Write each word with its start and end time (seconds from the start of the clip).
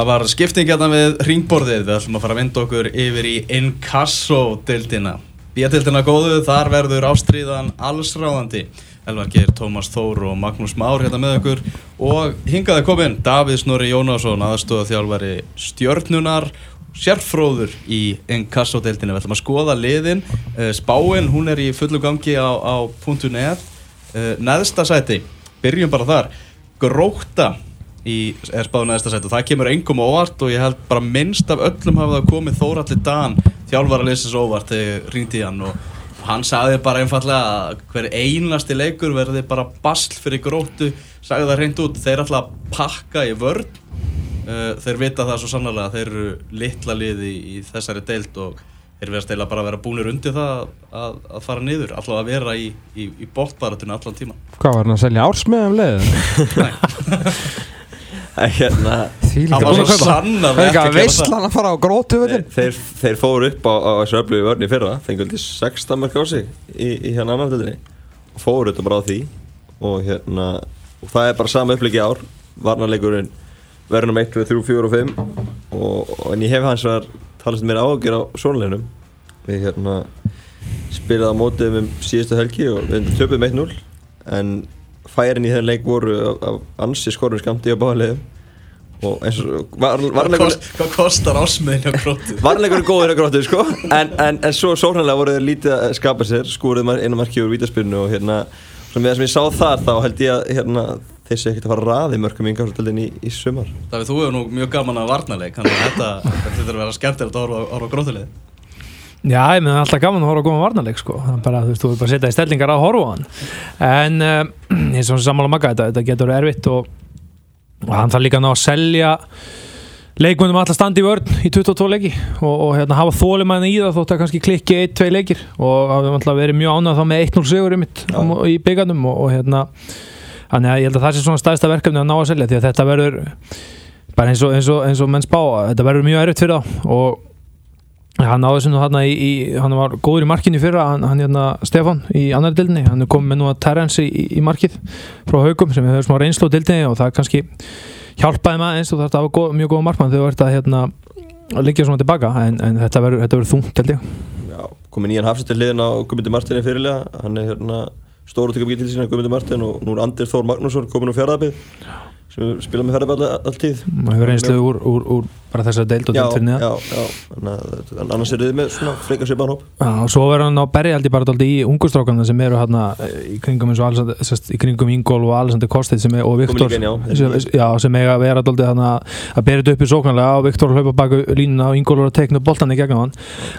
Það 0.00 0.06
var 0.08 0.22
skipting 0.32 0.64
hérna 0.70 0.86
við 0.88 1.18
ringborðið, 1.28 1.82
við 1.84 1.90
ætlum 1.92 2.14
að 2.16 2.22
fara 2.24 2.32
að 2.32 2.38
vinda 2.38 2.60
okkur 2.62 2.86
yfir 3.02 3.26
í 3.28 3.32
Inkasso-dildina. 3.52 5.10
B-dildina 5.52 6.00
góðu, 6.06 6.38
þar 6.46 6.70
verður 6.72 7.06
ástríðan 7.10 7.68
allsráðandi. 7.76 8.62
Elvar 9.04 9.28
Geir, 9.28 9.52
Tómas 9.52 9.92
Þór 9.92 10.22
og 10.30 10.40
Magnús 10.40 10.72
Már 10.80 11.04
hérna 11.04 11.20
með 11.20 11.36
okkur 11.42 11.62
og 12.00 12.40
hingaði 12.48 12.86
komin 12.88 13.20
Davíð 13.20 13.60
Snorri 13.60 13.92
Jónásson, 13.92 14.40
aðstóða 14.48 14.88
þjálfari 14.88 15.32
stjörnunar, 15.68 16.48
sérfróður 16.96 17.76
í 17.84 18.02
Inkasso-dildina. 18.40 19.12
Við 19.12 19.26
ætlum 19.26 19.36
að 19.36 19.44
skoða 19.44 19.76
liðin, 19.76 20.24
Eh, 20.56 20.72
spáin, 20.72 21.28
hún 21.28 21.52
er 21.52 21.60
í 21.60 21.74
fullu 21.76 22.00
gangi 22.00 22.40
á, 22.40 22.48
á 22.56 22.88
.net, 23.28 23.58
Eh, 24.14 24.36
neðsta 24.40 24.80
sæti, 24.80 25.20
byrjum 25.60 25.90
bara 25.90 26.08
þar, 26.08 26.30
gróta 26.80 27.56
í 28.08 28.18
er 28.56 28.68
spáð 28.68 28.88
neðsta 28.88 29.12
sæti. 29.12 29.28
Og 29.28 29.34
það 29.34 29.46
kemur 29.50 29.70
engum 29.70 30.02
óvart 30.02 30.44
og 30.44 30.52
ég 30.52 30.62
held 30.62 30.78
bara 30.88 31.04
minnst 31.04 31.50
af 31.52 31.62
öllum 31.68 32.00
hafa 32.00 32.18
það 32.18 32.30
komið 32.32 32.60
Þóralli 32.60 32.98
Dan 33.04 33.36
þjálfara 33.70 34.06
leysins 34.08 34.36
óvart 34.36 34.72
þegar 34.72 35.12
ringdi 35.14 35.42
hann. 35.44 35.60
Og 35.68 36.24
hann 36.26 36.46
sagði 36.46 36.80
bara 36.84 37.04
einfallega 37.04 37.52
að 37.68 37.84
hver 37.92 38.10
einasti 38.12 38.76
leikur 38.76 39.14
verði 39.16 39.44
bara 39.48 39.68
basl 39.84 40.16
fyrir 40.20 40.42
gróttu 40.44 40.90
sagði 41.24 41.50
það 41.50 41.60
reynd 41.60 41.84
út, 41.84 42.00
þeir 42.00 42.24
ætla 42.24 42.42
að 42.42 42.50
pakka 42.74 43.28
í 43.28 43.36
vörn. 43.38 43.78
Uh, 44.40 44.72
þeir 44.80 44.98
vita 44.98 45.26
það 45.28 45.42
svo 45.42 45.50
sannlega 45.52 45.92
þeir 45.92 46.08
eru 46.08 46.28
litla 46.56 46.96
liði 46.96 47.32
í, 47.36 47.56
þessari 47.68 48.00
deild 48.08 48.38
og 48.40 48.62
þeir 49.00 49.12
verðast 49.12 49.30
eiginlega 49.30 49.50
bara 49.52 49.62
að 49.62 49.68
vera 49.68 49.80
búnir 49.84 50.08
undir 50.10 50.34
það 50.34 50.62
að, 50.96 51.18
að 51.28 51.44
fara 51.44 51.64
niður, 51.64 51.92
alltaf 51.96 52.16
að 52.16 52.30
vera 52.32 52.54
í, 52.56 52.70
í, 52.96 53.06
í 53.20 53.28
bóttbaratunni 53.36 53.94
allan 53.94 54.16
tíma 54.16 54.38
Hvað 54.56 54.78
var 54.78 54.88
hann 54.88 54.96
að 54.96 55.02
selja 55.04 55.26
ársmiðum 55.28 55.76
leiðin? 55.76 56.08
hérna, 58.48 58.96
Hann 59.30 59.62
var 59.62 59.76
svo 59.76 59.84
ekki 59.84 60.08
að 60.08 60.46
að 60.48 60.60
gera 60.74 60.92
veistlan 60.94 61.46
að 61.46 61.52
fara 61.54 61.72
á 61.72 61.76
grótu 61.80 62.20
þeir, 62.26 62.44
þeir, 63.00 63.18
fóru 63.20 63.50
upp 63.50 63.68
á, 63.68 63.74
á 63.78 63.92
þessu 64.00 64.18
öflugu 64.22 64.46
vörni 64.48 64.68
fyrra 64.70 64.96
fengur 65.04 65.28
til 65.30 65.40
16 65.42 66.00
mörg 66.00 66.16
á 66.18 66.24
sig 66.26 66.48
í, 66.74 66.88
í 67.10 67.12
hérna 67.14 67.36
annartöldinni 67.36 67.76
og 68.34 68.42
fóru 68.42 68.72
þetta 68.72 68.86
bara 68.88 68.98
á 68.98 69.06
því 69.06 69.18
og 69.90 70.08
hérna 70.08 70.46
og 71.00 71.12
það 71.12 71.30
er 71.30 71.38
bara 71.38 71.52
sama 71.52 71.76
uppliki 71.76 72.00
ár. 72.02 72.20
Varnarleikurinn 72.60 73.30
verður 73.90 74.12
um 74.12 74.20
1, 74.20 74.32
2, 74.34 74.46
3, 74.50 74.64
4 74.66 74.88
og 74.88 74.96
5 74.96 75.12
og, 75.20 76.10
og 76.18 76.26
en 76.34 76.42
ég 76.44 76.52
hef 76.52 76.66
hans 76.66 76.84
var 76.86 77.06
talast 77.40 77.64
mér 77.66 77.80
ágjör 77.80 78.18
á 78.18 78.22
sónuleginum 78.38 78.84
við 79.46 79.64
hérna 79.68 80.02
spilaði 80.92 81.32
á 81.32 81.40
mótið 81.40 81.78
um 81.80 81.88
síðustu 82.04 82.36
helgi 82.38 82.68
og 82.70 82.84
við 82.90 83.08
töpum 83.18 83.46
1-0 83.46 83.72
en 84.36 84.52
færin 85.14 85.46
í 85.46 85.52
þennan 85.52 85.68
leik 85.70 85.84
voru 85.86 86.16
af, 86.32 86.44
af 86.50 86.86
ansi 86.86 87.12
skorum 87.14 87.40
skamti 87.42 87.72
á 87.72 87.76
báðarlegum 87.80 88.20
og 89.00 89.22
eins 89.24 89.38
og 89.40 89.70
var, 89.80 89.96
Hvað, 89.96 90.10
varnarleikurinn 90.12 90.42
kost, 90.44 90.66
hvað 90.76 90.90
kostar 90.96 91.38
ásmiðin 91.40 91.86
á 91.88 91.92
gróttu? 92.02 92.34
Varleikur 92.44 92.82
er 92.82 92.88
góður 92.90 93.12
að 93.14 93.20
gróttu 93.22 93.40
sko. 93.46 93.62
En, 93.96 94.10
en, 94.20 94.40
en 94.44 94.52
svo 94.56 94.74
sóknarlega 94.76 95.16
voru 95.22 95.36
þeir 95.38 95.46
lítið 95.46 95.72
að 95.76 95.94
skapa 95.96 96.26
sér 96.28 96.44
skúrið 96.52 96.90
einu 97.00 97.16
marki 97.16 97.40
úr 97.40 97.48
vítaspilnu 97.54 98.02
og 98.04 98.12
hérna 98.12 98.42
sem 98.92 99.06
ég, 99.08 99.16
sem 99.16 99.24
ég 99.24 99.32
sá 99.32 99.40
þar 99.56 99.80
þá 99.86 99.92
held 100.04 100.20
ég 100.26 100.34
að 100.34 100.52
hérna, 100.58 100.84
þeir 101.30 101.40
sé 101.40 101.50
ekkert 101.54 101.68
að 101.70 101.72
fara 101.72 101.82
að 101.86 101.90
raði 101.94 102.20
mörgum 102.26 102.46
í 102.46 102.52
innkvæmstöldin 102.52 103.00
í, 103.00 103.08
í 103.24 103.32
sumar. 103.32 103.68
Davíð, 103.92 104.08
þú 104.10 104.16
hefur 104.20 104.36
nú 104.36 104.44
mjög 104.60 104.72
gaman 104.76 105.00
að 105.00 105.10
varnarleik 105.14 105.56
þannig 105.56 105.76
að 105.78 105.84
þetta, 105.88 106.08
þetta 106.44 106.64
er 106.66 106.70
að 106.74 106.80
vera 106.84 106.96
skemmtilegt 106.98 107.38
að 107.40 107.46
horfa 107.46 107.60
á- 107.64 107.70
á 107.72 107.76
grótulið 107.94 108.28
Já, 109.20 109.42
ég 109.52 109.60
meina 109.60 109.82
alltaf 109.82 110.00
gaman 110.00 110.22
að 110.24 110.30
horfa 110.30 110.40
að 110.40 110.46
góma 110.46 110.62
varnarleik 110.64 111.00
sko. 111.00 111.18
Það 111.20 111.32
er 111.34 111.40
bara, 111.44 111.58
þú 111.64 111.72
veist, 111.74 111.82
þú 111.82 111.88
er 111.90 111.98
bara 112.00 112.08
að 112.08 112.12
setja 112.14 112.30
í 112.30 112.36
stellingar 112.36 112.70
að 112.72 112.84
horfa 112.86 113.00
á 113.00 113.10
hann 113.10 113.24
en 113.90 114.22
uh, 114.24 114.38
eins 114.96 115.10
og 115.12 115.20
sammála 115.24 115.50
magga 115.52 115.74
þetta, 115.74 115.88
þetta 115.90 116.04
getur 116.08 116.32
erfitt 116.38 116.68
og, 116.72 116.86
og 117.84 117.92
hann 117.98 118.14
þarf 118.14 118.24
líka 118.24 118.40
að 118.40 118.46
ná 118.46 118.50
að 118.54 118.62
selja 118.62 119.10
leikmundum 120.20 120.58
alltaf 120.60 120.76
standi 120.76 121.00
í 121.00 121.04
vörn 121.04 121.28
í 121.44 121.50
22 121.52 121.88
leiki 121.92 122.10
og, 122.40 122.54
og 122.54 122.72
hérna, 122.78 122.96
hafa 122.98 123.12
þólimæðin 123.16 123.68
í 123.68 123.76
það 123.80 123.94
þótt 123.98 124.14
að 124.14 124.22
kannski 124.22 124.42
klikki 124.44 124.78
1-2 124.86 125.10
leikir 125.12 125.44
og 125.56 125.92
hafa 125.92 126.14
alltaf 126.16 126.40
verið 126.40 126.58
mjög 126.60 126.80
ánægð 126.80 127.00
þá 127.00 127.06
með 127.12 127.24
1-0 127.28 127.44
sigur 127.52 127.76
í 127.76 127.80
mitt 127.80 128.02
Já. 128.08 128.18
í 128.48 128.58
byggandum 128.64 129.06
og, 129.08 129.22
og 129.24 129.32
hérna 129.32 129.62
þannig 130.50 130.72
að 130.72 130.80
ég 130.82 130.90
held 130.90 130.98
að 130.98 131.06
það 131.06 131.16
sé 131.16 131.24
svona 131.24 131.40
stæðsta 131.40 131.70
verkefni 131.72 132.02
að 132.02 132.08
ná 132.10 132.16
að 132.18 132.28
selja 132.32 132.50
því 132.50 132.58
að 132.58 132.66
þetta 132.68 132.86
verður 132.90 133.18
bara 134.18 134.34
eins 134.34 134.44
og, 134.44 134.54
eins 134.58 134.68
og, 134.68 134.84
eins 134.88 135.00
og 135.00 135.12
menn 135.14 135.24
spá 135.24 135.40
þetta 135.70 135.86
verður 135.88 136.08
mjög 136.08 136.24
erfitt 136.26 136.44
fyrir 136.44 136.60
þá 136.60 136.88
og 136.98 137.26
hann 138.28 138.42
náði 138.44 138.64
sem 138.64 138.74
nú 138.74 138.80
hann 138.82 138.98
í, 139.00 139.12
í 139.14 139.30
hann 139.56 139.76
var 139.78 139.94
góður 140.02 140.26
í 140.26 140.28
markinu 140.28 140.58
í 140.58 140.62
fyrra 140.62 140.88
hann, 140.92 141.06
hann 141.08 141.22
hérna 141.22 141.44
Stefan 141.66 142.02
í 142.16 142.30
annar 142.36 142.56
dildinni 142.56 142.84
hann 142.88 143.04
er 143.04 143.10
komið 143.10 143.32
með 143.32 143.40
nú 143.40 143.48
að 143.50 143.60
Terence 143.64 144.04
í, 144.04 144.26
í 144.36 144.42
markið 144.44 144.76
frá 145.30 145.38
haugum 145.46 145.72
sem 145.76 145.86
hefur 145.88 146.08
smá 146.08 146.18
reynslu 146.20 146.50
á 146.50 146.54
dildinni 146.54 146.88
og 146.88 146.98
það 147.00 147.14
kannski 147.16 147.44
hjálpaði 148.20 148.60
maður 148.60 148.80
eins 148.80 148.92
og 148.92 149.02
það 149.06 149.24
var 149.24 149.32
góð, 149.38 149.54
mjög 149.60 149.72
góð 149.72 149.86
markmann 149.86 150.12
þegar 150.12 150.26
þú 150.26 150.32
ert 150.34 150.44
að 150.44 150.54
hérna 150.56 150.82
liggja 151.64 151.86
svona 151.88 152.00
tilbaka 152.00 152.30
en, 152.44 152.60
en 152.62 152.78
þetta 152.84 153.02
verður 153.06 153.48
þungt 153.48 153.80
held 153.80 153.94
ég. 153.94 154.04
Já, 154.50 154.60
komið 154.94 155.14
nýjan 155.14 155.28
hafsættir 155.30 155.58
hliðin 155.58 155.82
á 155.82 155.88
Guðmundur 156.04 156.34
Martin 156.34 156.62
fyrirlega, 156.66 157.22
hann 157.24 157.40
er 157.40 157.50
hérna 157.50 157.80
stóru 158.30 158.54
tökum 158.54 158.70
til 158.70 158.90
sína 158.90 159.08
Guðmundur 159.10 159.34
Martin 159.34 159.66
og 159.66 159.80
nú 159.86 159.96
er 159.96 160.04
Andir 160.04 160.30
Þór 160.30 160.46
Magnússon 160.46 160.90
komin 160.92 161.10
úr 161.10 161.18
fjárðabið 161.18 161.58
sem 162.34 162.56
spila 162.64 162.86
með 162.86 162.98
fjárðabið 162.98 163.28
alltíð 163.50 163.84
maður 163.90 164.16
hefur 164.16 164.32
reynslu 164.32 164.58
úr, 164.62 164.80
úr, 164.86 165.06
úr 165.16 165.30
bara 165.50 165.64
þessar 165.66 165.86
deild 165.90 166.10
og 166.10 166.14
Já, 166.14 166.20
deild 166.22 166.34
fyrir 166.36 166.62
að 166.62 166.74
en 167.40 168.12
annars 168.14 168.32
er 168.34 168.42
þið 168.44 168.52
með 168.60 168.68
svona 168.74 168.92
frekar 169.02 169.26
svipan 169.26 169.50
hóp. 169.50 169.64
Og 169.82 170.10
svo 170.12 170.26
verður 170.30 170.46
hann 170.46 170.60
á 170.62 170.64
berri 170.70 170.92
ég 170.94 171.10
bara 171.10 171.26
dálítið 171.26 171.50
í 171.50 171.64
ungustrákana 171.66 172.26
sem 172.28 172.42
eru 172.44 172.58
hérna 172.60 172.82
í 173.26 173.38
kringum 173.42 173.72
eins 173.72 173.82
og 173.82 174.12
sest, 174.26 174.50
í 174.54 174.58
kringum 174.62 174.92
Ingól 174.94 175.24
og 175.26 175.34
Alexander 175.40 175.70
Kostið 175.70 176.04
sem 176.04 176.14
er, 176.14 176.22
og 176.26 176.38
Viktor 176.38 176.70
sem, 176.70 177.98
eiga 177.98 178.14
að 178.14 178.22
vera 178.22 178.44
dálítið 178.46 178.68
hérna 178.68 178.92
að 179.00 179.46
bera 179.48 179.64
þetta 179.64 179.74
upp 179.74 179.82
í 179.82 179.90
sóknarlega 179.90 180.38
og 180.38 180.46
Viktor 180.46 180.74
hlaupa 180.76 180.94
baku 181.02 181.20
línuna 181.34 181.70
og 181.72 181.80
Ingól 181.80 181.98
er 181.98 182.12
að 182.12 182.16
tekna 182.20 182.42
boltan 182.46 182.74
í 182.74 182.78
gegnum 182.78 183.02
hann. 183.02 183.14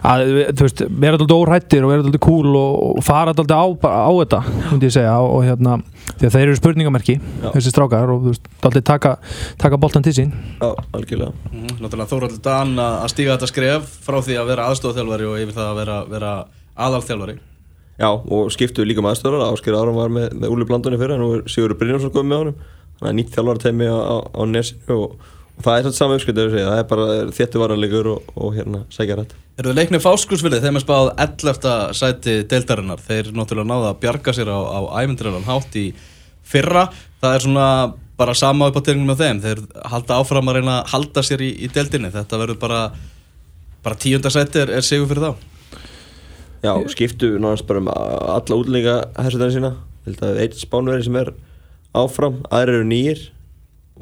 Að 0.07 0.25
þú 0.55 0.67
veist, 0.69 0.85
vera 0.88 1.19
dálítið 1.19 1.41
órættir 1.41 1.83
og 1.88 1.91
vera 1.91 2.07
dálítið 2.07 2.23
cool 2.23 2.55
og, 2.55 2.79
og 2.88 3.03
fara 3.03 3.35
á, 3.35 3.65
á 3.67 4.11
þetta, 4.21 5.75
því 6.19 6.27
að 6.27 6.33
þeir 6.35 6.44
eru 6.47 6.57
spurningamerki 6.59 7.16
Já. 7.19 7.49
þessi 7.55 7.72
strákar 7.73 8.11
og 8.13 8.23
þú 8.25 8.33
veist, 8.33 8.49
dálítið 8.63 8.85
taka, 8.91 9.11
taka 9.61 9.79
boltan 9.81 10.03
til 10.05 10.13
sín. 10.17 10.33
Já, 10.61 10.72
algjörlega. 10.97 11.31
Mhm, 11.51 11.77
Náttúrulega 11.81 12.09
Þóraldur 12.11 12.41
Dan 12.45 12.75
að 12.81 12.97
að 13.05 13.13
stíga 13.13 13.38
þetta 13.38 13.51
skref 13.51 13.95
frá 14.05 14.17
því 14.21 14.38
að 14.41 14.50
vera 14.51 14.67
aðstofþjálfari 14.71 15.29
og 15.31 15.39
yfir 15.45 15.57
það 15.57 15.71
að 15.71 15.79
vera, 15.81 15.97
vera 16.16 16.33
aðalþjálfari. 16.77 17.38
Já, 18.01 18.09
og 18.09 18.50
skiptu 18.53 18.85
líka 18.88 19.03
með 19.03 19.13
aðstöðar 19.16 19.51
Ásker 19.51 19.75
Aron 19.77 19.95
var 19.95 20.09
með, 20.09 20.31
með 20.33 20.50
Úli 20.55 20.66
Blandunni 20.66 20.97
fyrir 20.97 21.19
nú 21.21 21.27
er 21.38 21.44
Sigurður 21.51 21.77
Brynjarsson 21.81 22.13
komið 22.16 22.31
með 22.31 22.41
honum. 22.41 22.55
Þannig 23.01 23.11
að 23.11 23.17
nýtt 23.19 23.35
þjálfara 23.35 23.61
teimi 23.61 23.85
á, 23.89 23.97
á, 23.97 24.16
á 24.33 24.41
nesinu 24.50 24.97
og 24.97 25.16
það 25.63 25.77
er 25.77 25.88
svona 25.88 25.99
sama 25.99 26.17
uppskrift 26.17 26.41
það 26.57 26.75
er 26.77 26.89
bara 26.89 27.07
þéttu 27.38 27.61
varanleikur 27.61 28.11
og, 28.16 28.35
og 28.35 28.53
hérna 28.57 28.83
sækja 28.94 29.19
rætt 29.22 29.38
Eru 29.61 29.75
þið 29.75 29.77
leiknið 29.77 30.01
fáskursvilið 30.01 30.63
þeim 30.63 30.77
er 30.79 30.81
spáð 30.81 31.07
11. 31.22 31.73
sæti 31.94 32.33
deildarinnar. 32.49 33.01
Þeir 33.05 33.27
náttúrulega 33.35 33.69
náða 33.69 33.89
að 33.91 34.00
bjarga 34.01 34.33
sér 34.33 34.50
á, 34.50 34.57
á 34.57 34.79
ævindræðan 35.03 35.45
hátt 35.45 35.75
í 35.77 35.83
fyrra. 36.47 36.88
Það 37.21 37.35
er 37.35 37.44
svona 37.44 37.67
bara 38.17 38.33
sama 38.38 38.71
upp 38.71 38.79
á 38.79 38.85
tilningum 38.88 39.11
með 39.11 39.21
þeim. 39.21 39.41
Þeir 39.44 39.61
halda 39.91 40.17
áfram 40.17 40.50
að 40.50 40.57
reyna 40.57 40.79
að 40.79 40.89
halda 40.95 41.23
sér 41.27 41.44
í, 41.45 41.51
í 41.61 41.69
deildinni. 41.75 42.09
Þetta 42.16 42.39
verður 42.41 42.61
bara 42.63 42.79
bara 43.85 44.00
tíunda 44.01 44.31
sæti 44.33 44.63
er, 44.63 44.73
er 44.79 44.88
sigur 44.88 45.11
fyrir 45.11 45.27
þá. 45.27 45.45
Já, 46.66 46.73
skiptu 46.95 47.33
náttúrulega 47.35 47.69
bara 47.69 47.83
um 47.83 47.94
alla 48.39 48.57
útlendinga 48.57 48.97
hersutarinn 49.19 49.57
sína. 49.59 49.73
Ég 49.75 50.09
held 50.09 50.25
að 50.25 50.41
einn 50.45 50.59
spánveri 50.63 51.05
sem 51.05 51.21
er 51.21 51.35
áfram 52.01 52.41
aðrir 52.50 52.79
eru 52.79 52.89
nýjir 52.89 53.27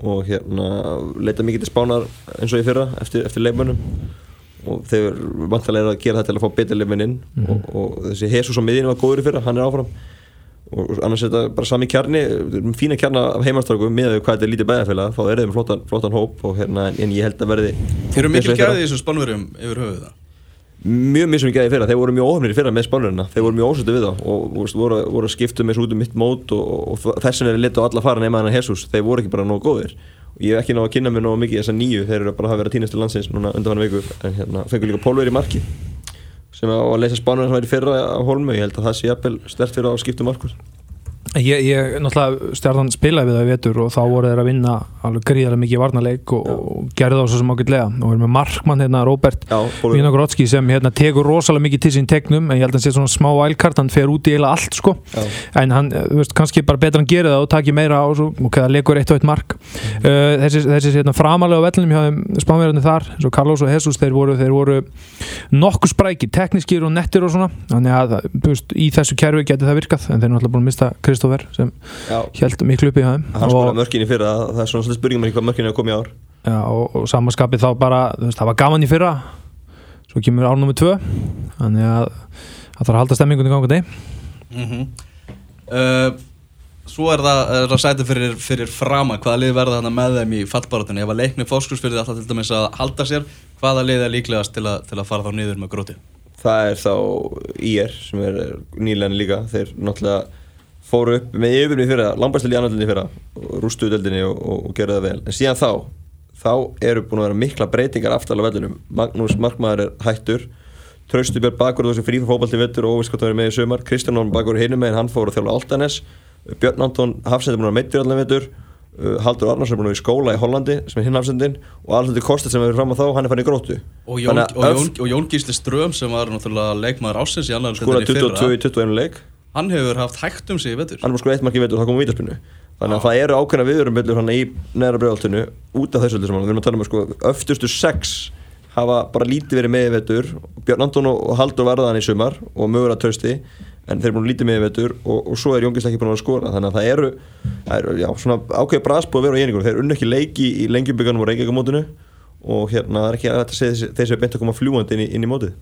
og 0.04 0.24
hérna 0.28 0.70
leita 1.20 1.46
mikið 1.46 1.66
til 1.66 1.72
spánar 1.72 2.08
eins 2.38 2.54
og 2.54 2.62
í 2.62 2.68
fyrra 2.68 2.90
eftir, 3.02 3.26
eftir 3.28 3.44
leikmönnum. 3.44 3.80
Og 4.70 4.84
þeir 4.92 5.18
vantarlega 5.50 5.86
eru 5.86 5.96
að 5.96 6.02
gera 6.04 6.20
þetta 6.20 6.34
til 6.34 6.40
að 6.40 6.46
fá 6.46 6.56
betur 6.58 6.80
leikmenn 6.80 7.06
inn. 7.06 7.18
Og, 7.48 7.68
og 7.72 8.00
þessi 8.10 8.32
Jesus 8.34 8.60
á 8.60 8.64
miðinu 8.64 8.92
var 8.92 9.00
góður 9.02 9.22
í 9.24 9.28
fyrra, 9.30 9.44
hann 9.46 9.60
er 9.60 9.68
áfram. 9.68 9.92
Og, 10.70 11.00
annars 11.02 11.24
er 11.26 11.32
þetta 11.32 11.54
bara 11.58 11.66
sami 11.66 11.88
kjarni 11.90 12.20
fína 12.78 12.98
kjarna 13.00 13.24
af 13.40 13.46
heimastrákum 13.48 13.96
með 13.96 14.20
hvað 14.20 14.36
þetta 14.36 14.46
er 14.46 14.52
lítið 14.52 14.68
bæðafélag 14.70 15.16
þá 15.16 15.22
er 15.26 15.42
þeim 15.42 15.54
flottan, 15.56 15.82
flottan 15.90 16.14
hóp 16.14 16.44
og 16.46 16.60
hérna, 16.60 16.92
en 16.94 17.16
ég 17.16 17.26
held 17.26 17.42
að 17.42 17.54
verði 17.56 17.72
Þeir 18.14 18.22
eru 18.22 18.34
mikil 18.36 18.54
og 18.54 18.60
í 18.60 18.84
þessum 18.84 19.02
spannverjum 19.02 19.48
yfir 19.58 19.82
höfuð 19.82 20.04
það 20.04 20.19
mjög 20.86 21.28
mismunum 21.28 21.56
gæði 21.56 21.72
fyrra, 21.74 21.88
þeir 21.90 22.00
voru 22.00 22.14
mjög 22.16 22.30
óhefnir 22.30 22.54
í 22.54 22.56
fyrra 22.56 22.72
með 22.72 22.86
spánurina, 22.88 23.26
þeir 23.34 23.44
voru 23.44 23.58
mjög 23.58 23.74
ósötu 23.74 23.96
við 23.96 24.06
þá 24.06 24.22
og 24.32 24.46
veist, 24.56 24.78
voru, 24.80 25.00
voru 25.12 25.28
að 25.28 25.34
skipta 25.34 25.66
með 25.68 25.76
svo 25.76 25.88
út 25.88 25.96
um 25.96 26.00
mitt 26.00 26.16
mót 26.16 26.54
og, 26.56 26.72
og 26.94 27.20
þess 27.20 27.44
vegna 27.44 27.52
er 27.52 27.60
lit 27.66 27.80
á 27.80 27.84
alla 27.84 28.04
fara 28.06 28.24
nema 28.24 28.40
hann 28.40 28.48
að 28.48 28.58
Jesus, 28.62 28.86
þeir 28.94 29.06
voru 29.10 29.24
ekki 29.24 29.34
bara 29.34 29.48
nógu 29.50 29.66
góðir. 29.68 29.98
Og 30.38 30.46
ég 30.46 30.56
hef 30.56 30.64
ekki 30.64 30.78
náðu 30.78 30.88
að 30.88 30.96
kynna 30.96 31.12
mér 31.12 31.26
nógu 31.26 31.44
mikið 31.44 31.60
þessa 31.60 31.76
nýju, 31.76 32.08
þeir 32.08 32.20
eru 32.22 32.36
bara 32.38 32.48
að 32.48 32.54
hafa 32.54 32.64
verið 32.64 32.78
tínastu 32.78 33.02
landsins 33.02 33.32
núna 33.34 33.52
undan 33.60 33.84
viku, 33.84 34.04
en 34.24 34.38
hérna 34.40 34.66
fengur 34.72 34.94
líka 34.94 35.04
Pólver 35.04 35.28
í 35.28 35.36
marki 35.36 35.64
sem 36.56 36.72
á 36.72 36.80
að 36.80 37.02
leysa 37.04 37.20
spánurina 37.20 37.52
sem 37.52 37.60
væri 37.60 37.72
fyrra 37.72 38.00
á 38.16 38.20
Holmu, 38.24 38.56
ég 38.56 38.64
held 38.64 38.80
að 38.80 38.88
það 38.88 39.00
sé 39.00 39.10
jafnvel 39.12 39.36
stert 39.52 39.76
fyrir 39.76 39.92
á 39.92 40.02
skiptum 40.02 40.32
markur 40.32 40.56
Ég, 41.38 41.62
ég 41.62 42.00
náttúrulega 42.02 42.56
stjarnan 42.58 42.88
spilaði 42.90 43.30
við 43.30 43.36
það 43.38 43.44
í 43.44 43.50
vetur 43.52 43.80
og 43.84 43.92
þá 43.94 44.00
voru 44.10 44.30
þeir 44.32 44.40
að 44.42 44.48
vinna 44.48 44.72
alveg 45.06 45.26
gríðarlega 45.30 45.62
mikið 45.62 45.82
varnarleik 45.84 46.32
og, 46.34 46.48
og 46.50 46.88
gerði 46.98 47.20
þá 47.20 47.30
svo 47.30 47.42
sem 47.42 47.52
ágætlega. 47.54 47.84
Og 48.00 48.14
erum 48.16 48.24
með 48.26 48.32
markmann 48.34 48.82
hérna 48.82 49.04
Robert 49.06 49.46
Vinogrodski 49.84 50.48
sem 50.50 50.72
hérna 50.74 50.90
tekur 50.90 51.28
rosalega 51.30 51.68
mikið 51.68 51.84
til 51.84 51.92
sín 51.94 52.08
tegnum 52.10 52.50
en 52.50 52.58
ég 52.58 52.66
held 52.66 52.74
að 52.74 52.80
hann 52.80 52.86
sé 52.88 52.94
svona 52.96 53.12
smá 53.14 53.30
wildcard 53.38 53.78
hann 53.78 53.92
fer 53.94 54.10
út 54.10 54.26
í 54.26 54.34
eiginlega 54.34 54.56
allt 54.58 54.80
sko. 54.80 54.96
Já. 55.14 55.28
en 55.62 55.76
hann, 55.76 55.92
eh, 55.94 56.08
þú 56.10 56.18
veist, 56.24 56.34
kannski 56.40 56.64
bara 56.66 56.82
betur 56.82 57.04
hann 57.04 57.10
gera 57.14 57.36
það 57.36 57.46
og 57.46 57.50
taki 57.54 57.76
meira 57.78 58.02
á 58.02 58.08
svo 58.18 58.32
og 58.34 58.58
það 58.58 58.74
leikur 58.74 58.98
eitt 58.98 59.14
og 59.14 59.22
eitt 59.22 59.30
mark. 59.30 59.54
Mhm. 59.54 60.10
uh, 60.10 60.34
þessi, 60.48 60.64
þessi 60.66 60.96
hérna, 60.98 61.14
framalega 61.14 61.62
vellinum 61.68 61.94
hjá 61.94 62.02
þeim 62.08 62.42
spánverðinni 62.42 62.86
þar, 62.88 63.08
og 63.22 63.36
Carlos 63.38 63.62
og 63.62 63.70
Jesus 63.70 64.02
þeir 64.02 64.18
voru, 64.18 64.38
þeir 64.40 64.56
voru 64.56 64.82
nokkuð 65.54 65.94
sprækir 65.94 66.34
teknískir 66.34 66.90
og 66.90 66.94
nettir 66.98 67.24
og 67.28 67.36
svona. 67.36 67.52
Þannig 67.70 67.94
að 67.94 68.18
í 68.74 68.90
þessu 68.98 69.18
kerfi 69.20 69.46
geti 69.46 69.68
það 69.68 69.82
virkað 69.84 70.10
en 70.10 70.18
þeir 70.18 70.30
eru 70.30 70.36
náttúrulega 70.36 70.56
búin 70.58 70.66
að 70.66 70.70
mista 70.72 70.92
Kristoffer 71.20 71.46
sem 71.56 71.72
held 72.40 72.64
miklu 72.68 72.92
uppi 72.92 73.04
hjá 73.04 73.12
þeim 73.18 73.26
hann 73.36 73.78
mörkin 73.78 74.06
í 74.06 74.08
fyrra 74.10 74.32
það 74.54 74.64
er 74.64 74.72
svona 74.72 74.96
spurningum 74.96 75.28
um 75.28 75.52
hvað 75.52 75.60
er 75.60 75.70
að 75.72 75.76
koma 75.78 75.92
í 75.92 75.98
ár. 75.98 76.10
Já, 76.48 76.60
og, 76.64 76.96
og 76.96 77.10
samanskapið 77.12 77.66
þá 77.66 77.70
bara 77.80 78.00
þú 78.16 78.30
veist, 78.30 78.40
það 78.40 78.50
var 78.50 78.58
gaman 78.62 78.86
í 78.86 78.90
fyrra. 78.90 79.12
Svo 80.10 80.24
kemur 80.26 80.48
ár 80.48 80.58
nummer 80.58 80.78
tvö 80.78 80.96
þannig 81.60 81.86
að 81.86 82.08
það 82.08 82.80
þarf 82.80 82.96
að 82.96 83.00
halda 83.02 83.20
stemmingunni 83.20 83.54
gangandi 83.54 83.82
mm 84.56 84.84
uh, 85.76 86.26
Svo 86.90 87.12
er 87.14 87.22
það, 87.22 87.40
er 87.54 87.68
það 87.70 87.82
sæti 87.84 88.06
fyrir, 88.10 88.32
fyrir 88.42 88.70
frama. 88.74 89.20
Hvaða 89.22 89.42
lið 89.44 89.52
verða 89.54 89.76
þarna 89.78 89.92
með 89.94 90.16
þeim 90.18 90.32
í 90.34 90.46
fallbarátunni 90.50 91.04
ef 91.04 91.12
að 91.14 91.20
leikni 91.20 91.46
fóskursfyrði 91.46 92.02
alltaf 92.02 92.18
til 92.18 92.32
dæmis 92.32 92.50
að 92.50 92.66
halda 92.80 93.06
sér 93.06 93.28
hvaða 93.62 93.84
lið 93.86 94.08
er 94.08 94.16
líklegast 94.16 94.56
til 94.56 94.66
að, 94.66 94.88
til 94.90 94.98
að 94.98 95.06
fara 95.12 95.28
þá 95.28 95.38
niður 95.38 95.62
með 95.62 95.70
gróti 95.76 96.00
það 96.40 96.70
er 96.72 96.80
þá 96.80 96.94
IR 97.70 97.96
sem 97.96 98.22
er 98.24 98.40
nýlega 98.80 99.18
líka. 99.20 99.40
Þeir 99.52 99.74
náttúrulega 99.78 100.39
fóru 100.90 101.18
upp 101.20 101.34
með 101.38 101.56
yfirbyrni 101.60 101.88
fyrra, 101.90 102.12
langbærstil 102.20 102.54
í 102.54 102.58
annaðlinni 102.60 102.90
fyrra 102.90 103.08
deldinni 103.94 104.24
og, 104.26 104.38
og, 104.38 104.64
og 104.70 104.78
gerðu 104.78 104.98
það 104.98 105.06
vel. 105.08 105.18
En 105.26 105.38
síðan 105.38 105.60
þá, 105.60 105.72
þá 106.44 106.54
eru 106.92 107.04
búin 107.06 107.22
að 107.22 107.28
vera 107.28 107.42
mikla 107.44 107.70
breytingar 107.74 108.16
aftalega 108.16 108.50
vellinum. 108.50 108.80
Magnús 108.90 109.38
Markmaður 109.38 109.86
er 109.86 109.94
hættur 110.08 110.48
Traustu 111.10 111.42
Björn 111.42 111.58
Bakur 111.58 111.88
þessu 111.90 112.04
frí 112.06 112.20
fyrir 112.20 112.30
fókbalti 112.30 112.58
vettur 112.62 112.86
og 112.86 113.00
óvisk 113.00 113.16
hvað 113.16 113.24
það 113.24 113.32
er 113.32 113.38
með 113.40 113.48
í 113.50 113.54
sumar. 113.56 113.86
Kristján 113.86 114.20
Orn 114.22 114.34
Bakur 114.34 114.60
hinum 114.62 114.82
með 114.84 114.98
hann 115.00 115.10
fór 115.10 115.32
að 115.32 115.40
þjóla 115.40 115.56
Altanes 115.58 116.02
Björn 116.62 116.84
Anton 116.86 117.16
Hafsend 117.26 117.56
er 117.56 117.62
búin 117.62 117.72
að 117.72 117.78
meittir 117.80 118.04
allan 118.04 118.20
vettur 118.22 118.46
uh, 118.46 119.16
Haldur 119.26 119.50
Arnarsson 119.54 119.76
er 119.76 119.82
búin 119.82 119.90
að 119.90 119.96
vera 119.96 119.98
í 119.98 120.04
skóla 120.04 120.36
í 120.38 120.42
Hollandi 120.42 120.78
sem 120.92 121.02
er 121.02 121.08
hinn 121.08 121.18
Hafsendin 121.18 121.58
og 121.88 121.96
Alfredur 121.98 122.26
Kostet 122.26 122.54
sem 122.54 122.64
er 122.64 122.78
fram 122.78 122.94
á 122.94 122.96
þá, 123.00 123.04
hann 123.18 123.26
er 123.26 123.34
fann 123.34 123.42
í 123.42 123.48
gróttu. 123.48 123.80
Og 124.06 124.22
Jón, 124.22 124.44
að 124.44 124.78
Jón, 124.78 124.94
Jón 125.12 125.28
Gísli 125.34 125.58
Ström 125.58 125.98
sem 125.98 126.14
var 126.14 126.30
náttúrulega 126.30 126.78
leikmaður 126.78 127.24
ásins 127.24 127.50
í 127.50 127.58
annar 127.58 127.78
skora 127.78 128.06
22 128.06 128.54
í 128.54 128.62
21 128.62 128.96
leik 129.02 129.20
hann 129.60 129.70
hefur 129.76 130.00
haft 130.00 130.18
hægt 130.24 130.50
um 130.56 130.60
sig 130.64 130.74
í 130.74 130.80
vetur. 130.80 131.00
Hann 131.04 131.12
bara 131.14 131.22
sko 131.22 131.34
eitt 131.36 131.44
marki 131.46 131.60
veitur 131.62 131.78
og 131.78 131.84
það 131.84 131.92
komum 131.92 132.02
vítaspinnu 132.06 132.40
þannig 132.80 132.96
að 132.96 133.06
það 133.06 133.18
eru 133.26 133.38
ákveðna 133.44 133.68
viðurum 133.68 133.96
byrjur 134.00 134.20
hann 134.22 134.30
í 134.32 134.42
neðra 134.80 135.00
bregðaltinu 135.04 135.42
út 135.82 135.96
af 136.00 136.04
þessu 136.06 136.20
öllu 136.20 136.30
saman. 136.30 136.46
Við 136.46 136.52
erum 136.54 136.62
að 136.62 136.68
tala 136.70 136.80
um 136.80 136.84
að 136.86 136.90
sko 136.90 137.02
öftustu 137.34 137.70
sex 137.74 138.14
hafa 138.76 139.00
bara 139.12 139.28
lítið 139.28 139.60
verið 139.60 139.74
með 139.74 139.88
í 139.90 139.92
vetur. 139.98 140.30
Björn 140.64 140.86
Anton 140.86 141.10
og 141.12 141.34
Haldur 141.36 141.68
varðan 141.68 142.00
í 142.00 142.04
sumar 142.06 142.38
og 142.56 142.70
mögulega 142.72 143.02
trösti 143.04 143.34
en 143.90 144.00
þeir 144.00 144.12
eru 144.12 144.16
búin 144.20 144.30
lítið 144.30 144.48
með 144.48 144.60
í 144.60 144.64
vetur 144.68 144.94
og, 145.04 145.28
og 145.34 145.40
svo 145.42 145.56
er 145.58 145.66
Jóngist 145.66 145.90
ekki 145.90 146.00
búin 146.00 146.14
að 146.14 146.22
skora. 146.22 146.54
Þannig 146.54 146.70
að 146.70 146.78
það 146.78 146.90
eru, 146.94 147.10
það 147.68 147.76
eru 147.82 147.96
já, 148.00 148.08
svona 148.24 148.38
ákveð 148.62 148.84
brasbúð 148.86 149.20
að 149.20 149.28
vera 149.28 149.36
á 149.36 149.42
einingur 149.44 149.66
þeir 149.68 149.82
unnu 149.84 149.98
ekki 149.98 150.08
leiki 150.14 150.48
í 150.64 150.70
lengjubíkanum 150.72 151.26
og 151.26 151.30
reykjagamótinu 151.34 151.82
og 152.56 152.70
hérna 152.72 153.02
það 153.04 153.10
er 153.10 153.18
ekki 153.20 153.32
að 153.34 153.42
þetta 153.42 153.58
segja 153.60 153.74
þessi- 153.90 154.08
sem 154.08 154.16
er 154.16 154.22
beint 154.24 154.38
að 154.38 154.44
koma 154.46 154.56
fljúandi 154.56 154.96
inn 154.96 155.04
í, 155.04 155.10
inn 155.18 155.26
í 155.26 155.32
mótið 155.34 155.58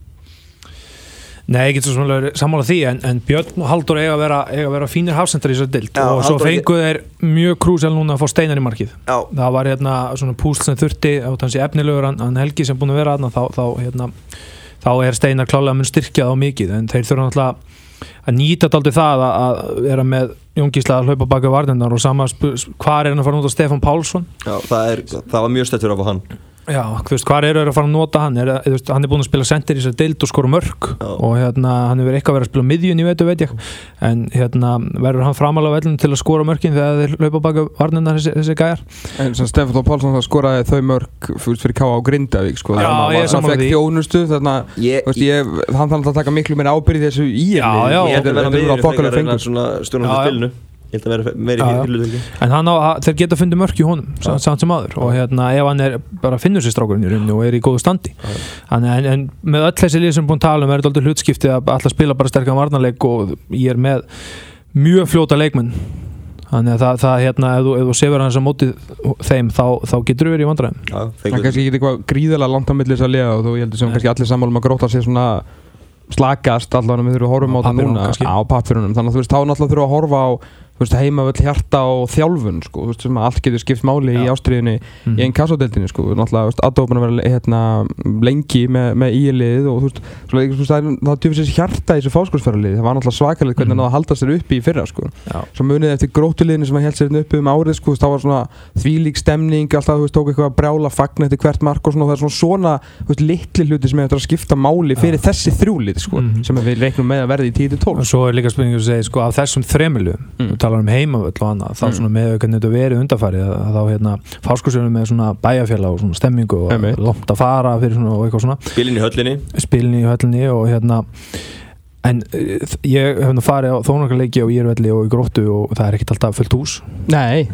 Nei, 1.48 1.70
ég 1.70 1.78
get 1.78 1.86
svo 1.86 1.94
svona 1.96 2.34
sammála 2.36 2.66
því 2.68 2.78
en, 2.90 2.98
en 3.08 3.20
Björn 3.24 3.62
og 3.62 3.70
Haldur 3.70 4.00
eiga 4.02 4.18
að 4.18 4.24
vera, 4.26 4.40
eiga 4.52 4.66
að 4.68 4.74
vera 4.74 4.90
fínir 4.92 5.16
hafsendar 5.16 5.54
í 5.54 5.56
þessari 5.56 5.72
dild 5.78 5.94
Já, 5.94 6.04
og 6.04 6.26
svo 6.26 6.34
Halldór 6.36 6.50
fengu 6.50 6.80
þeir 6.82 7.00
mjög 7.24 7.60
krúsel 7.64 7.92
núna 7.96 8.18
að 8.18 8.24
fá 8.24 8.32
steinar 8.34 8.60
í 8.60 8.64
markið. 8.66 8.92
Já, 9.08 9.16
það 9.32 9.54
var 9.56 9.70
hérna 9.72 9.94
svona 10.20 10.36
púsl 10.42 10.66
sem 10.68 10.80
þurfti 10.82 11.14
þannig 11.24 11.64
efnilegur 11.64 12.08
hann, 12.10 12.20
hann 12.20 12.42
Helgi 12.42 12.68
sem 12.68 12.80
búin 12.82 12.92
að 12.92 13.00
vera 13.00 13.14
þarna 13.16 13.32
þá, 13.32 13.40
þá, 13.56 13.64
hérna, 13.86 14.10
þá 14.84 14.92
er 15.08 15.20
steinar 15.22 15.48
klálega 15.48 15.80
mun 15.80 15.88
styrkja 15.88 16.28
þá 16.28 16.36
mikið. 16.44 16.76
En 16.82 16.92
þeir 16.92 17.08
þurfa 17.08 17.30
náttúrulega 17.30 17.78
að 18.28 18.38
nýta 18.42 18.72
daldi 18.74 18.94
það 18.98 19.24
að, 19.30 19.40
að 19.46 19.82
vera 19.88 20.06
með 20.12 20.36
Jóngísla 20.58 21.00
að 21.00 21.12
hlaupa 21.14 21.30
baka 21.32 21.54
varnendar 21.54 21.96
og 21.96 22.04
sama 22.04 22.28
hvað 22.28 23.00
er 23.00 23.12
hann 23.14 23.24
að 23.24 23.28
fara 23.30 23.38
að 23.38 23.40
nota 23.40 23.54
Stefán 23.54 23.82
Pálsson? 23.84 24.28
Já 24.44 24.56
það, 24.68 24.92
er, 24.92 25.04
það 25.16 25.46
var 25.46 25.54
mjög 25.56 25.70
stættur 25.70 25.96
af 25.96 26.06
hann 26.10 26.22
Já, 26.68 26.84
þú 27.08 27.14
veist, 27.14 27.26
hvað 27.28 27.46
eru 27.48 27.62
að 27.64 27.76
fara 27.78 27.88
að 27.88 27.94
nota 27.94 28.22
hann? 28.26 28.38
Er, 28.42 28.50
veist, 28.66 28.90
hann 28.92 29.06
er 29.06 29.12
búin 29.12 29.22
að 29.24 29.30
spila 29.30 29.46
sendir 29.48 29.78
í 29.78 29.80
þessari 29.80 30.00
deild 30.02 30.26
og 30.26 30.32
skora 30.32 30.50
mörg 30.52 30.90
Já. 30.90 31.08
og 31.08 31.36
hérna, 31.40 31.76
hann 31.94 32.02
hefur 32.04 32.18
eitthvað 32.18 32.38
verið 32.38 32.48
að 32.48 32.52
spila 32.52 32.68
miðjun 32.68 33.00
í 33.00 33.06
veitu, 33.08 33.28
veit 33.30 33.44
ég. 33.46 33.54
En 34.04 34.26
hérna, 34.34 34.74
verður 35.06 35.24
hann 35.30 35.38
framalega 35.38 35.78
vellum 35.78 35.96
til 36.02 36.12
að 36.12 36.20
skora 36.20 36.48
mörkin 36.48 36.76
þegar 36.76 37.00
þeir 37.00 37.16
hlaupa 37.22 37.44
baka 37.48 37.66
varnina 37.80 38.18
þessi, 38.18 38.36
þessi 38.36 38.58
gæjar? 38.60 38.84
En 39.24 39.40
sem 39.40 39.48
Stefán 39.48 39.78
Þór 39.78 39.88
Pálsson 39.88 40.18
það 40.18 40.28
skoraði 40.28 40.68
þau 40.68 40.84
mörg 40.92 41.32
fyrir 41.48 41.78
K.A. 41.80 41.98
Grindavík 42.12 42.60
sko. 42.60 42.76
Þannig 42.76 43.00
að 43.00 43.20
er 43.22 43.32
sammála 43.32 43.56
fekk 43.56 43.72
þjónustu 43.72 44.26
þannig 44.36 44.54
að 44.60 45.76
hann 45.80 45.96
þarf 45.96 46.12
að 46.12 46.20
taka 46.20 46.36
miklu 46.36 46.60
meira 46.60 46.76
ábyrði 46.76 47.08
þessu 47.08 47.32
í 47.32 47.50
að 47.64 47.84
vera 47.88 48.08
þetta 48.12 48.36
er 48.36 48.44
en 48.44 49.08
að 49.08 49.22
fengur 49.22 50.52
Ég 50.88 51.02
held 51.02 51.08
að 51.08 51.14
vera 51.18 51.32
meiri 51.36 51.66
hýrlutöki 51.68 52.20
en 52.46 52.54
hann 52.56 52.70
á, 52.72 52.74
að- 52.80 53.00
þeir 53.04 53.16
geta 53.20 53.36
fundið 53.36 53.60
mörk 53.60 53.80
í 53.82 53.86
honum 53.88 54.06
samt, 54.24 54.40
samt 54.46 54.62
sem 54.64 54.72
aður 54.72 54.94
og 55.04 55.10
hérna, 55.12 55.50
ef 55.58 55.68
hann 55.68 55.82
er 55.84 55.98
bara 56.24 56.38
finnur 56.40 56.64
sér 56.64 56.72
strákurinn 56.72 57.28
og 57.34 57.42
er 57.44 57.58
í 57.58 57.60
góðu 57.60 57.82
standi. 57.84 58.14
Þannig, 58.70 58.94
en, 58.96 59.06
en 59.12 59.26
með 59.44 59.68
öll 59.68 59.76
þessi 59.84 60.00
lið 60.00 60.14
sem 60.16 60.24
við 60.24 60.32
búin 60.32 60.40
að 60.40 60.46
tala 60.48 60.64
um 60.66 60.72
er 60.72 60.80
þetta 60.80 60.92
aldrei 60.94 61.10
hlutskipti 61.10 61.52
að 61.52 61.72
alltaf 61.76 61.92
spila 61.92 62.16
bara 62.16 62.32
sterkan 62.32 62.56
varnarleik 62.62 63.04
og 63.10 63.36
ég 63.52 63.76
er 63.76 63.82
með 63.84 64.08
mjög 64.78 65.12
fljóta 65.12 65.36
leikmenn. 65.40 65.74
Þannig 66.48 66.78
að 66.78 66.80
það, 66.86 67.00
það 67.04 67.22
hérna, 67.26 67.48
ef 67.60 67.66
þú, 67.68 67.72
ef 67.76 67.88
þú 67.92 67.94
sefur 68.00 68.22
hans 68.24 68.38
á 68.40 68.42
móti 68.48 68.68
þeim 69.28 69.48
þá, 69.52 69.64
þá 69.84 69.96
getur 70.08 70.30
þú 70.30 70.36
verið 70.38 70.46
í 70.46 70.52
vandræðum. 70.54 70.78
Það 70.88 71.10
fengur 71.26 71.44
kannski 71.44 71.64
ekki 71.66 71.74
eitthvað 71.76 71.98
gríðilega 72.08 72.52
langt 72.56 72.72
á 72.72 72.76
milli 72.80 72.96
þess 72.96 73.04
að 73.04 73.12
liða 73.18 73.34
og 73.36 73.42
þú 73.44 73.56
ég 73.60 73.66
heldur 73.68 73.82
sem 73.84 73.92
kannski 73.92 74.12
allir 74.14 74.30
sammálum 74.32 74.60
að 74.62 74.68
gróta 74.70 74.88
sér 74.94 75.04
svona 75.04 75.26
slakast 76.16 76.72
allavega 76.78 77.04
við 77.10 77.18
þurfum 77.18 77.28
að 77.28 77.34
horfa 77.36 77.52
Á 77.52 77.60
á 77.60 77.68
það 77.68 77.82
núna 77.84 78.06
á 78.24 78.38
pappirunum 78.48 78.94
þannig 78.96 79.12
að 79.12 79.16
þú 79.18 79.22
veist 79.24 79.34
þá 79.34 79.40
náttúrulega 79.50 79.72
þurfum 79.74 79.84
að 79.84 79.94
horfa 79.98 80.22
á 80.24 80.30
veist, 80.80 80.94
heimavöll 80.94 81.42
hjarta 81.42 81.82
og 81.90 82.10
þjálfun 82.14 82.62
sko, 82.66 82.86
veist, 82.92 83.02
sem 83.06 83.18
allt 83.18 83.42
getur 83.42 83.60
skipt 83.64 83.84
máli 83.88 84.14
í 84.16 84.26
Já. 84.28 84.34
ástriðinni 84.36 84.76
í 85.18 85.22
einn 85.26 85.34
kassadeldinni 85.34 85.90
sko, 85.92 86.06
náttúrulega, 86.18 86.54
aðdópan 86.68 87.00
að 87.02 87.06
vera 87.08 87.30
hérna, 87.34 87.62
lengi 88.22 88.68
með, 88.72 88.90
með 89.02 89.18
ílið 89.18 89.70
og 89.72 89.80
þú 89.82 89.90
veist, 89.90 90.02
það 90.68 91.18
djúfis 91.22 91.42
þessi 91.42 91.56
hjarta 91.58 91.98
í 91.98 92.02
þessu 92.02 92.14
fáskólsfæralið, 92.14 92.76
það 92.78 92.86
var 92.88 92.98
náttúrulega 92.98 93.18
svakalegt 93.18 93.58
hvernig 93.58 93.74
það 93.74 93.80
náði 93.82 93.88
að 93.90 93.96
halda 93.98 94.18
sér 94.20 94.34
uppi 94.38 94.58
í 94.58 94.64
fyrra 94.66 94.86
sko 94.90 95.10
svo 95.58 95.66
munið 95.68 95.94
eftir 95.96 96.12
grótuliðinu 96.18 96.68
sem 96.70 96.80
held 96.84 96.98
sér 96.98 97.08
hérna 97.10 97.24
uppi 97.26 97.40
um 97.42 97.50
árið 97.52 97.78
sko, 97.80 97.96
það 97.98 98.14
var 98.14 98.24
svona 98.24 98.42
þvílík 98.78 99.18
stemning 99.22 99.74
alltaf, 99.78 99.98
þú 99.98 100.06
veist, 100.08 100.16
tók 100.18 100.32
eitthvað 100.32 100.50
að 100.52 100.58
brjála 100.62 100.92
fagna 100.94 101.28
eftir 101.28 101.42
hvert 101.44 101.66
mark 101.66 101.88
og 101.88 101.96
svona, 101.96 102.08
það 102.10 102.16
er 102.18 102.22
svona 102.24 102.38
svona 102.38 102.74
litli 103.28 103.66
hluti 103.68 103.90
sem 103.92 104.00
hefur 104.04 104.20
að 104.20 104.26
skipta 104.28 104.58
máli 104.60 104.98
fyrir 105.00 105.22
þessi 105.24 105.54
þrjúlið 105.58 106.00
sko, 106.04 106.22
Mhm. 106.22 106.44
sem 106.46 106.56
við 106.58 106.80
reiknum 106.84 107.08
með 107.08 107.24
að 107.24 107.32
verði 107.34 107.48
í 107.52 107.56
10-12 107.58 107.98
og 108.04 108.06
svo 108.06 108.28
er 108.28 108.34
líka 108.38 108.52
spurningu 108.52 108.78
að 108.80 108.88
segja 108.88 109.04
sko, 109.08 109.20
af 109.22 109.36
þessum 109.38 109.64
þremilu, 109.64 110.16
Mm. 110.38 110.50
við 110.52 110.58
talar 110.68 110.84
um 110.86 110.92
heimavöll 110.94 111.34
og 111.42 111.48
annað, 111.50 111.74
þá 111.80 111.86
Mm. 111.88 111.98
svona 111.98 112.14
með 112.20 112.32
hvernig 112.38 112.60
þetta 112.62 112.72
verið 112.78 113.02
undarfærið, 113.06 113.44
að, 113.48 113.60
að 113.66 113.76
þá 113.78 113.84
hérna 113.96 114.16
fáskursjónum 114.52 114.96
með 115.00 115.06
svona 115.14 115.34
bæjarfjalla 115.48 115.92
og 115.96 116.00
svona 116.04 116.20
stemmingu 116.22 116.60
og 116.68 116.74
Einmitt. 116.78 117.00
langt 117.10 117.32
að 117.32 117.40
fara 117.42 117.76
fyrir 117.82 117.96
svona 117.98 118.16
og 118.18 118.26
eitthvað 118.28 118.44
svona 118.46 118.58
Spilin 118.72 118.98
í 119.00 119.06
höllinni 119.08 119.38
spilin 119.64 119.96
í 120.02 120.04
höllinni 120.06 120.44
og 120.52 120.68
hérna 120.68 121.02
en 122.08 122.22
eh, 122.32 122.62
ég 122.88 123.18
hef 123.24 123.34
nú 123.36 123.42
farið 123.44 123.74
á 123.76 123.80
þónarleiki 123.84 124.44
og 124.46 124.52
ég 124.54 124.62
er 124.64 124.70
velli 124.70 124.92
og 124.96 125.08
í 125.08 125.12
gróttu 125.12 125.44
og 125.52 125.74
það 125.76 125.88
er 125.90 125.98
ekkert 125.98 126.14
alltaf 126.16 126.38
fullt 126.40 126.54
hús 126.56 126.78
Nei 127.12 127.48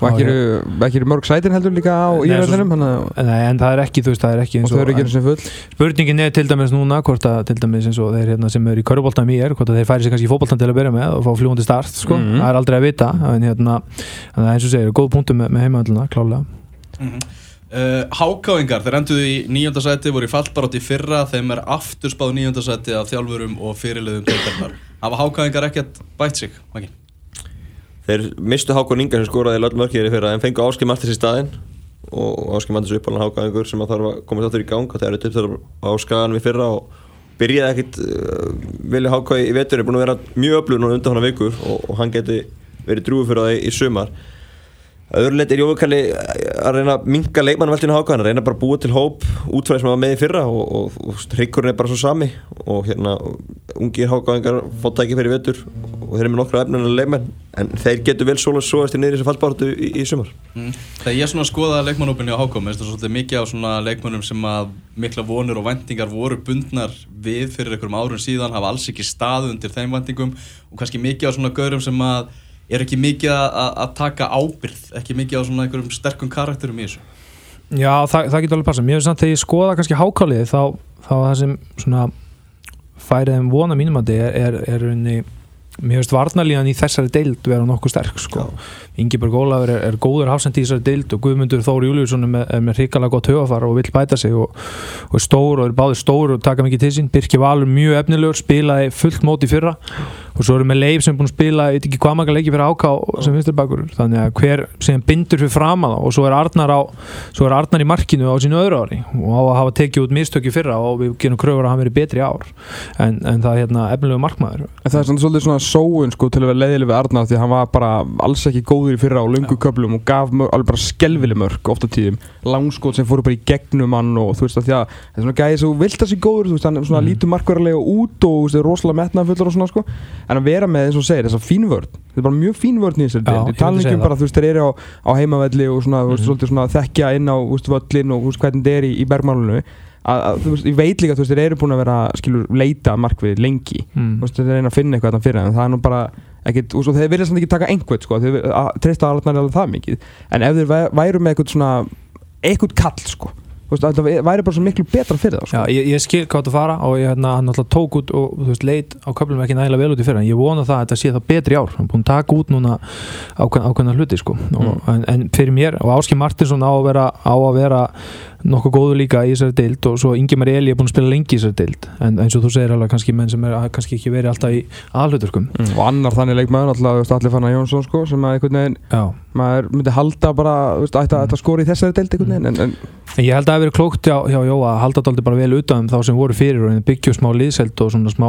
og 0.00 0.06
ekki 0.10 0.24
eru, 0.26 0.90
eru 1.00 1.08
mörg 1.12 1.26
sætin 1.28 1.54
heldur 1.56 1.74
líka 1.76 1.92
á 1.96 2.10
Nei, 2.20 3.40
en 3.50 3.58
það 3.60 3.72
er 3.72 3.82
ekki, 3.84 4.02
þú 4.04 4.12
veist, 4.12 4.22
það 4.24 4.34
er 4.36 4.42
ekki 4.44 4.58
og 4.58 4.64
eins 4.66 4.72
þau 4.74 4.80
eru 4.82 4.94
ekki 4.94 5.04
eins 5.06 5.16
og 5.16 5.26
full. 5.28 5.50
Spurningin 5.76 6.20
er 6.26 6.34
til 6.36 6.46
dæmis 6.50 6.74
núna 6.74 7.00
hvort 7.06 7.26
að 7.30 7.40
til 7.50 7.56
dæmis 7.62 7.88
eins 7.90 7.98
og 8.02 8.12
þeir 8.16 8.34
hérna, 8.34 8.50
sem 8.52 8.66
eru 8.72 8.84
í 8.84 8.86
köruboltan 8.86 9.32
í 9.32 9.40
er 9.42 9.54
hvort 9.56 9.72
að 9.72 9.80
þeir 9.80 9.88
færi 9.90 10.06
sig 10.06 10.12
kannski 10.14 10.28
í 10.28 10.32
fótboltan 10.32 10.60
til 10.60 10.68
að 10.70 10.78
byrja 10.80 10.94
með 10.96 11.16
og 11.16 11.24
fá 11.26 11.32
fljúandi 11.40 11.64
start, 11.66 11.90
sko, 11.92 12.16
Mhm. 12.20 12.40
það 12.40 12.48
er 12.50 12.60
aldrei 12.60 12.76
að 12.78 12.86
vita 12.86 13.08
en 13.34 13.42
hérna, 13.42 13.80
en 13.82 14.38
það 14.42 14.46
er 14.46 14.54
eins 14.54 14.64
og 14.68 14.70
segir, 14.76 14.92
góð 14.92 15.10
punktum 15.16 15.36
með, 15.42 15.48
með 15.50 15.66
heimavölluna, 15.66 16.08
klálega 16.08 16.44
Uh, 17.66 18.06
Hákáingar, 18.14 18.78
þeir 18.84 18.94
enduðu 19.00 19.22
í 19.26 19.32
nýjönda 19.50 19.82
sæti, 19.82 20.12
voru 20.14 20.28
í 20.28 20.30
fallbarátt 20.30 20.76
í 20.78 20.80
fyrra, 20.80 21.24
þeim 21.26 21.50
er 21.50 21.64
aftur 21.74 22.12
spáð 22.12 22.36
nýjönda 22.36 22.62
sæti 22.62 22.94
af 22.94 23.08
þjálfurum 23.10 23.56
og 23.58 23.74
fyrirliðum 23.76 24.22
deildarinnar. 24.24 24.76
Hafa 25.02 25.18
Hákáingar 25.18 25.66
ekkert 25.66 25.98
bætt 26.16 26.38
sig, 26.38 26.54
Maggi? 26.72 26.88
Þeir 28.06 28.28
mistu 28.38 28.74
Hákon 28.76 29.02
Inga 29.02 29.18
sem 29.18 29.26
skoraði 29.26 29.62
löll 29.62 29.78
mörkir 29.78 30.06
í 30.06 30.12
fyrra 30.12 30.34
en 30.34 30.42
fengu 30.42 30.62
Áskei 30.62 30.86
Martins 30.86 31.14
í 31.14 31.18
staðinn. 31.18 31.50
Og 32.12 32.54
Áskei 32.54 32.76
Martins 32.76 32.94
uppálan 32.94 33.24
Hákaðingur 33.24 33.66
sem 33.66 33.82
að 33.82 33.92
þarf 33.94 34.10
að 34.10 34.20
komast 34.30 34.50
áttur 34.50 34.62
í 34.62 34.68
gang 34.70 34.86
og 34.86 35.02
það 35.02 35.08
eru 35.08 35.42
upp 35.42 35.82
á 35.82 35.90
skagan 36.04 36.36
við 36.36 36.46
fyrra 36.46 36.68
og 36.76 37.02
byrjaði 37.40 37.74
ekkit 37.74 37.98
uh, 38.04 38.52
vilja 38.94 39.12
Háka 39.12 39.40
í 39.42 39.50
vetur 39.56 39.82
er 39.82 39.88
búin 39.88 39.98
að 39.98 40.06
vera 40.06 40.16
mjög 40.38 40.62
öflug 40.62 40.80
núna 40.80 40.96
undan 40.96 41.16
hana 41.16 41.26
vikur 41.26 41.58
og, 41.66 41.82
og 41.90 41.98
hann 41.98 42.14
geti 42.14 42.44
verið 42.86 43.08
drúið 43.08 43.30
fyrir 43.32 43.42
það 43.42 43.58
í 43.58 43.74
sumar 43.74 44.14
Öðrulegt 45.14 45.52
er 45.54 45.60
Jóvikalli 45.62 46.00
að 46.10 46.78
reyna 46.80 46.96
að 46.96 47.04
minka 47.14 47.42
leikmannveltinu 47.44 47.94
Háka 47.94 48.16
hann 48.16 48.24
reyna 48.26 48.42
bara 48.42 48.56
að 48.56 48.62
búa 48.64 48.78
til 48.82 48.90
hóp 48.90 49.22
útfæði 49.54 49.84
sem 49.84 49.90
var 49.92 50.00
með 50.02 50.14
í 50.16 50.18
fyrra 50.18 50.42
og, 50.50 50.64
og, 50.66 50.96
og 51.06 51.20
hryggur 51.36 51.68
er 51.70 51.76
bara 51.78 51.92
svo 51.92 51.98
sami 52.00 52.26
og 52.66 52.88
hérna 52.88 53.14
ungir 53.78 54.10
Hákaðingar 54.10 54.64
fótt 54.82 54.98
tæki 54.98 55.14
fyrir 55.14 55.36
vetur 55.36 55.60
og 56.00 56.16
þeir 56.16 56.24
eru 56.24 56.32
með 56.32 56.40
nokkra 56.40 56.64
efnilega 56.64 56.96
leikmenn 56.98 57.28
en 57.56 57.70
þeir 57.84 58.02
getur 58.08 58.28
vel 58.32 58.36
svona 58.42 58.64
svo 58.64 58.82
eftir 58.82 58.98
í 58.98 59.12
þessu 59.14 59.28
fallbáratu 59.28 59.70
í, 59.70 59.92
í 60.02 60.08
sumar 60.08 60.34
Mm. 60.56 60.70
Þegar 61.02 61.12
ég 61.12 61.28
svona 61.28 61.44
skoðaði 61.44 61.90
leikmannópinni 61.90 62.32
á 62.32 62.40
Hákom 62.40 62.64
er 62.64 62.72
þetta 62.72 62.86
svolítið 62.88 63.10
mikið 63.12 63.42
á 63.44 63.50
svona 63.50 63.72
leikmannum 63.84 64.22
sem 64.24 64.46
að 64.48 64.70
mikla 64.96 65.24
vonur 65.28 65.58
og 65.60 65.66
væntingar 65.66 66.08
voru 66.08 66.38
bundnar 66.40 66.94
við 67.12 67.50
fyrir 67.52 67.74
einhverjum 67.76 67.98
árum 67.98 68.22
síðan 68.22 68.56
hafa 68.56 68.70
alls 68.72 68.86
ekki 68.88 69.04
staðu 69.04 69.50
undir 69.52 69.74
þeim 69.74 69.92
væntingum 69.92 70.32
og 70.32 70.80
kannski 70.80 71.02
mikið 71.02 71.28
á 71.28 71.36
svona 71.36 71.52
gaurum 71.52 71.84
sem 71.84 72.00
að 72.00 72.32
er 72.68 72.82
ekki 72.82 72.98
mikið 72.98 73.32
að, 73.32 73.92
taka 73.98 74.28
ábyrð 74.32 74.92
ekki 74.98 75.16
mikið 75.18 75.38
á 75.38 75.42
svona 75.46 75.66
einhverjum 75.66 75.94
sterkum 75.94 76.30
karakterum 76.32 76.80
í 76.80 76.88
þessu? 76.88 77.02
Já, 77.70 78.06
það, 78.06 78.28
það 78.30 78.42
getur 78.44 78.56
alveg 78.56 78.68
passað. 78.68 78.86
Mér 78.86 78.98
finnst 78.98 79.08
samt 79.10 79.22
þegar 79.22 79.34
ég 79.34 79.42
skoða 79.42 79.76
kannski 79.78 79.98
hákálið 79.98 80.44
þá, 80.50 80.60
þá 81.06 81.14
það 81.14 81.34
sem 81.40 81.54
svona 81.82 82.04
færið 83.06 83.40
um 83.40 83.48
vona 83.52 83.78
mínum 83.78 83.98
að 84.00 84.12
er, 84.16 84.38
er, 84.40 84.58
er 84.70 84.86
unni 84.90 85.16
Mér 85.82 86.00
finnst 86.00 86.14
varnalíðan 86.14 86.70
í 86.70 86.74
þessari 86.76 87.10
deild 87.12 87.44
vera 87.44 87.66
nokkuð 87.68 87.92
sterk 87.92 88.20
sko. 88.22 88.46
Ingeborg 88.96 89.34
Ólafur 89.36 89.74
er, 89.74 89.82
er 89.90 89.98
góður 90.00 90.30
hafsend 90.32 90.56
í 90.56 90.64
þessari 90.64 90.84
deild 90.86 91.12
og 91.12 91.20
Guðmundur 91.26 91.64
Þóri 91.66 91.90
Júliusson 91.90 92.24
er 92.24 92.32
með, 92.32 92.44
er 92.56 92.62
með 92.64 92.80
hrikalega 92.80 93.12
gott 93.12 93.28
höfafar 93.28 93.66
og 93.68 93.76
vill 93.76 93.90
bæta 93.92 94.16
sig 94.16 94.32
og, 94.32 94.56
og 95.10 95.18
er 95.18 95.24
stór 95.26 95.60
og 95.60 95.68
er 95.68 95.74
báðir 95.76 96.00
stór 96.00 96.36
og 96.36 96.44
taka 96.46 96.64
mikið 96.64 96.86
til 96.86 96.92
sín. 96.96 97.10
Birki 97.12 97.40
Valur 97.42 97.68
mjög 97.68 98.00
efnilegur, 98.00 98.40
spilaði 98.40 98.88
fullt 98.96 99.26
móti 99.26 99.50
fyrra 99.50 99.76
og 100.36 100.44
svo 100.44 100.56
erum 100.58 100.72
við 100.72 100.80
Leif 100.82 101.04
sem 101.04 101.14
er 101.14 101.18
búin 101.18 101.28
að 101.28 101.32
spila 101.32 101.66
ég 101.70 101.78
veit 101.78 101.86
ekki 101.88 102.00
hvað 102.02 102.16
maður 102.18 102.36
leiki 102.36 102.52
fyrir 102.52 102.68
áká 102.68 102.90
sem 103.24 103.36
finnst 103.36 103.48
þér 103.48 103.56
bakur 103.56 103.84
þannig 103.96 104.20
að 104.20 104.32
hver 104.40 104.62
sem 104.84 105.04
bindur 105.08 105.40
fyrir 105.40 105.52
fram 105.54 105.86
að 105.86 105.94
það 105.94 106.08
og 106.08 106.14
svo 106.16 106.26
er 106.28 106.36
Arnar 106.36 106.72
á 106.76 106.80
svo 107.36 107.46
er 107.48 107.54
Arnar 107.56 107.84
í 107.84 107.88
markinu 107.88 108.28
á 108.28 108.36
sínu 108.42 108.58
öðru 108.60 108.80
ári 108.82 108.98
og 109.16 109.30
á 109.32 109.40
að 109.40 109.56
hafa 109.60 109.74
tekið 109.80 110.04
út 110.04 110.14
mistöki 110.18 110.52
fyrra 110.52 110.76
og 110.82 111.00
við 111.00 111.14
gerum 111.22 111.40
kröfur 111.40 111.64
að 111.64 111.72
hann 111.72 111.82
verið 111.84 111.96
betri 111.96 112.24
ár 112.24 112.44
en, 113.00 113.20
en 113.24 113.40
það 113.44 113.50
er 113.52 113.62
hérna 113.64 113.86
efnilegu 113.94 114.22
markmaður. 114.26 114.66
En 114.84 114.92
það 114.92 115.00
er 115.00 115.22
svolítið 115.24 115.46
svona 115.46 115.65
sóun 115.66 116.12
sko 116.14 116.28
til 116.30 116.40
að 116.42 116.50
vera 116.52 116.60
leiðileg 116.62 116.88
við 116.90 116.96
Arnar 116.96 117.26
því 117.26 117.38
hann 117.42 117.50
var 117.52 117.66
bara 117.74 117.90
alls 118.26 118.44
ekki 118.48 118.62
góður 118.66 118.94
í 118.94 119.00
fyrra 119.02 119.22
á 119.22 119.26
lungu 119.26 119.56
köflum 119.60 119.96
og 119.98 120.04
gaf 120.08 120.30
mörg, 120.30 120.50
alveg 120.54 120.66
bara 120.70 120.82
skelvileg 120.82 121.38
mörg 121.42 121.70
ofta 121.74 121.88
tíðum, 121.90 122.16
langskot 122.46 122.96
sem 122.96 123.06
fóru 123.08 123.22
bara 123.26 123.34
í 123.36 123.40
gegnum 123.46 123.92
hann 123.98 124.12
og 124.22 124.34
þú 124.38 124.46
veist 124.46 124.60
að 124.62 124.66
því 124.68 124.74
að 124.78 124.84
það 124.86 125.16
er 125.16 125.22
svona 125.26 125.36
gæði 125.42 125.60
þú 125.62 125.70
vilt 125.82 126.02
að 126.06 126.10
sé 126.12 126.16
góður, 126.26 126.46
þú 126.46 126.56
veist 126.56 126.64
hann 126.70 126.80
svona 126.84 127.02
Mm. 127.02 127.08
lítur 127.10 127.28
markverðarlega 127.34 127.80
út 127.96 128.24
og 128.24 128.36
þú 128.36 128.42
veist 128.46 128.56
er 128.56 128.66
rosalega 128.66 129.00
metnaðfullur 129.02 129.46
og 129.46 129.52
svona 129.56 129.68
sko. 129.68 129.84
En 130.30 130.36
að 130.40 130.44
vera 130.46 130.66
með 130.66 130.86
eins 130.86 130.96
og 130.96 131.04
segir 131.04 131.24
þess 131.26 131.36
að 131.36 131.46
fínvörn 131.50 131.90
þetta 131.90 132.18
er 132.18 132.22
bara 132.22 132.40
mjög 132.40 132.56
fínvörn 132.56 132.96
í 132.96 133.06
þessari 133.06 133.24
Já, 133.24 133.30
deild 133.32 133.46
ég 133.46 133.52
ég 133.52 133.58
tala 133.58 133.70
myndi 133.70 133.82
ekki 133.82 133.90
segja 133.90 133.96
um 133.96 134.06
bara 134.06 134.16
þú 134.16 134.24
veist 134.26 134.36
þeir 134.40 134.48
eru 134.50 134.62
á, 134.66 134.70
á 135.04 135.10
heimavelli 135.18 135.66
og 135.68 135.82
svona, 135.84 136.00
veist, 136.08 136.22
Mhm. 136.22 136.26
svolítið 136.26 136.48
svona 136.48 136.66
þú 140.06 140.12
þú 140.12 140.14
að, 140.14 140.24
að 140.26 140.42
þú 140.44 140.54
veist, 140.54 140.66
ég 140.70 140.78
veit 140.78 141.02
líka 141.02 141.16
þú 141.16 141.24
veist 141.24 141.32
þeir 141.32 141.42
eru 141.44 141.58
búin 141.60 141.74
að 141.74 141.82
vera 141.82 141.96
skilur 142.20 142.46
leita 142.62 142.94
að 142.94 143.02
markvið 143.04 143.42
lengi 143.42 143.80
mm. 143.86 144.12
þú 144.16 144.26
veist, 144.26 144.38
þeir 144.40 144.52
reyna 144.54 144.72
að 144.72 144.76
finna 144.76 144.96
eitthvað 144.96 145.12
þarna 145.12 145.26
fyrir 145.26 145.40
en 145.42 145.56
það 145.56 145.64
er 145.64 145.72
nú 145.72 145.80
bara 145.82 146.02
ekkit, 146.46 146.76
og 146.78 146.92
þeir 146.94 147.10
vilja 147.10 147.26
samt 147.26 147.40
ekki 147.40 147.52
taka 147.56 147.70
einhvern 147.72 148.04
sko, 148.06 148.20
þeir 148.22 148.38
treysta 148.84 149.10
alveg 149.10 149.32
alveg 149.32 149.56
það 149.56 149.72
mikið 149.74 150.06
en 150.30 150.46
ef 150.46 150.60
þeir 150.60 150.70
væ- 150.70 150.92
væru 151.00 151.22
með 151.22 151.34
eitthvað 151.34 151.52
svona 151.56 151.72
eitthvað 152.46 152.78
kall 152.78 153.10
sko 153.10 153.34
þú 153.66 153.74
veist, 153.74 153.84
að 153.86 153.96
það 153.98 154.26
væri 154.26 154.44
bara 154.46 154.54
svo 154.54 154.62
miklu 154.62 154.84
betra 154.86 155.16
fyrir 155.18 155.40
það 155.40 155.48
sko. 155.50 155.58
Já, 155.58 155.74
ég, 155.74 155.88
ég 155.90 156.02
skil 156.02 156.20
hvað 156.22 156.42
þetta 156.44 156.52
fara 156.54 156.76
og 156.86 156.92
ég 157.00 157.10
hérna, 157.10 157.32
hann 157.40 157.50
alltaf 157.50 157.66
tók 157.74 157.96
út 157.98 158.12
og 158.14 158.36
þú 158.38 158.46
veist, 158.52 158.66
leit 158.66 158.94
á 159.02 159.10
köflum 159.10 159.42
ekki 159.42 159.56
nægilega 159.58 159.82
vel 159.82 159.96
út 159.96 160.02
í 160.02 160.06
fyrra 160.06 160.22
en 160.22 160.28
ég 160.28 160.38
vona 160.38 160.62
það 160.66 160.76
að 160.76 160.84
þetta 160.84 160.98
sé 161.00 161.12
það 161.16 161.26
betri 161.32 161.58
ár 161.58 161.72
hann 161.74 161.88
er 161.88 161.90
búin 161.90 162.04
að 162.04 162.12
taka 162.12 162.36
út 162.36 162.52
núna 162.54 162.76
ákveðna, 163.42 163.96
hluti 163.98 164.20
sko. 164.22 164.36
og, 164.38 164.70
en, 164.92 165.02
en 165.10 165.26
fyrir 165.34 165.56
mér 165.56 165.80
og 165.82 165.96
Áski 165.96 166.18
Martinsson 166.18 166.62
á 166.62 166.70
að 166.70 166.86
vera, 166.86 167.08
á 167.10 167.34
að 167.34 167.58
vera 167.58 167.82
nokkuð 168.44 168.74
góður 168.74 169.00
líka 169.00 169.22
í 169.26 169.32
þessari 169.32 169.56
deild 169.56 169.88
og 169.90 169.98
svo 170.02 170.14
Ingemar 170.18 170.50
Eli 170.52 170.72
er 170.72 170.78
búin 170.78 170.90
að 170.90 170.94
spila 170.94 171.12
lengi 171.12 171.36
í 171.36 171.38
þessari 171.38 171.58
deild 171.62 171.88
en 172.04 172.20
eins 172.24 172.36
og 172.36 172.44
þú 172.44 172.52
segir 172.56 172.74
alveg 172.74 172.92
kannski 172.92 173.14
menn 173.16 173.32
sem 173.32 173.46
er 173.48 173.56
kannski 173.74 173.98
ekki 173.98 174.12
verið 174.14 174.32
alltaf 174.32 174.56
í 174.56 174.62
aðhluturkum 174.92 175.48
mm. 175.52 175.72
og 175.76 175.82
annar 175.86 176.16
þannig 176.16 176.40
leikmaður 176.42 176.74
alltaf 176.74 177.16
allir 177.16 177.34
fannar 177.34 177.54
Jónsson 177.54 177.86
sko, 177.86 178.04
sem 178.10 178.26
að 178.26 178.36
einhvern 178.36 178.60
veginn 178.60 178.78
Já, 178.92 179.02
maður 179.40 179.72
myndi 179.72 179.96
halda 179.96 180.32
bara 180.36 180.56
veist, 180.82 180.98
að, 180.98 181.08
ætti 181.08 181.38
að 181.38 181.42
skora 181.42 181.64
í 181.64 181.70
þessari 181.70 181.96
deild 181.96 182.16
einhvern 182.16 182.36
veginn 182.36 182.52
en, 182.52 182.62
en 182.68 183.04
En 183.16 183.24
ég 183.24 183.32
held 183.32 183.46
að 183.46 183.48
það 183.48 183.54
hefur 183.54 183.64
verið 183.64 183.76
klókt 183.78 184.08
hjá, 184.10 184.16
hjá 184.28 184.40
Jóa 184.44 184.72
að 184.74 184.80
halda 184.82 185.02
þetta 185.06 185.22
bara 185.24 185.38
vel 185.38 185.56
utan 185.56 185.84
um 185.84 185.86
þá 185.88 185.96
sem 186.04 186.16
voru 186.18 186.34
fyrir 186.36 186.66
og 186.66 186.80
byggja 186.84 187.14
smá 187.16 187.30
liðselt 187.32 187.80
og 187.80 187.92
svona 187.94 188.12
smá, 188.12 188.26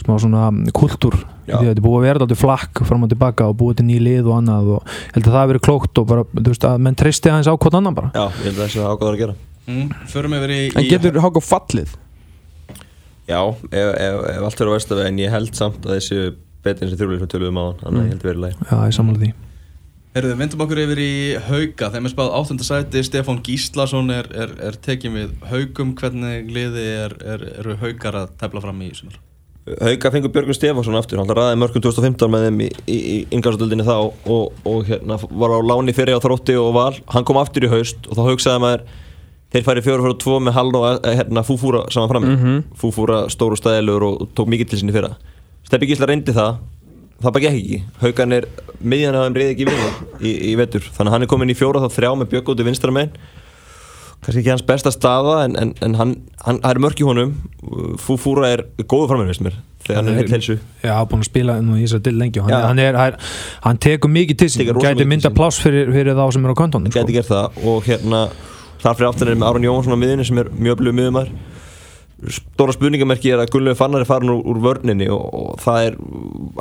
smá 0.00 0.14
svona 0.22 0.46
kultúr 0.76 1.18
Já. 1.18 1.18
því 1.20 1.24
að 1.26 1.39
þetta 1.50 1.76
er 1.76 1.84
búið 1.84 1.98
að 1.98 2.06
vera 2.06 2.24
alltaf 2.24 2.40
flakk 2.40 2.82
fram 2.88 3.06
og 3.06 3.12
tilbaka 3.12 3.48
og 3.50 3.56
búið 3.60 3.80
til 3.80 3.86
ný 3.88 3.98
lið 4.02 4.28
og 4.30 4.36
annað 4.38 4.70
og 4.76 4.84
ég 4.86 5.16
held 5.16 5.24
að 5.24 5.30
það 5.30 5.40
hefur 5.40 5.52
verið 5.52 5.64
klókt 5.66 6.00
og 6.02 6.06
bara, 6.10 6.26
þú 6.34 6.46
veist, 6.52 6.66
að 6.68 6.84
menn 6.86 6.98
treysti 7.00 7.32
aðeins 7.32 7.50
á 7.50 7.54
hvort 7.54 7.78
annan 7.80 7.96
bara. 7.96 8.12
Já, 8.14 8.24
ég 8.26 8.46
held 8.46 8.56
að 8.56 8.62
það 8.62 8.72
sé 8.74 8.86
ákvæður 8.86 9.18
að 9.18 9.22
gera. 9.24 9.36
Mm. 9.70 9.90
Förum 10.10 10.38
yfir 10.38 10.54
í, 10.54 10.60
en 10.74 10.88
getur 10.88 11.20
Háka 11.24 11.42
fallið? 11.44 11.92
Já, 13.30 13.40
ef, 13.70 13.90
ef, 13.94 14.24
ef 14.32 14.48
allt 14.48 14.64
er 14.64 14.72
á 14.72 14.74
vestu 14.74 14.98
en 15.04 15.20
ég 15.20 15.30
held 15.30 15.54
samt 15.54 15.84
að 15.86 15.98
þessi 15.98 16.18
betri 16.64 16.86
eins 16.86 16.96
og 16.96 17.00
sem 17.04 17.30
tölum 17.30 17.48
við 17.48 17.54
maður 17.56 17.78
þannig 17.84 18.00
að 18.00 18.08
ég 18.08 18.12
held 18.14 18.26
verið 18.26 18.44
leið 18.44 18.58
Já, 18.64 18.76
ég 18.80 18.96
sammála 18.96 19.22
því. 19.22 19.30
Herðu, 20.10 20.34
vindum 20.40 20.62
okkur 20.64 20.80
yfir 20.82 21.00
í 21.04 21.12
Hauka. 21.46 21.88
Þeim 21.94 22.08
er 22.08 22.12
spáð 22.16 22.32
áttundasæti, 22.34 23.02
Stefán 23.06 23.38
Gíslason 23.46 24.10
er, 24.10 24.26
er, 24.34 24.56
er 24.66 24.78
tekið 24.82 25.18
við 25.20 25.36
Haukum. 25.52 25.94
Hvernig 26.00 26.50
liði 26.50 26.86
er, 27.06 27.14
er, 27.22 27.44
eru 27.62 27.78
Haukar 27.78 28.24
að 28.24 28.32
tefla 28.40 28.64
fram 28.64 28.82
í 28.82 28.90
sumar 28.98 29.20
Hauka 29.80 30.10
fengur 30.14 30.32
Björgun 30.34 30.56
Stefánsson 30.56 30.96
aftur, 30.98 31.20
hann 31.20 31.30
ræði 31.36 31.58
mörgum 31.60 31.82
2015 31.84 32.30
með 32.32 32.46
þeim 32.46 32.60
í, 32.64 32.68
í, 32.90 32.96
í 32.96 33.16
ingarstöldinni 33.36 33.84
þá 33.86 33.94
og, 34.00 34.50
og 34.66 34.82
hérna 34.88 35.18
var 35.30 35.54
á 35.54 35.58
láni 35.70 35.94
fyrir 35.96 36.16
á 36.18 36.24
þrótti 36.24 36.56
og 36.60 36.72
val, 36.76 36.94
hann 37.14 37.26
kom 37.28 37.38
aftur 37.40 37.66
í 37.68 37.70
haust 37.72 38.08
og 38.10 38.18
þá 38.18 38.22
hugsaði 38.30 38.62
maður 38.64 38.84
þeir 39.50 39.66
færi 39.66 39.84
fjóru 39.86 40.04
fyrir 40.06 40.18
tvo 40.22 40.36
með 40.46 40.56
Hall 40.58 40.72
og 40.78 40.86
eh, 41.06 41.16
hérna, 41.20 41.42
Fúfúra 41.46 41.84
saman 41.90 42.10
frammi, 42.12 42.34
Mhm. 42.36 42.58
Fúfúra 42.78 43.22
stór 43.32 43.56
og 43.56 43.58
stæðilegur 43.60 44.06
og, 44.06 44.20
og 44.22 44.28
tók 44.38 44.50
mikið 44.52 44.70
til 44.70 44.78
sinni 44.82 44.94
fyrra. 44.94 45.14
Steppi 45.66 45.88
Gísla 45.90 46.06
reyndi 46.06 46.32
það, 46.36 46.60
það 47.22 47.34
bara 47.34 47.42
gekk 47.46 47.58
ekki. 47.58 47.80
Haukan 48.04 48.32
er, 48.38 48.46
miðjan 48.80 49.18
að 49.18 49.26
þeim 49.26 49.38
reyði 49.40 49.56
ekki 49.56 49.66
í, 50.22 50.34
í 50.52 50.54
vetur, 50.60 50.86
þannig 50.94 51.16
hann 51.16 51.26
er 51.26 51.30
komin 51.34 51.50
í 51.50 51.58
fjóra 51.58 51.82
þá 51.82 51.90
þrjá 51.98 52.12
með 52.22 52.30
Björg 52.32 52.52
út 52.54 52.62
í 52.62 52.66
vinstra 52.70 52.94
megin 52.94 53.12
kannski 54.20 54.42
ekki 54.42 54.52
hans 54.52 54.66
besta 54.68 54.92
staða 54.94 55.40
en, 55.46 55.56
en, 55.60 55.74
en 55.84 55.98
hann, 55.98 56.14
hann, 56.44 56.60
er 56.66 56.80
mörk 56.82 57.00
í 57.00 57.06
honum. 57.08 57.34
Fúfúra 58.00 58.50
er 58.52 58.66
góðu 58.84 59.10
frammeir 59.12 59.32
veist 59.32 59.44
mér 59.44 59.58
þegar 59.84 60.00
hann 60.00 60.10
er 60.12 60.18
heill 60.20 60.34
helsu 60.34 60.56
Já, 60.84 60.94
búin 61.08 61.24
að 61.24 61.28
spila 61.30 61.56
nú 61.64 61.76
í 61.78 61.84
þessari 61.84 62.06
til 62.06 62.16
lengi 62.20 62.44
hann, 62.44 62.54
hann, 62.68 62.80
er, 62.82 62.98
hann, 63.00 63.18
hann 63.64 63.80
tekur 63.80 64.12
mikið 64.12 64.42
til 64.42 64.70
rosa 64.74 64.92
gæti 64.92 65.06
mynda 65.08 65.32
pláss 65.34 65.60
fyrir, 65.62 65.90
fyrir 65.94 66.18
þá 66.18 66.24
sem 66.36 66.46
er 66.46 66.52
á 66.52 66.56
kontónum 66.60 66.94
gæti 66.94 67.16
gert 67.16 67.30
það 67.30 67.60
og 67.72 67.86
hérna 67.88 68.26
þar 68.82 68.98
fyrir 68.98 69.08
aftan 69.10 69.32
er 69.32 69.40
með 69.40 69.48
Aron 69.50 69.68
Jónsson 69.68 69.96
á 69.96 69.98
miðunni 70.00 70.28
sem 70.28 70.42
er 70.42 70.52
mjög 70.52 70.78
öflugum 70.78 71.00
miðumar 71.00 71.32
stóra 72.28 72.74
spurningamerki 72.74 73.30
er 73.32 73.40
að 73.40 73.50
Gunnlegu 73.54 73.78
Fannar 73.78 74.04
er 74.04 74.08
farin 74.08 74.32
úr, 74.34 74.42
úr 74.52 74.60
vörninni 74.60 75.08
og, 75.12 75.24
og 75.24 75.62
það 75.62 75.86
er 75.86 75.96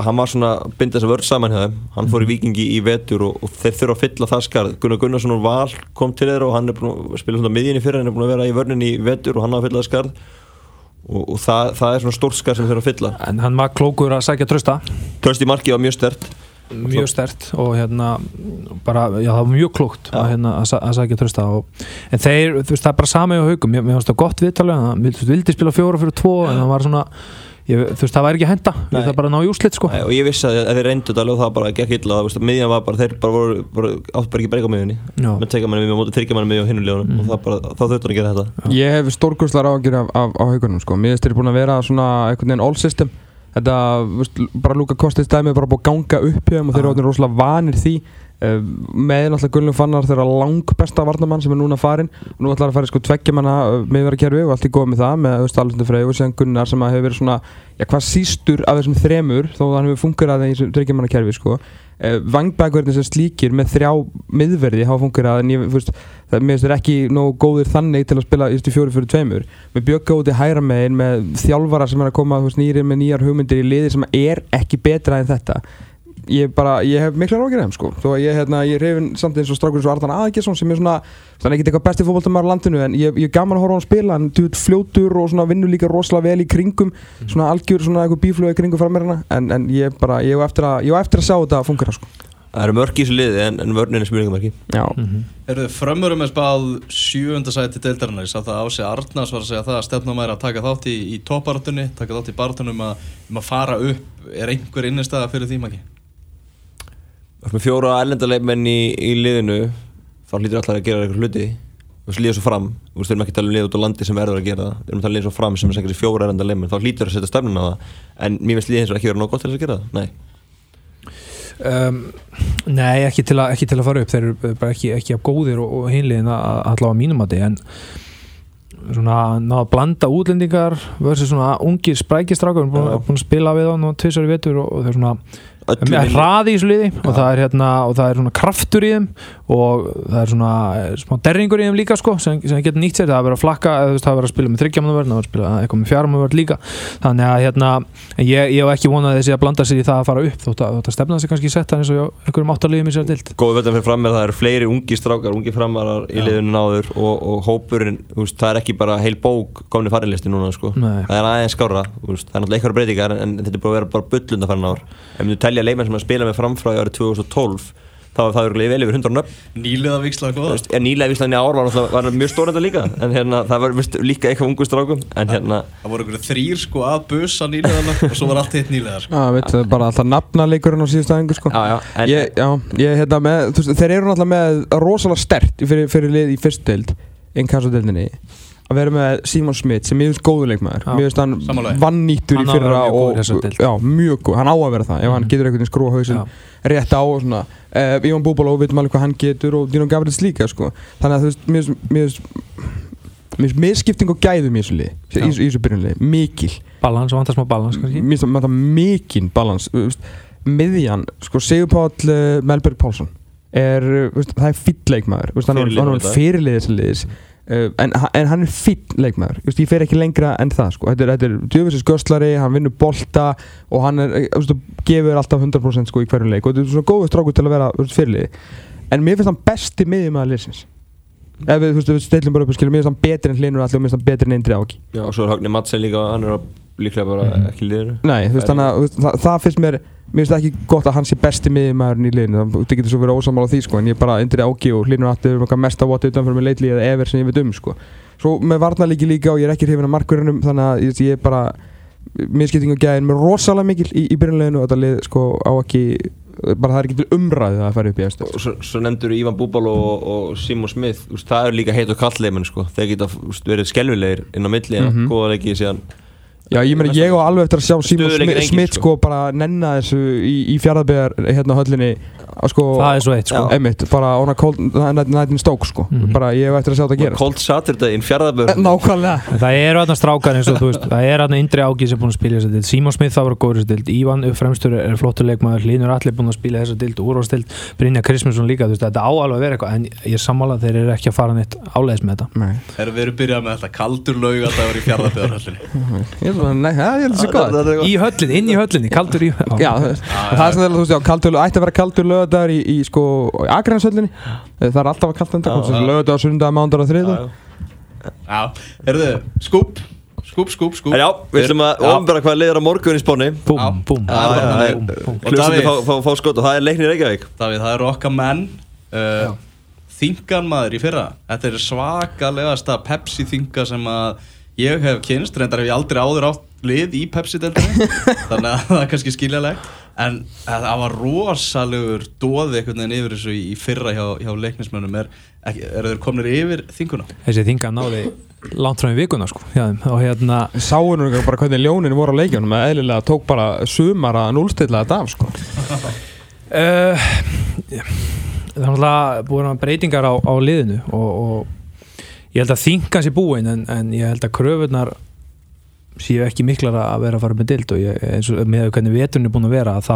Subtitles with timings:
[0.05, 1.55] hann var svona að binda þessa vörn saman
[1.95, 4.75] hann fór í vikingi í vetur og, og þeir þurfa að fylla það skarð.
[4.79, 8.01] Gunnar Gunnarsson úr val kom til þeirra og hann er búin að spila miðjunni fyrir
[8.01, 9.89] hann er búin að vera í vörninni í vetur og hann á að fylla það
[9.89, 10.19] skarð.
[11.09, 13.15] Og, og það, það er svona stórt skarð sem þeir þurfa að fylla.
[13.27, 14.75] En hann var klókur að sækja trösta
[15.23, 16.27] Tröst í marki var mjög stert
[16.69, 18.11] mjög stert og hérna
[18.85, 20.17] bara, já það var mjög klókt Já.
[20.21, 23.39] að, hérna, að, að sækja trösta og, en þeir, þú veist, það er bara sami
[23.41, 25.03] á haugum mér, finnst það gott viðtalið, hann.
[25.07, 27.03] Vildi, vildi spila fjóra fyrir tvo en það var svona
[27.69, 29.01] ég, þú veist, það væri ekki að henda, Nei.
[29.05, 29.89] það bara að ná í úslit sko.
[29.93, 32.15] Og ég vissi að ef þeir reyndu þetta alveg það bara gekk illa.
[32.17, 34.97] Það, veist, miðjan var bara, þeir bara voru bara, áttu bara ekki breyka miðjunni.
[35.21, 37.19] Með teka manni miðjum og móti þryggja manni miðjum og hinnulegunum Mhm.
[37.19, 38.73] og það bara, þá þurftu hann að gera þetta.
[38.73, 40.47] Ég hef stórkurslar ágjur af, af, af
[43.59, 43.75] Þetta,
[44.23, 46.81] veist, bara Luka Kostis dæmi er bara búin að ganga upp hjá þeim og þeir
[46.83, 46.93] eru Ah.
[46.95, 48.59] orðnir rosalega vanir því uh,
[48.95, 52.71] með náttúrulega Gunnlum Fannar þeirra lang besta varnamann sem er núna farin og nú ætlar
[52.71, 55.89] að fara í sko tveggjamanna uh, miðverðarkerfi og allt í góð með það með Alessandro
[55.89, 59.63] Frey og síðan Gunnar sem hefur verið svona já, hvað sístur af þessum þremur þó
[59.67, 61.59] að hann hefur fungerað í þessu tveggjamanna kerfi sko.
[62.00, 63.91] Uh, vangbækverðin sem slíkir með þrjá
[64.41, 65.91] miðverði hafa fungerað en ég, veist,
[66.32, 69.46] það finnst þeir ekki nógu góðir þannig til að spila í fjóri fyrir tveimur.
[69.75, 73.01] Með Bjögga út í hæra megin með þjálfara sem er að koma veist, nýri með
[73.03, 75.62] nýjar hugmyndir í liði sem er ekki betra en þetta
[76.31, 77.91] ég bara, ég hef mikla rákir þeim sko.
[78.03, 80.71] Þó að ég, hérna, ég hrifin samt eins og strákur eins og Ardan Aðgjesson sem
[80.71, 80.95] er svona
[81.41, 83.77] þannig ekki eitthvað besti fótboltamæður á landinu en ég, ég er gaman að horfa á
[83.79, 84.15] hann spila.
[84.17, 86.95] Hann duð fljótur og svona vinnur líka rosalega vel í kringum
[87.25, 90.69] svona algjör svona eitthvað bíflögu í kringum frammeirina en, en ég bara, ég hef eftir
[90.69, 92.12] að, ég hef eftir að sjá þetta að fungera sko.
[92.50, 94.81] Það eru mörg í þessu liði en, en vörnin er smurningamarki Já,
[95.51, 98.25] Eru þið frömmurum með spáð sjöfunda sæti deildarinnar?
[98.25, 100.63] Ég sá það á sig Arnars var að segja það að stefnum er að taka
[100.65, 104.25] þátt í, í topbartunni, taka þátt í bartunum að, um að fara upp.
[104.33, 105.81] Er einhver innistæða fyrir því maki?
[107.39, 109.60] Það er með fjóra erlendaleikmenn í, í liðinu
[110.29, 111.50] þá hlýtur alltaf að gera eitthvað hluti.
[112.10, 113.75] Og svo líða svo fram, þú veist, við erum ekki að tala um lið út
[113.77, 115.58] á landi sem verður að gera það, við erum að tala um lið svo fram
[115.62, 117.93] sem er sækir fjóra erlendaleikmenn, þá hlýtur að setja stefnun á það.
[118.25, 120.10] En mér finnst liðið eins og ekki verið nóg gott til að gera það, nei.
[121.60, 121.98] Um,
[122.72, 124.12] Nei, ekki til, að, ekki til að fara upp.
[124.12, 127.58] Þeir eru bara ekki, ekki af góðir og, og hinliðin að allavega mínum að en
[128.79, 133.98] svona ná að blanda útlendingar versus svona ungir sprækistrákur búin, búin að spila við og
[134.00, 135.12] tvisar í vetur og, og þeir svona
[136.13, 139.07] Hraði í þessu liði og það er hérna og það er svona kraftur í þeim
[139.49, 142.99] og það er svona eh, smá derringur í þeim líka sko sem, sem getur nýtt
[142.99, 145.17] sér, það er verið að flakka veist, það er verið að spila með þryggjamanavörn, það
[145.17, 146.55] er verið að spila eitthvað með fjármanavörn líka.
[147.05, 147.69] Þannig að hérna
[148.19, 150.61] ég, ég hef ekki vonað þessi að blanda sér í það að fara upp þótt
[150.65, 153.53] að, þótt að stefna sig kannski sett eins og einhverjum áttarliðum í sér dild Góð
[153.57, 157.15] veitum fyrir fram með það eru fleiri ungi strákar, ungi framarar í liðinu náður og,
[157.33, 157.99] og hópurinn,
[158.29, 160.73] það er ekki bara heil bók komni farinlisti núna sko.
[160.77, 161.05] Nei.
[161.07, 162.63] það er aðeins skára, það er náttúrulega
[165.59, 167.69] en, en telja leikmenn sem að spila með framfráði árið 2012
[168.09, 170.53] þá er það örugglega vel yfir 100 nöfn Nýliða viksla Þú góða.
[170.55, 173.75] veist, en nýlega víslan í ár var, var mjög stórenda líka en hérna, það var
[173.77, 177.95] veist, líka eitthvað ungu strákum en hérna, Það voru einhverju þrýr sko að bussa nýliðana
[178.09, 179.13] og svo var allt hitt nýliðar sko.
[179.13, 181.53] Já, veit, það er bara alltaf nafnaleikurinn á síðustu aðingu sko.
[181.53, 182.47] já, já, en, ég, já,
[182.81, 186.39] ég hérna með, þú veist, þeir eru náttúrulega með rosalega stert fyrir, fyrir lið í
[186.41, 186.95] fyrstu deild
[187.37, 188.09] innkassadeildinni
[188.69, 190.83] að vera með Simon Smith sem ég finnst góður leikmaður.
[190.85, 191.71] Já, mér finnst hann því.
[191.81, 194.47] vannýttur í Hann á að vera fyrra mjög góður í og já, mjög góð, hann
[194.49, 195.29] á að vera það ef hann Mhm.
[195.29, 196.25] getur einhvern veginn skrúa hausin Já.
[196.69, 197.41] rétt á og svona.
[197.69, 200.71] Uh, Ivan Búbaló, við veitum alveg hvað hann getur og Dino Gavrits líka sko.
[201.01, 202.21] þannig að þú veist, mér finnst-
[203.39, 206.51] mér finnst misskipting og gæðum í þessu lið í, þessu byrjunlið, mikil.
[206.81, 209.69] Balans og vantar smá balans mér finnst það mikinn balans
[210.45, 213.09] miðjan, sko Sigur Páll uh, Melberg Pálsson
[213.51, 213.81] er,
[214.13, 215.31] veist, það er fýll leikmaður.
[215.33, 215.57] Þú veist, hann
[215.99, 216.13] þetta.
[216.13, 217.05] fyrirlið
[217.50, 219.41] en, en hann er fýll leikmaður.
[219.46, 220.89] Veist, ég fer ekki lengra en það sko.
[220.91, 223.32] þetta er, þetta er djöfisins göstlari, hann vinnur bolta
[223.74, 226.46] og hann er, þú veist, gefur alltaf 100% sko, í hverju leik.
[226.46, 228.29] Og þetta er svona góður strákur til að vera fyrirliði
[228.89, 230.65] en mér finnst hann besti miðjumæður liðsins.
[231.39, 233.63] Ef við, veist, við stilum bara upp og skilum mér finnst hann betri en hlinur
[233.63, 235.79] allir og mér finnst hann betri en eindri áki já, og svo er Högni Madsen
[235.79, 236.41] líka hann er
[236.79, 237.48] líklega bara Mhm.
[237.51, 240.68] ekki liðinu Nei, þú veist, þannig að það, það finnst mér Mér finnst það ekki
[240.68, 243.77] gott að hann sé besti miðjumæðurinn í liðinu Það getur svo verið ósamála því sko
[243.77, 246.48] En ég er bara undir áki og hlýnur aftur um eitthvað mesta voti utanfyrir með
[246.50, 247.75] leitli eða ever sem ég veit um sko
[248.20, 251.11] Svo með varnarleiki líka og ég er ekki hrifin af markverðinum Þannig að ég, ég
[251.13, 251.44] er bara
[252.18, 255.83] Miðskipting og gæðin með rosalega mikil í, í byrjunleginu Og þetta lið sko á ekki
[256.39, 259.11] Bara það er ekki til umræðu að fara upp í eftir og svo, svo nefndur
[259.11, 262.63] Ívan Búbal og, og Simon Smith, úst, það er líka heit og kall leikmenn sko,
[262.77, 264.87] þeir geta úst, verið skelvilegir inn á milli, mm.
[264.87, 265.09] -hmm.
[265.11, 265.81] góða leikið síðan
[266.50, 268.96] Já, ég meina ég á alveg eftir að sjá Simon Smith, Smith sko.
[268.96, 271.92] sko bara nenna þessu í, í fjaraðbegar hérna á höllinni
[272.40, 273.42] að sko það er svo eitt sko.
[273.44, 273.50] Já.
[273.53, 274.57] Einmitt, bara on a cold
[275.09, 275.85] night in Stoke sko.
[275.92, 276.09] Mhm.
[276.14, 279.18] bara ég hef eftir að sjá þetta gera Cold Saturday in fjárðaböður Nákvæmlega.
[279.44, 282.01] Það eru aðna strákar eins og þú veist Það er aðna Indri Ági sem er
[282.01, 284.72] búin að spila þessa dild Simon Smith það var góður þessa dild Ívan upp fremstur
[284.79, 285.62] er flottur leikmaður.
[285.70, 287.46] Línur Alli búin að spila þessa dild Úrvastild
[287.77, 288.85] Brynja Krismusson líka þú veist
[296.47, 297.69] Er Nei, það það sé gott.
[297.85, 300.95] Í höllinni, inn í höllinni, kaldur í Já, þú veist, það er svona, þú veist,
[300.95, 303.03] já, kaldur, ætti að vera kaldur lögadagur í, í sko,
[303.59, 304.11] Akranshöllinni.
[304.63, 305.85] Það er alltaf að kalda Já, þetta, já.
[305.91, 307.19] lögadagur, sundag, mándagur og þriða
[308.29, 308.41] Já,
[308.87, 309.81] heyrðu, skúp
[310.29, 310.93] Skúp, skúp, skúp.
[310.93, 311.89] Já, við ætlum að Já.
[311.89, 313.31] ofnbæra hvað liður á morgun í Já.
[313.47, 314.05] Búm, búm.
[314.07, 315.31] Já, já, já.
[315.35, 315.69] Davíð.
[316.05, 317.23] fá, skot og það er leiknir Reykjavík.
[317.39, 318.43] Davíð, það eru okkar menn.
[318.93, 319.33] Uh,
[319.99, 321.05] Þingan maður í fyrra.
[321.27, 324.21] Þetta er svakalegasta Pepsi þinga sem að
[324.59, 327.87] ég hef kynst reyndar hef ég aldrei áður átt lið í Pepsi-deltinni
[328.29, 329.69] þannig að það er kannski skiljalegt
[330.00, 334.95] en að það var rosalegur dóði einhvern veginn yfir þessu í fyrra hjá, hjá leiknismönnum.
[335.01, 335.09] Er,
[335.50, 337.07] er þeir komnir yfir þinguna?
[337.25, 338.03] Þessi þinga náði
[338.55, 342.19] langt frá í vikuna sko Já, og hérna Sáu nú bara hvernig ljónin voru á
[342.22, 345.27] leikjunum að eðlilega tók bara sumar að núlstilla þetta af, sko.
[346.50, 347.09] Uh,
[347.67, 351.58] það er náttúrulega búin að breytingar á, á liðinu og, og
[352.33, 354.94] ég held að þingan sé búin en, en ég held að kröfunar
[356.00, 358.96] séu ekki miklar að vera að fara með dild og ég, eins og með hvernig
[358.96, 359.96] veturinn er búin að vera þá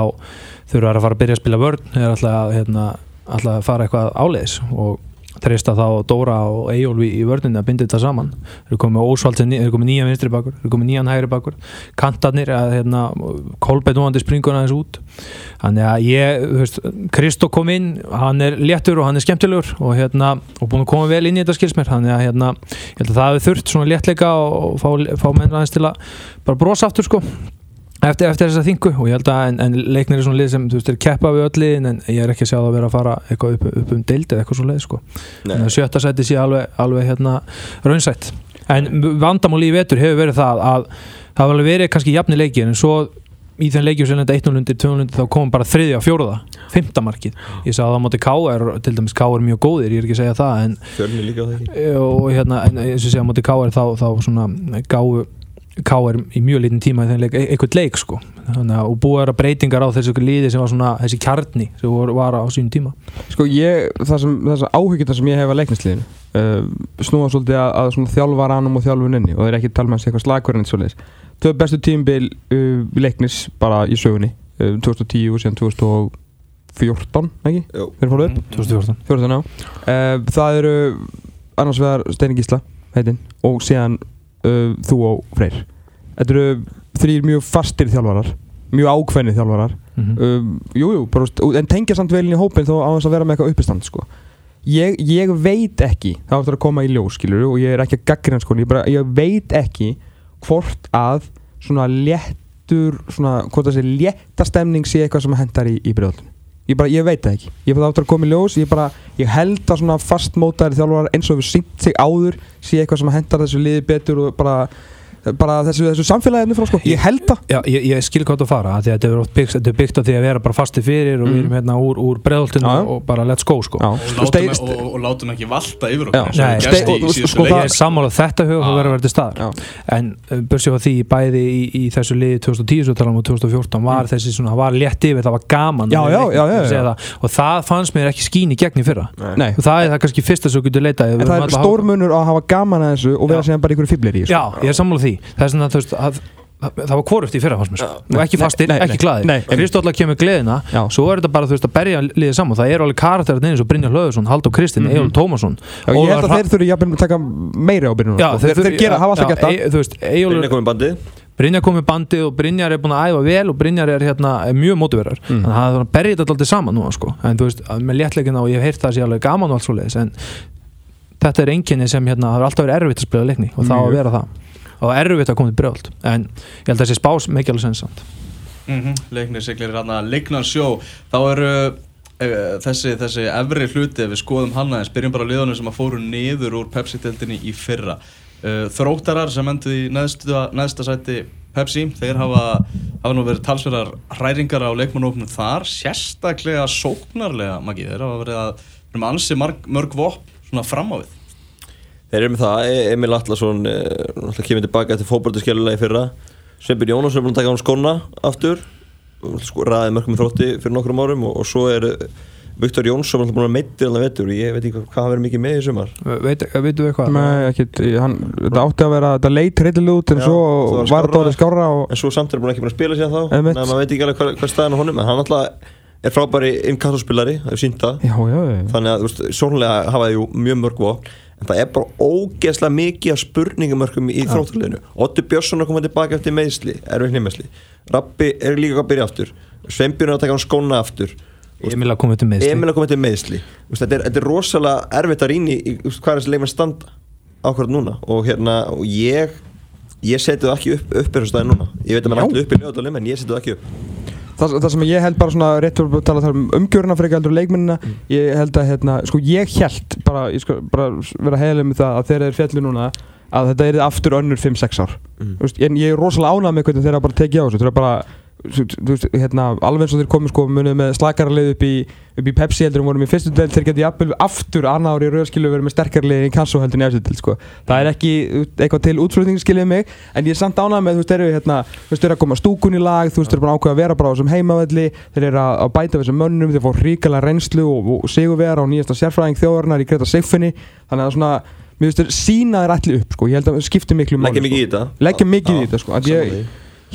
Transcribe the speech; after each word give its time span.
þurfa 0.72 0.91
að 0.91 1.04
fara 1.06 1.15
að 1.15 1.22
byrja 1.22 1.38
að 1.38 1.41
spila 1.41 1.60
vörn 1.62 1.91
eða 1.93 2.10
alltaf 2.12 2.38
að, 2.39 2.54
hérna, 2.58 2.86
alltaf 3.24 3.54
að 3.54 3.67
fara 3.69 3.88
eitthvað 3.88 4.10
áleiðis 4.26 4.58
og 4.72 4.98
treysta 5.41 5.74
þá 5.74 5.86
Dóra 6.08 6.36
og 6.46 6.67
Eyjólfi 6.74 7.08
í 7.17 7.24
vörðinni 7.26 7.58
að 7.58 7.65
binda 7.69 7.86
þetta 7.88 8.00
saman. 8.04 8.28
Þeir 8.43 8.74
eru 8.74 8.78
komið 8.84 9.08
Ósvald 9.13 9.38
sem 9.39 9.50
ný- 9.50 9.58
þeir 9.58 9.65
eru 9.67 9.74
komið 9.78 9.89
nýjan 9.89 10.10
vinstri 10.12 10.30
bakur 10.34 10.54
þeir 10.54 10.62
eru 10.67 10.74
komið 10.76 10.89
nýjan 10.91 11.10
hægri 11.10 11.30
bakur. 11.32 11.56
Kantarnir 11.98 12.52
að 12.54 12.76
hérna, 12.78 13.02
Kolbeit 13.60 13.98
núandi 13.98 14.22
springur 14.22 14.54
aðeins 14.54 14.76
út. 14.76 15.00
Þannig 15.63 15.88
að 15.89 16.06
ég, 16.06 16.46
þú 16.46 16.60
veist 16.62 16.80
Kristó 17.15 17.50
kom 17.50 17.69
inn, 17.74 17.89
hann 18.12 18.41
er 18.41 18.58
léttur 18.60 19.00
og 19.02 19.06
hann 19.10 19.15
er 19.17 19.26
skemmtilegur 19.26 19.74
og 19.80 19.96
hérna, 19.98 20.36
og 20.62 20.69
búin 20.69 20.84
að 20.86 20.91
koma 20.93 21.08
vel 21.10 21.26
inn 21.30 21.38
í 21.39 21.43
þetta 21.43 21.58
skilsmér, 21.58 21.89
þannig 21.89 22.13
að 22.13 22.24
hérna 22.28 22.54
ég 22.54 23.02
held 23.02 23.10
að 23.10 23.17
það 23.17 23.34
hefur 23.34 23.48
þurft 23.50 23.74
svona 23.74 23.89
léttleika 23.89 24.32
og 24.38 24.80
fá, 24.84 24.89
fá 25.17 25.30
menn 25.38 25.50
aðeins 25.54 25.74
til 25.74 25.86
að 25.88 25.96
bara 26.46 26.60
brosa 26.60 26.88
aftur 26.91 27.08
sko 27.08 27.22
eftir, 28.10 28.28
eftir 28.30 28.50
þessa 28.50 28.63
þingu 28.68 28.92
og 28.94 29.10
ég 29.10 29.18
held 29.18 29.32
að 29.32 29.48
en, 29.50 29.60
en 29.63 29.78
leiknir 29.96 30.20
er 30.20 30.26
svona 30.28 30.39
lið 30.42 30.52
sem 30.54 30.68
þú 30.72 30.80
veist 30.80 30.92
er 30.94 31.00
keppa 31.08 31.34
við 31.36 31.48
öll 31.48 31.63
liðin 31.63 31.89
en 31.92 32.00
ég 32.12 32.22
er 32.24 32.34
ekki 32.34 32.46
að 32.48 32.52
sjá 32.52 32.58
það 32.58 32.70
að 32.70 32.78
vera 32.78 32.89
að 32.89 32.96
fara 32.98 33.16
eitthvað 33.28 33.58
upp, 33.58 33.66
upp 33.82 33.96
um 33.96 34.06
deildi 34.12 34.36
eða 34.36 34.44
eitthvað 34.44 34.60
svo 34.60 34.70
leið 34.70 34.82
sko 34.86 35.02
Nei. 35.50 35.58
Að 35.58 35.74
sjötta 35.78 36.04
sæti 36.04 36.28
sé 36.28 36.39
alveg, 36.39 36.63
alveg 36.84 37.10
hérna 37.10 37.34
raunsætt 37.86 38.32
en 38.74 38.84
vandamál 39.22 39.63
í 39.66 39.74
vetur 39.76 40.00
hefur 40.02 40.22
verið 40.24 40.39
það 40.39 40.63
að 40.63 40.88
það 40.94 41.44
hefur 41.44 41.54
alveg 41.58 41.70
verið 41.72 41.92
kannski 41.96 42.16
jafni 42.16 42.39
leikir 42.39 42.70
en 42.70 42.80
svo 42.80 42.94
í 43.62 43.70
þenn 43.70 43.86
leikjum 43.86 44.08
sem 44.10 44.18
lenda 44.18 44.34
1-0 44.34 44.58
undir 44.58 44.78
2-0 44.82 45.04
undir 45.04 45.18
þá 45.20 45.26
kom 45.36 45.52
bara 45.54 45.68
þriðja 45.68 46.00
fjóruða 46.02 46.39
fymta 46.74 47.04
markið, 47.06 47.36
ég 47.68 47.76
sagði 47.76 47.86
að 47.86 47.94
það 47.94 48.04
móti 48.08 48.20
K.R. 48.24 48.63
til 48.82 48.94
dæmis 48.98 49.13
K.R. 49.13 49.36
er 49.38 49.46
mjög 49.46 49.60
góðir, 49.62 49.94
ég 49.94 50.02
er 50.02 50.08
ekki 50.08 50.16
að 50.16 50.22
segja 50.24 50.38
það 50.39 50.54
en 50.63 50.74
og 52.02 52.32
hérna, 52.34 52.63
en 52.66 52.76
K.R. 55.82 56.20
í 56.38 56.42
mjög 56.46 56.66
lítinn 56.66 56.82
tíma 56.84 57.08
leik, 57.18 57.34
e- 57.34 57.58
leik 57.74 57.98
sko 57.98 58.20
þannig 58.44 58.76
að 58.78 58.90
og 58.90 58.98
búið 59.02 59.16
að 59.16 59.22
vera 59.24 59.38
breytingar 59.40 59.86
á 59.86 59.90
þessu 59.96 60.14
liði 60.20 60.52
sem 60.54 60.62
var 60.62 60.70
svona 60.70 60.92
þessi 61.00 61.18
kjarni 61.24 61.70
sem 61.80 61.90
var, 61.90 62.12
var 62.14 62.38
á 62.38 62.46
sínum 62.54 62.70
tíma 62.74 62.92
Sko 63.34 63.48
ég, 63.50 63.90
það 64.04 64.20
sem, 64.22 64.36
þessar 64.50 64.76
áhyggjurnar 64.78 65.18
sem 65.18 65.32
ég 65.32 65.42
hef 65.42 65.54
að 65.54 65.60
leiknisliðinu 65.62 66.06
uh, 66.38 66.68
snúa 67.02 67.32
svolítið 67.32 67.60
að, 67.60 67.72
að 67.82 67.92
svona 67.96 68.14
þjálfaranum 68.14 68.78
og 68.78 68.86
þjálfuninni 68.86 69.38
og 69.38 69.48
er 69.48 69.58
ekki 69.58 69.72
að 69.72 69.76
tala 69.80 69.90
með 69.90 69.98
hans 69.98 70.08
eitthvað 70.08 70.26
slagverðin 70.26 70.70
svoleiðis. 70.70 70.98
Tvö 71.44 71.54
bestu 71.60 71.80
tímbil 71.84 72.30
uh, 72.30 72.84
leiknis 73.00 73.40
bara 73.62 73.84
í 73.88 73.98
sögunni 74.00 74.34
uh, 74.62 74.76
2010 74.86 75.34
og 75.34 75.44
síðan 75.44 75.60
2014, 75.64 77.32
ekki? 77.50 77.66
Jú. 77.74 77.90
Þeir 78.00 78.14
fóru 78.14 78.30
upp? 78.30 78.40
2014 78.58 79.02
14 79.10 79.36
á 79.36 79.40
uh, 79.40 80.34
Það 80.38 80.62
eru 80.62 80.76
annars 81.64 81.82
vegar 81.82 82.06
Steini 82.16 82.38
Gísla 82.38 82.64
heitinn 82.94 83.20
og 83.46 83.62
síðan 83.66 84.00
uh, 84.47 84.73
þú 84.86 85.01
og 85.10 85.21
Freyr. 85.38 85.63
Þetta 86.17 86.36
eru 86.36 86.47
þrýr 87.01 87.27
mjög 87.27 87.45
fastir 87.47 87.89
þjálfarar 87.89 88.34
mjög 88.73 88.89
ákveðnir 88.89 89.38
þjálfarar. 89.38 89.73
Mm 89.93 90.13
um, 90.25 90.53
jú, 90.73 90.91
jú, 90.95 91.01
bara, 91.13 91.27
en 91.60 91.69
tengja 91.69 91.97
samt 91.97 92.13
vel 92.13 92.25
inn 92.25 92.34
í 92.34 92.39
hópin 92.39 92.65
þó 92.65 92.79
á 92.82 92.89
þess 92.95 93.08
að 93.10 93.15
vera 93.15 93.27
með 93.27 93.36
eitthvað 93.36 93.53
uppistand 93.53 93.86
sko. 93.86 94.06
ég, 94.65 94.95
ég 94.97 95.29
veit 95.43 95.82
ekki 95.86 96.15
það 96.29 96.39
áttur 96.39 96.58
að 96.58 96.63
koma 96.65 96.86
í 96.86 96.89
ljós 96.89 97.19
skilur 97.19 97.45
og 97.51 97.60
ég 97.62 97.75
er 97.75 97.84
ekki 97.84 97.99
að 97.99 98.06
gaggrina 98.10 98.39
sko, 98.41 98.58
ég, 98.58 98.69
bara, 98.69 98.86
ég 98.89 99.06
veit 99.06 99.53
ekki 99.53 99.97
hvort 100.47 100.89
að 100.95 101.29
svona 101.62 101.86
léttur 101.88 102.97
svona, 103.10 103.43
hvort 103.51 103.67
að 103.67 103.77
þessi 103.77 103.97
létta 104.01 104.47
stemning 104.47 104.88
sé 104.88 105.03
eitthvað 105.03 105.27
sem 105.27 105.38
hendar 105.38 105.69
í, 105.69 105.77
í 105.84 105.93
brjóðlunum 105.93 106.33
ég, 106.69 106.78
bara, 106.80 106.89
ég 106.91 107.06
veit 107.06 107.21
það 107.23 107.38
ekki, 107.38 107.52
ég 107.67 107.78
það 107.78 107.88
áttur 107.89 108.06
að 108.06 108.12
koma 108.13 108.28
í 108.28 108.32
ljós 108.32 108.58
ég, 108.60 108.69
bara, 108.71 108.88
ég 109.19 109.32
held 109.34 109.63
að 109.67 109.82
svona 109.82 109.99
fastmótaðir 110.02 110.78
þjálfarar 110.80 111.12
eins 111.17 111.32
og 111.34 111.39
við 111.41 111.49
sínt 111.49 111.86
sig 111.86 111.97
áður 111.99 112.39
sé 112.63 112.80
eitthvað 112.82 113.04
sem 113.04 113.13
hendar 113.17 113.43
þessu 113.43 113.63
liði 113.63 113.86
betur 113.89 114.21
og 114.23 114.38
bara, 114.39 114.58
bara 115.40 115.60
þessu, 115.68 115.86
þessu 115.92 116.04
samfélaginu 116.08 116.56
frá 116.58 116.66
sko, 116.68 116.80
ég 116.88 117.00
held 117.04 117.24
það 117.30 117.40
Já, 117.54 117.60
ég, 117.70 117.86
ég 117.94 118.04
skil 118.04 118.24
hvað 118.28 118.42
þú 118.44 118.48
fara 118.50 118.74
af 118.78 118.84
því 118.86 118.92
að 118.92 118.98
þetta 118.98 119.10
er 119.14 119.22
oft 119.24 119.34
byggt, 119.38 119.54
þetta 119.58 119.72
er 119.74 119.78
byggt 119.80 120.00
á 120.00 120.02
því 120.04 120.16
að 120.18 120.26
vera 120.28 120.42
bara 120.44 120.58
fasti 120.58 120.84
fyrir 120.84 121.22
og 121.24 121.30
við 121.32 121.40
erum 121.44 121.56
hérna 121.58 121.78
úr, 121.80 122.02
úr 122.04 122.20
breðoltinu 122.26 122.74
og 122.94 123.04
bara 123.08 123.26
let's 123.28 123.46
go 123.48 123.60
sko. 123.64 123.80
Og 123.84 124.00
Og 124.24 124.94
og, 124.94 125.00
látum 125.04 125.32
ekki 125.34 125.48
valta 125.50 125.90
yfir 125.92 126.12
Já. 126.14 126.24
okkur 126.24 126.40
Nei, 126.40 127.14
í 127.14 127.28
sko, 127.30 127.46
ég 127.48 127.64
er 127.64 127.72
sammálað 127.74 128.16
þetta 128.18 128.48
verður 128.50 128.68
að 128.68 128.78
vera 128.84 129.02
til 129.04 129.12
staðar 129.14 129.40
Já. 129.40 129.50
en 129.98 130.12
uh, 130.32 130.42
börsið 130.52 130.76
á 130.76 130.80
því 130.84 130.94
bæði 131.14 131.44
í, 131.44 131.62
í 131.80 131.84
þessu 131.94 132.18
liði 132.20 132.40
2010 132.48 132.84
svo 132.90 132.96
talam 132.98 133.20
og 133.20 133.26
2014 133.30 133.84
var 133.88 134.10
þessi 134.12 134.34
svona, 134.36 134.52
það 134.54 134.62
var 134.64 134.78
létt 134.84 135.08
yfir, 135.10 135.24
það 135.24 135.38
var 135.38 135.48
gaman 135.56 135.82
Mm. 135.84 135.92
Já, 135.94 136.00
að 136.00 136.34
já, 136.34 136.80
það. 136.84 137.08
og 137.22 137.32
það 137.34 137.58
fannst 137.68 137.96
mér 137.96 138.08
ekki 138.10 138.24
skín 138.26 138.54
í 138.54 138.58
gegn 138.60 138.80
í 138.82 138.86
fyrra 138.88 139.04
Nei. 139.38 139.52
og 139.58 139.62
það 139.66 139.84
er 139.84 139.92
það 139.94 140.00
kannski 140.06 140.24
fyrsta 140.26 140.50
sem 140.50 140.62
þú 140.62 140.66
getur 140.70 140.84
leitað 140.88 141.14
En 141.14 141.28
það 141.28 141.44
er 141.46 141.54
stór 141.54 141.84
munur 141.86 142.14
á 142.16 142.18
að 142.22 142.26
hafa 142.32 142.42
gaman 142.54 142.86
að 142.88 142.94
þessu 142.96 143.14
og 143.18 143.30
vera 143.30 143.42
Já. 143.44 143.48
síðan 143.50 143.64
bara 143.66 143.76
ykkur 143.76 143.90
fiblir 143.92 144.18
í 144.18 144.24
þessu. 144.24 144.34
Já, 144.34 144.42
ég 144.64 144.74
er 144.74 144.78
sammálað 144.80 145.06
því 145.06 145.12
það 145.38 145.45
er 145.47 145.54
svona 145.54 145.69
þú 145.73 145.80
veist 145.82 145.93
að 145.99 146.21
það 146.63 146.78
það 146.88 146.91
var 146.95 147.04
hvoruft 147.10 147.34
í 147.36 147.39
fyrra 147.43 147.56
fannst 147.60 147.73
mér 147.73 147.80
sko. 147.82 147.95
og 148.15 148.19
ekki 148.23 148.38
fastir, 148.39 148.67
nei, 148.71 148.78
nei, 148.80 148.86
ekki 148.88 148.99
glaðir 149.04 149.26
nei. 149.28 149.39
Kristólla 149.52 149.91
kemur 149.91 150.15
gleðina 150.15 150.62
Já. 150.71 150.84
svo 150.95 151.10
er 151.12 151.19
þetta 151.19 151.32
bara 151.34 151.45
þú 151.49 151.58
veist 151.58 151.65
að 151.67 151.73
berja 151.76 151.99
liðið 152.06 152.38
saman 152.38 152.56
það 152.56 152.71
eru 152.71 152.86
alveg 152.86 152.99
karakterar 153.02 153.47
eins 153.49 153.60
og 153.60 153.67
Brynjar 153.67 153.91
Hlöðursson, 153.91 154.30
Haldur 154.32 154.54
Kristinn, 154.56 154.86
Mhm. 154.88 154.95
Egil 154.95 155.12
Tómasson 155.12 155.58
Já, 155.60 155.91
ég 155.91 156.13
held 156.13 156.23
að 156.23 156.36
þeir 156.38 156.52
þurfi 156.54 156.69
jafnvel 156.71 156.95
að 156.95 157.04
taka 157.04 157.17
meiri 157.19 157.91
ábyrjun 157.91 158.19
Já, 158.23 158.30
þeir, 158.39 158.56
þeir, 158.63 158.78
gera, 158.80 158.99
hafa 159.04 159.12
alltaf 159.12 159.28
já, 159.28 159.36
gert 159.36 159.43
það 159.43 160.30
Brynja 160.32 160.49
komið 160.56 160.65
bandið 160.71 160.95
Brynjar 161.36 161.62
kom 161.65 161.76
með 161.76 161.86
bandið 161.89 162.23
og 162.28 162.34
Brynjar 162.38 162.71
er 162.71 162.78
búin 162.78 162.93
að 162.93 163.10
æfa 163.10 163.21
vel 163.26 163.49
og 163.49 163.56
Brynjar 163.58 163.89
er, 163.89 163.99
hérna, 164.06 164.32
er 164.47 164.54
mjög 164.54 164.78
mótiverar 164.78 165.17
Mm. 165.28 165.41
þannig 165.41 165.49
að 165.49 165.58
það 165.58 165.76
er 165.76 165.84
að 165.84 165.91
berja 165.97 166.15
þetta 166.15 166.32
alltaf 166.36 166.47
saman 166.47 166.76
núna 166.78 166.91
sko. 166.93 167.15
en 167.23 167.38
þú 167.38 167.43
veist, 167.49 167.62
með 167.82 167.97
léttleikina 167.99 168.39
og 168.43 168.47
ég 168.54 168.62
hef 168.62 168.63
heyrt 168.63 168.82
það 168.86 168.93
sé 168.93 169.02
alveg 169.04 169.19
gaman 169.19 169.49
og 169.49 169.58
allt 169.58 169.65
svo 169.65 169.73
leiðis 169.76 169.95
en 169.99 170.12
þetta 171.23 171.41
er 171.41 171.49
enginni 171.56 171.88
sem 171.89 172.06
hérna, 172.06 172.30
það 172.30 172.38
er 172.38 172.45
alltaf 172.47 172.65
verið 172.67 172.78
erfitt 172.84 173.02
að 173.02 173.08
spila 173.08 173.26
leikni 173.26 173.49
og 173.58 173.65
það 173.65 173.73
á 173.73 173.82
að 173.82 173.88
Mjög. 173.89 173.97
vera 173.97 174.12
það 174.13 174.26
og 174.84 174.93
erfitt 174.98 175.32
að 175.32 175.39
koma 175.39 175.54
til 175.54 175.60
brjóld 175.62 175.89
en 176.04 176.28
ég 176.28 176.69
held 176.69 176.78
að 176.78 176.84
þessi 176.86 177.00
spás 177.00 177.30
mikið 177.32 177.56
alveg 177.56 177.65
sensant 177.69 178.04
Mhm, 178.67 178.93
Leiknir 179.12 179.43
siglir 179.43 179.74
hérna 179.76 179.98
Leiknar 180.08 180.46
sjó. 180.48 180.78
Þá 181.12 181.17
eru 181.34 181.48
uh, 181.52 181.74
þessi, 182.63 182.93
þessi 183.00 183.26
efri 183.28 183.67
hluti 183.74 184.08
við 184.08 184.22
skoðum 184.22 184.54
hann 184.56 184.72
aðeins 184.72 184.91
byrjum 184.96 185.15
bara 185.15 185.28
liðunum 185.28 185.58
sem 185.58 185.67
að 185.67 185.80
fóru 185.80 186.00
niður 186.00 186.60
úr 186.62 186.69
Pepsi-deltinni 186.72 187.41
í 187.43 187.52
fyrra. 187.56 187.98
Uh, 188.43 188.69
Þróttarar 188.72 189.32
sem 189.34 189.52
endur 189.52 189.76
í 189.76 189.89
neðsta, 189.91 190.86
sæti 190.88 191.26
Pepsi 191.54 191.84
þeir 192.00 192.17
hafa, 192.17 192.46
hafa 193.04 193.13
nú 193.13 193.26
verið 193.28 193.43
talsverðar 193.46 193.91
hræringar 194.15 194.63
á 194.65 194.72
leikmannóknum 194.80 195.30
þar 195.30 195.67
sérstaklega 195.69 196.63
sóknarlega 196.72 197.60
Maggi, 197.62 197.86
þeir 197.91 198.02
hafa 198.02 198.22
verið 198.24 198.39
að 198.39 198.63
verið 198.63 199.04
með 199.04 199.10
ansi 199.12 199.38
marg, 199.38 199.67
mörg 199.67 199.93
vopn 200.00 200.32
svona 200.48 200.65
fram 200.65 200.96
á 200.96 201.04
við 201.04 201.12
Þeir 202.13 202.21
eru 202.28 202.34
með 202.36 202.43
það, 202.45 202.65
E- 202.69 202.84
Emil 202.93 203.15
Atlasson 203.17 203.63
uh, 203.65 204.41
kemur 204.45 204.62
tilbaka 204.67 204.93
eftir 204.93 205.08
fótboltaskjölulega 205.10 205.80
í 205.80 205.82
fyrra. 205.82 206.04
Sveinbjörn 206.62 206.93
Jónas 206.93 207.15
er 207.17 207.23
búin 207.26 207.34
að 207.34 207.39
taka 207.41 207.49
á 207.49 207.54
hann 207.56 207.63
skóna 207.63 207.93
aftur. 208.30 208.62
Sko, 209.41 209.63
ræði 209.65 209.95
mörgum 209.95 210.19
þrótti 210.19 210.52
fyrir 210.62 210.76
nokkrum 210.76 211.02
árum 211.02 211.26
og, 211.26 211.39
og 211.41 211.47
svo 211.49 211.63
er 211.71 211.88
uh, 211.89 212.06
Viktor 212.62 212.86
Jónsson 212.86 213.23
alltaf 213.23 213.34
búin 213.34 213.47
að 213.47 213.54
meittir 213.56 213.88
alveg 213.89 214.04
vettur 214.06 214.28
og 214.30 214.36
ég 214.38 214.54
veit 214.54 214.65
ekki 214.69 214.82
hvað 214.84 214.99
hann 214.99 215.12
verið 215.15 215.23
mikið 215.26 215.41
með 215.47 215.56
í 215.58 215.62
sumar. 215.65 215.93
Veit, 216.21 216.43
veitum 216.54 216.86
við 216.86 216.89
eitthvað? 216.91 217.13
Nei, 217.15 217.47
ekkit, 217.49 217.80
hann, 218.04 218.17
þetta 218.43 218.65
átti 218.67 218.86
að 218.86 218.91
vera, 218.93 219.13
þetta 219.17 219.32
leit 219.34 219.63
hryllilega 219.63 220.04
út 220.04 220.13
en 220.13 220.21
Já, 220.21 220.26
svo 220.28 220.36
var 220.43 220.60
var 220.60 220.84
þetta 220.84 220.91
skárra. 220.93 221.21
orðið 221.23 221.38
skára 221.39 221.65
og 221.80 221.95
en 221.95 222.02
svo 222.04 222.12
samt 222.13 222.36
er 222.38 222.43
hann 222.43 222.54
ekki 222.54 222.62
búin 222.67 222.69
að 222.69 222.76
spila 222.78 222.99
síðan 222.99 223.15
þá. 223.15 223.23
Að 223.39 223.47
maður 223.58 223.80
veit 223.82 223.95
ekki 223.97 224.06
alveg 224.06 224.19
hvað, 224.21 224.32
hvað 224.43 224.54
staðan 224.54 224.78
á 224.78 224.82
honum 224.84 225.02
en 225.02 225.10
hann 225.10 225.23
alltaf 225.23 225.71
er 226.04 226.12
frábæri 226.13 226.52
innkassospilari, 226.69 227.38
það 227.45 227.56
er 227.58 227.62
sínt 227.63 227.80
það. 227.82 228.06
Já, 228.06 228.15
já, 228.28 228.39
já, 228.52 228.62
þannig 228.76 228.91
að 228.93 229.02
þú 229.02 229.10
veist, 229.10 229.21
sjónlega 229.39 229.76
hafa 229.95 230.10
þið 230.12 230.17
jú 230.19 230.26
mjög 230.45 230.62
mörg 230.67 230.82
vopn 230.84 231.13
en 231.43 231.49
það 231.49 231.60
er 231.60 231.69
bara 231.75 231.91
ógeðslega 231.99 232.75
mikið 232.77 233.13
af 233.13 233.21
spurningamörkum 233.21 234.10
í 234.13 234.23
þróttuleginu 234.29 234.79
Otti 235.03 235.25
Björnsson 235.27 235.63
er 235.63 235.67
komið 235.67 235.89
tilbaka 235.89 236.17
eftir 236.17 236.36
meðsli 236.36 236.77
erfið 236.88 237.17
hlimmesli 237.17 237.47
Rappi 237.91 238.32
er 238.39 238.56
líka 238.60 238.79
að 238.79 238.89
byrja 238.93 239.06
aftur. 239.10 239.32
Sveinbjörn 239.67 240.13
er 240.13 240.15
að 240.15 240.21
taka 240.23 240.36
hann 240.36 240.43
skóna 240.43 240.79
aftur. 240.79 241.13
Emil 242.47 242.71
að 242.71 242.77
koma 242.77 242.89
til 242.89 242.99
meðsli 242.99 243.39
þetta, 243.71 243.95
er, 243.95 244.06
þetta 244.08 244.19
er 244.19 244.27
rosalega 244.27 244.99
erfitt 244.99 245.23
að 245.23 245.32
rýni 245.32 245.56
í 245.56 245.75
hvað 245.79 246.13
er 246.13 246.21
þessi 246.21 246.34
leikmenn 246.34 246.51
standa 246.51 246.95
ákvörð 247.43 247.75
núna. 247.75 247.97
Og 248.08 248.27
hérna 248.27 248.58
og 248.71 248.84
ég 248.88 249.36
ég 250.03 250.23
seti 250.23 250.47
það 250.47 250.58
ekki 250.58 250.75
upp, 250.77 250.89
upp 250.91 251.12
í 251.12 251.19
þessu 251.19 251.32
staði 251.32 251.51
núna. 251.51 251.69
Ég 251.88 251.99
veit 251.99 252.08
að 252.08 252.15
maður 252.15 252.32
ætla 252.32 252.43
upp 252.43 252.56
í 252.56 252.62
lögadalum 252.63 252.99
en 252.99 253.12
ég 253.12 253.19
seti 253.19 253.32
það 253.32 253.43
ekki 253.43 253.56
upp 253.58 254.03
það, 254.39 254.58
það 254.60 254.69
sem 254.76 254.86
ég 254.89 255.06
held 255.06 255.17
bara 255.22 255.36
svona 255.36 255.50
rétt 255.63 255.80
fyrir 255.82 256.00
að 256.00 256.06
tala 256.10 256.34
um 256.34 256.46
umgjöruna 256.60 256.98
fyrir 257.00 257.10
ekki 257.10 257.19
heldur 257.19 257.38
leikmennina 257.38 257.80
ég 258.13 258.36
held 258.39 258.60
að 258.60 258.69
hérna, 258.72 259.00
sko 259.10 259.22
ég 259.24 259.58
held 259.62 259.98
bara, 260.06 260.28
ég 260.34 260.43
skal 260.43 260.62
bara 260.74 260.91
vera 261.19 261.41
heilig 261.41 261.67
með 261.69 261.82
það 261.84 261.98
að 262.00 262.12
þeir 262.12 262.28
eru 262.30 262.39
fjalli 262.41 262.63
núna 262.65 262.91
að 263.34 263.48
þetta 263.54 263.65
er 263.72 263.80
aftur 263.82 264.19
önnur 264.19 264.38
5-6 264.41 264.84
ár 264.86 264.98
Mm. 265.24 265.38
Þú 265.38 265.46
veist, 265.46 265.60
en 265.63 265.76
ég 265.80 265.93
er 265.93 266.00
rosalega 266.00 266.36
ánægð 266.36 266.56
með 266.58 266.63
hvernig 266.67 266.84
þeir 266.84 266.96
hafa 266.98 267.06
bara 267.06 267.17
tekið 267.19 267.39
á 267.39 267.46
þessu 267.46 267.60
þeir 267.62 267.67
eru 267.69 267.76
bara 267.78 267.91
veist, 268.43 269.08
hérna, 269.13 269.53
alveg 269.63 269.86
eins 269.86 269.93
og 269.95 270.01
þeir 270.01 270.10
komið 270.12 270.32
sko 270.34 270.43
munið 270.51 270.75
með 270.79 270.89
slakarlið 270.97 271.47
upp 271.53 271.63
í, 271.65 271.71
upp 272.19 272.27
í 272.27 272.34
Pepsi 272.36 272.65
heldur 272.67 272.82
en 272.84 272.88
vorum 272.89 273.06
í 273.06 273.08
fyrstu 273.10 273.32
del 273.36 273.49
þeir 273.53 273.65
geti 273.69 273.84
jafnvel 273.84 274.13
aftur 274.23 274.63
annað 274.69 274.95
ári 274.97 275.08
rauðskilu 275.13 275.51
verið 275.51 275.65
með 275.67 275.75
sterkarlið 275.75 276.27
í 276.27 276.32
Kasso 276.34 276.58
heldur 276.63 276.77
en 276.79 276.84
í 276.84 276.88
eftir 276.89 277.03
del 277.08 277.17
sko. 277.19 277.32
það 277.69 277.77
er 277.79 277.88
ekki 277.93 278.12
eitthvað 278.58 278.84
til 278.88 278.97
útflutning 279.03 279.39
skiljið 279.41 279.67
mig 279.69 279.84
en 280.13 280.23
ég 280.27 280.34
er 280.36 280.39
samt 280.39 280.58
ánægð 280.60 280.84
með 280.84 280.93
þú 280.93 280.99
veist 281.01 281.12
þeir 281.13 281.21
eru 281.23 281.36
hérna, 281.38 281.58
þú 281.63 281.89
veist 281.93 282.01
þeir 282.03 282.10
eru 282.10 282.17
að 282.17 282.23
koma 282.25 282.39
stúkun 282.41 282.77
í 282.77 282.84
lag 282.84 283.06
þú 283.08 283.19
veist 283.23 283.32
þeir 283.32 283.39
eru 283.39 283.45
bara 283.47 283.56
ákveða 283.58 283.73
að 283.73 283.82
vera 283.84 283.97
bara 283.99 284.08
á 284.08 284.13
þessum 284.13 284.34
heimavelli 284.34 284.88
þeir 285.15 285.25
eru 285.29 285.39
að, 285.43 285.53
bæta 285.77 286.01
þessum 286.01 286.19
mönnum 286.19 286.51
þeir 286.53 286.63
fá 286.63 286.71
ríkala 286.84 287.23
reynslu 287.23 287.63
og, 287.63 287.79
og 288.03 288.10
sigurvera 288.12 288.63
og 288.63 288.69
nýjasta 288.71 288.99
sérfræðing 288.99 289.39
þjóðarinnar 289.39 289.82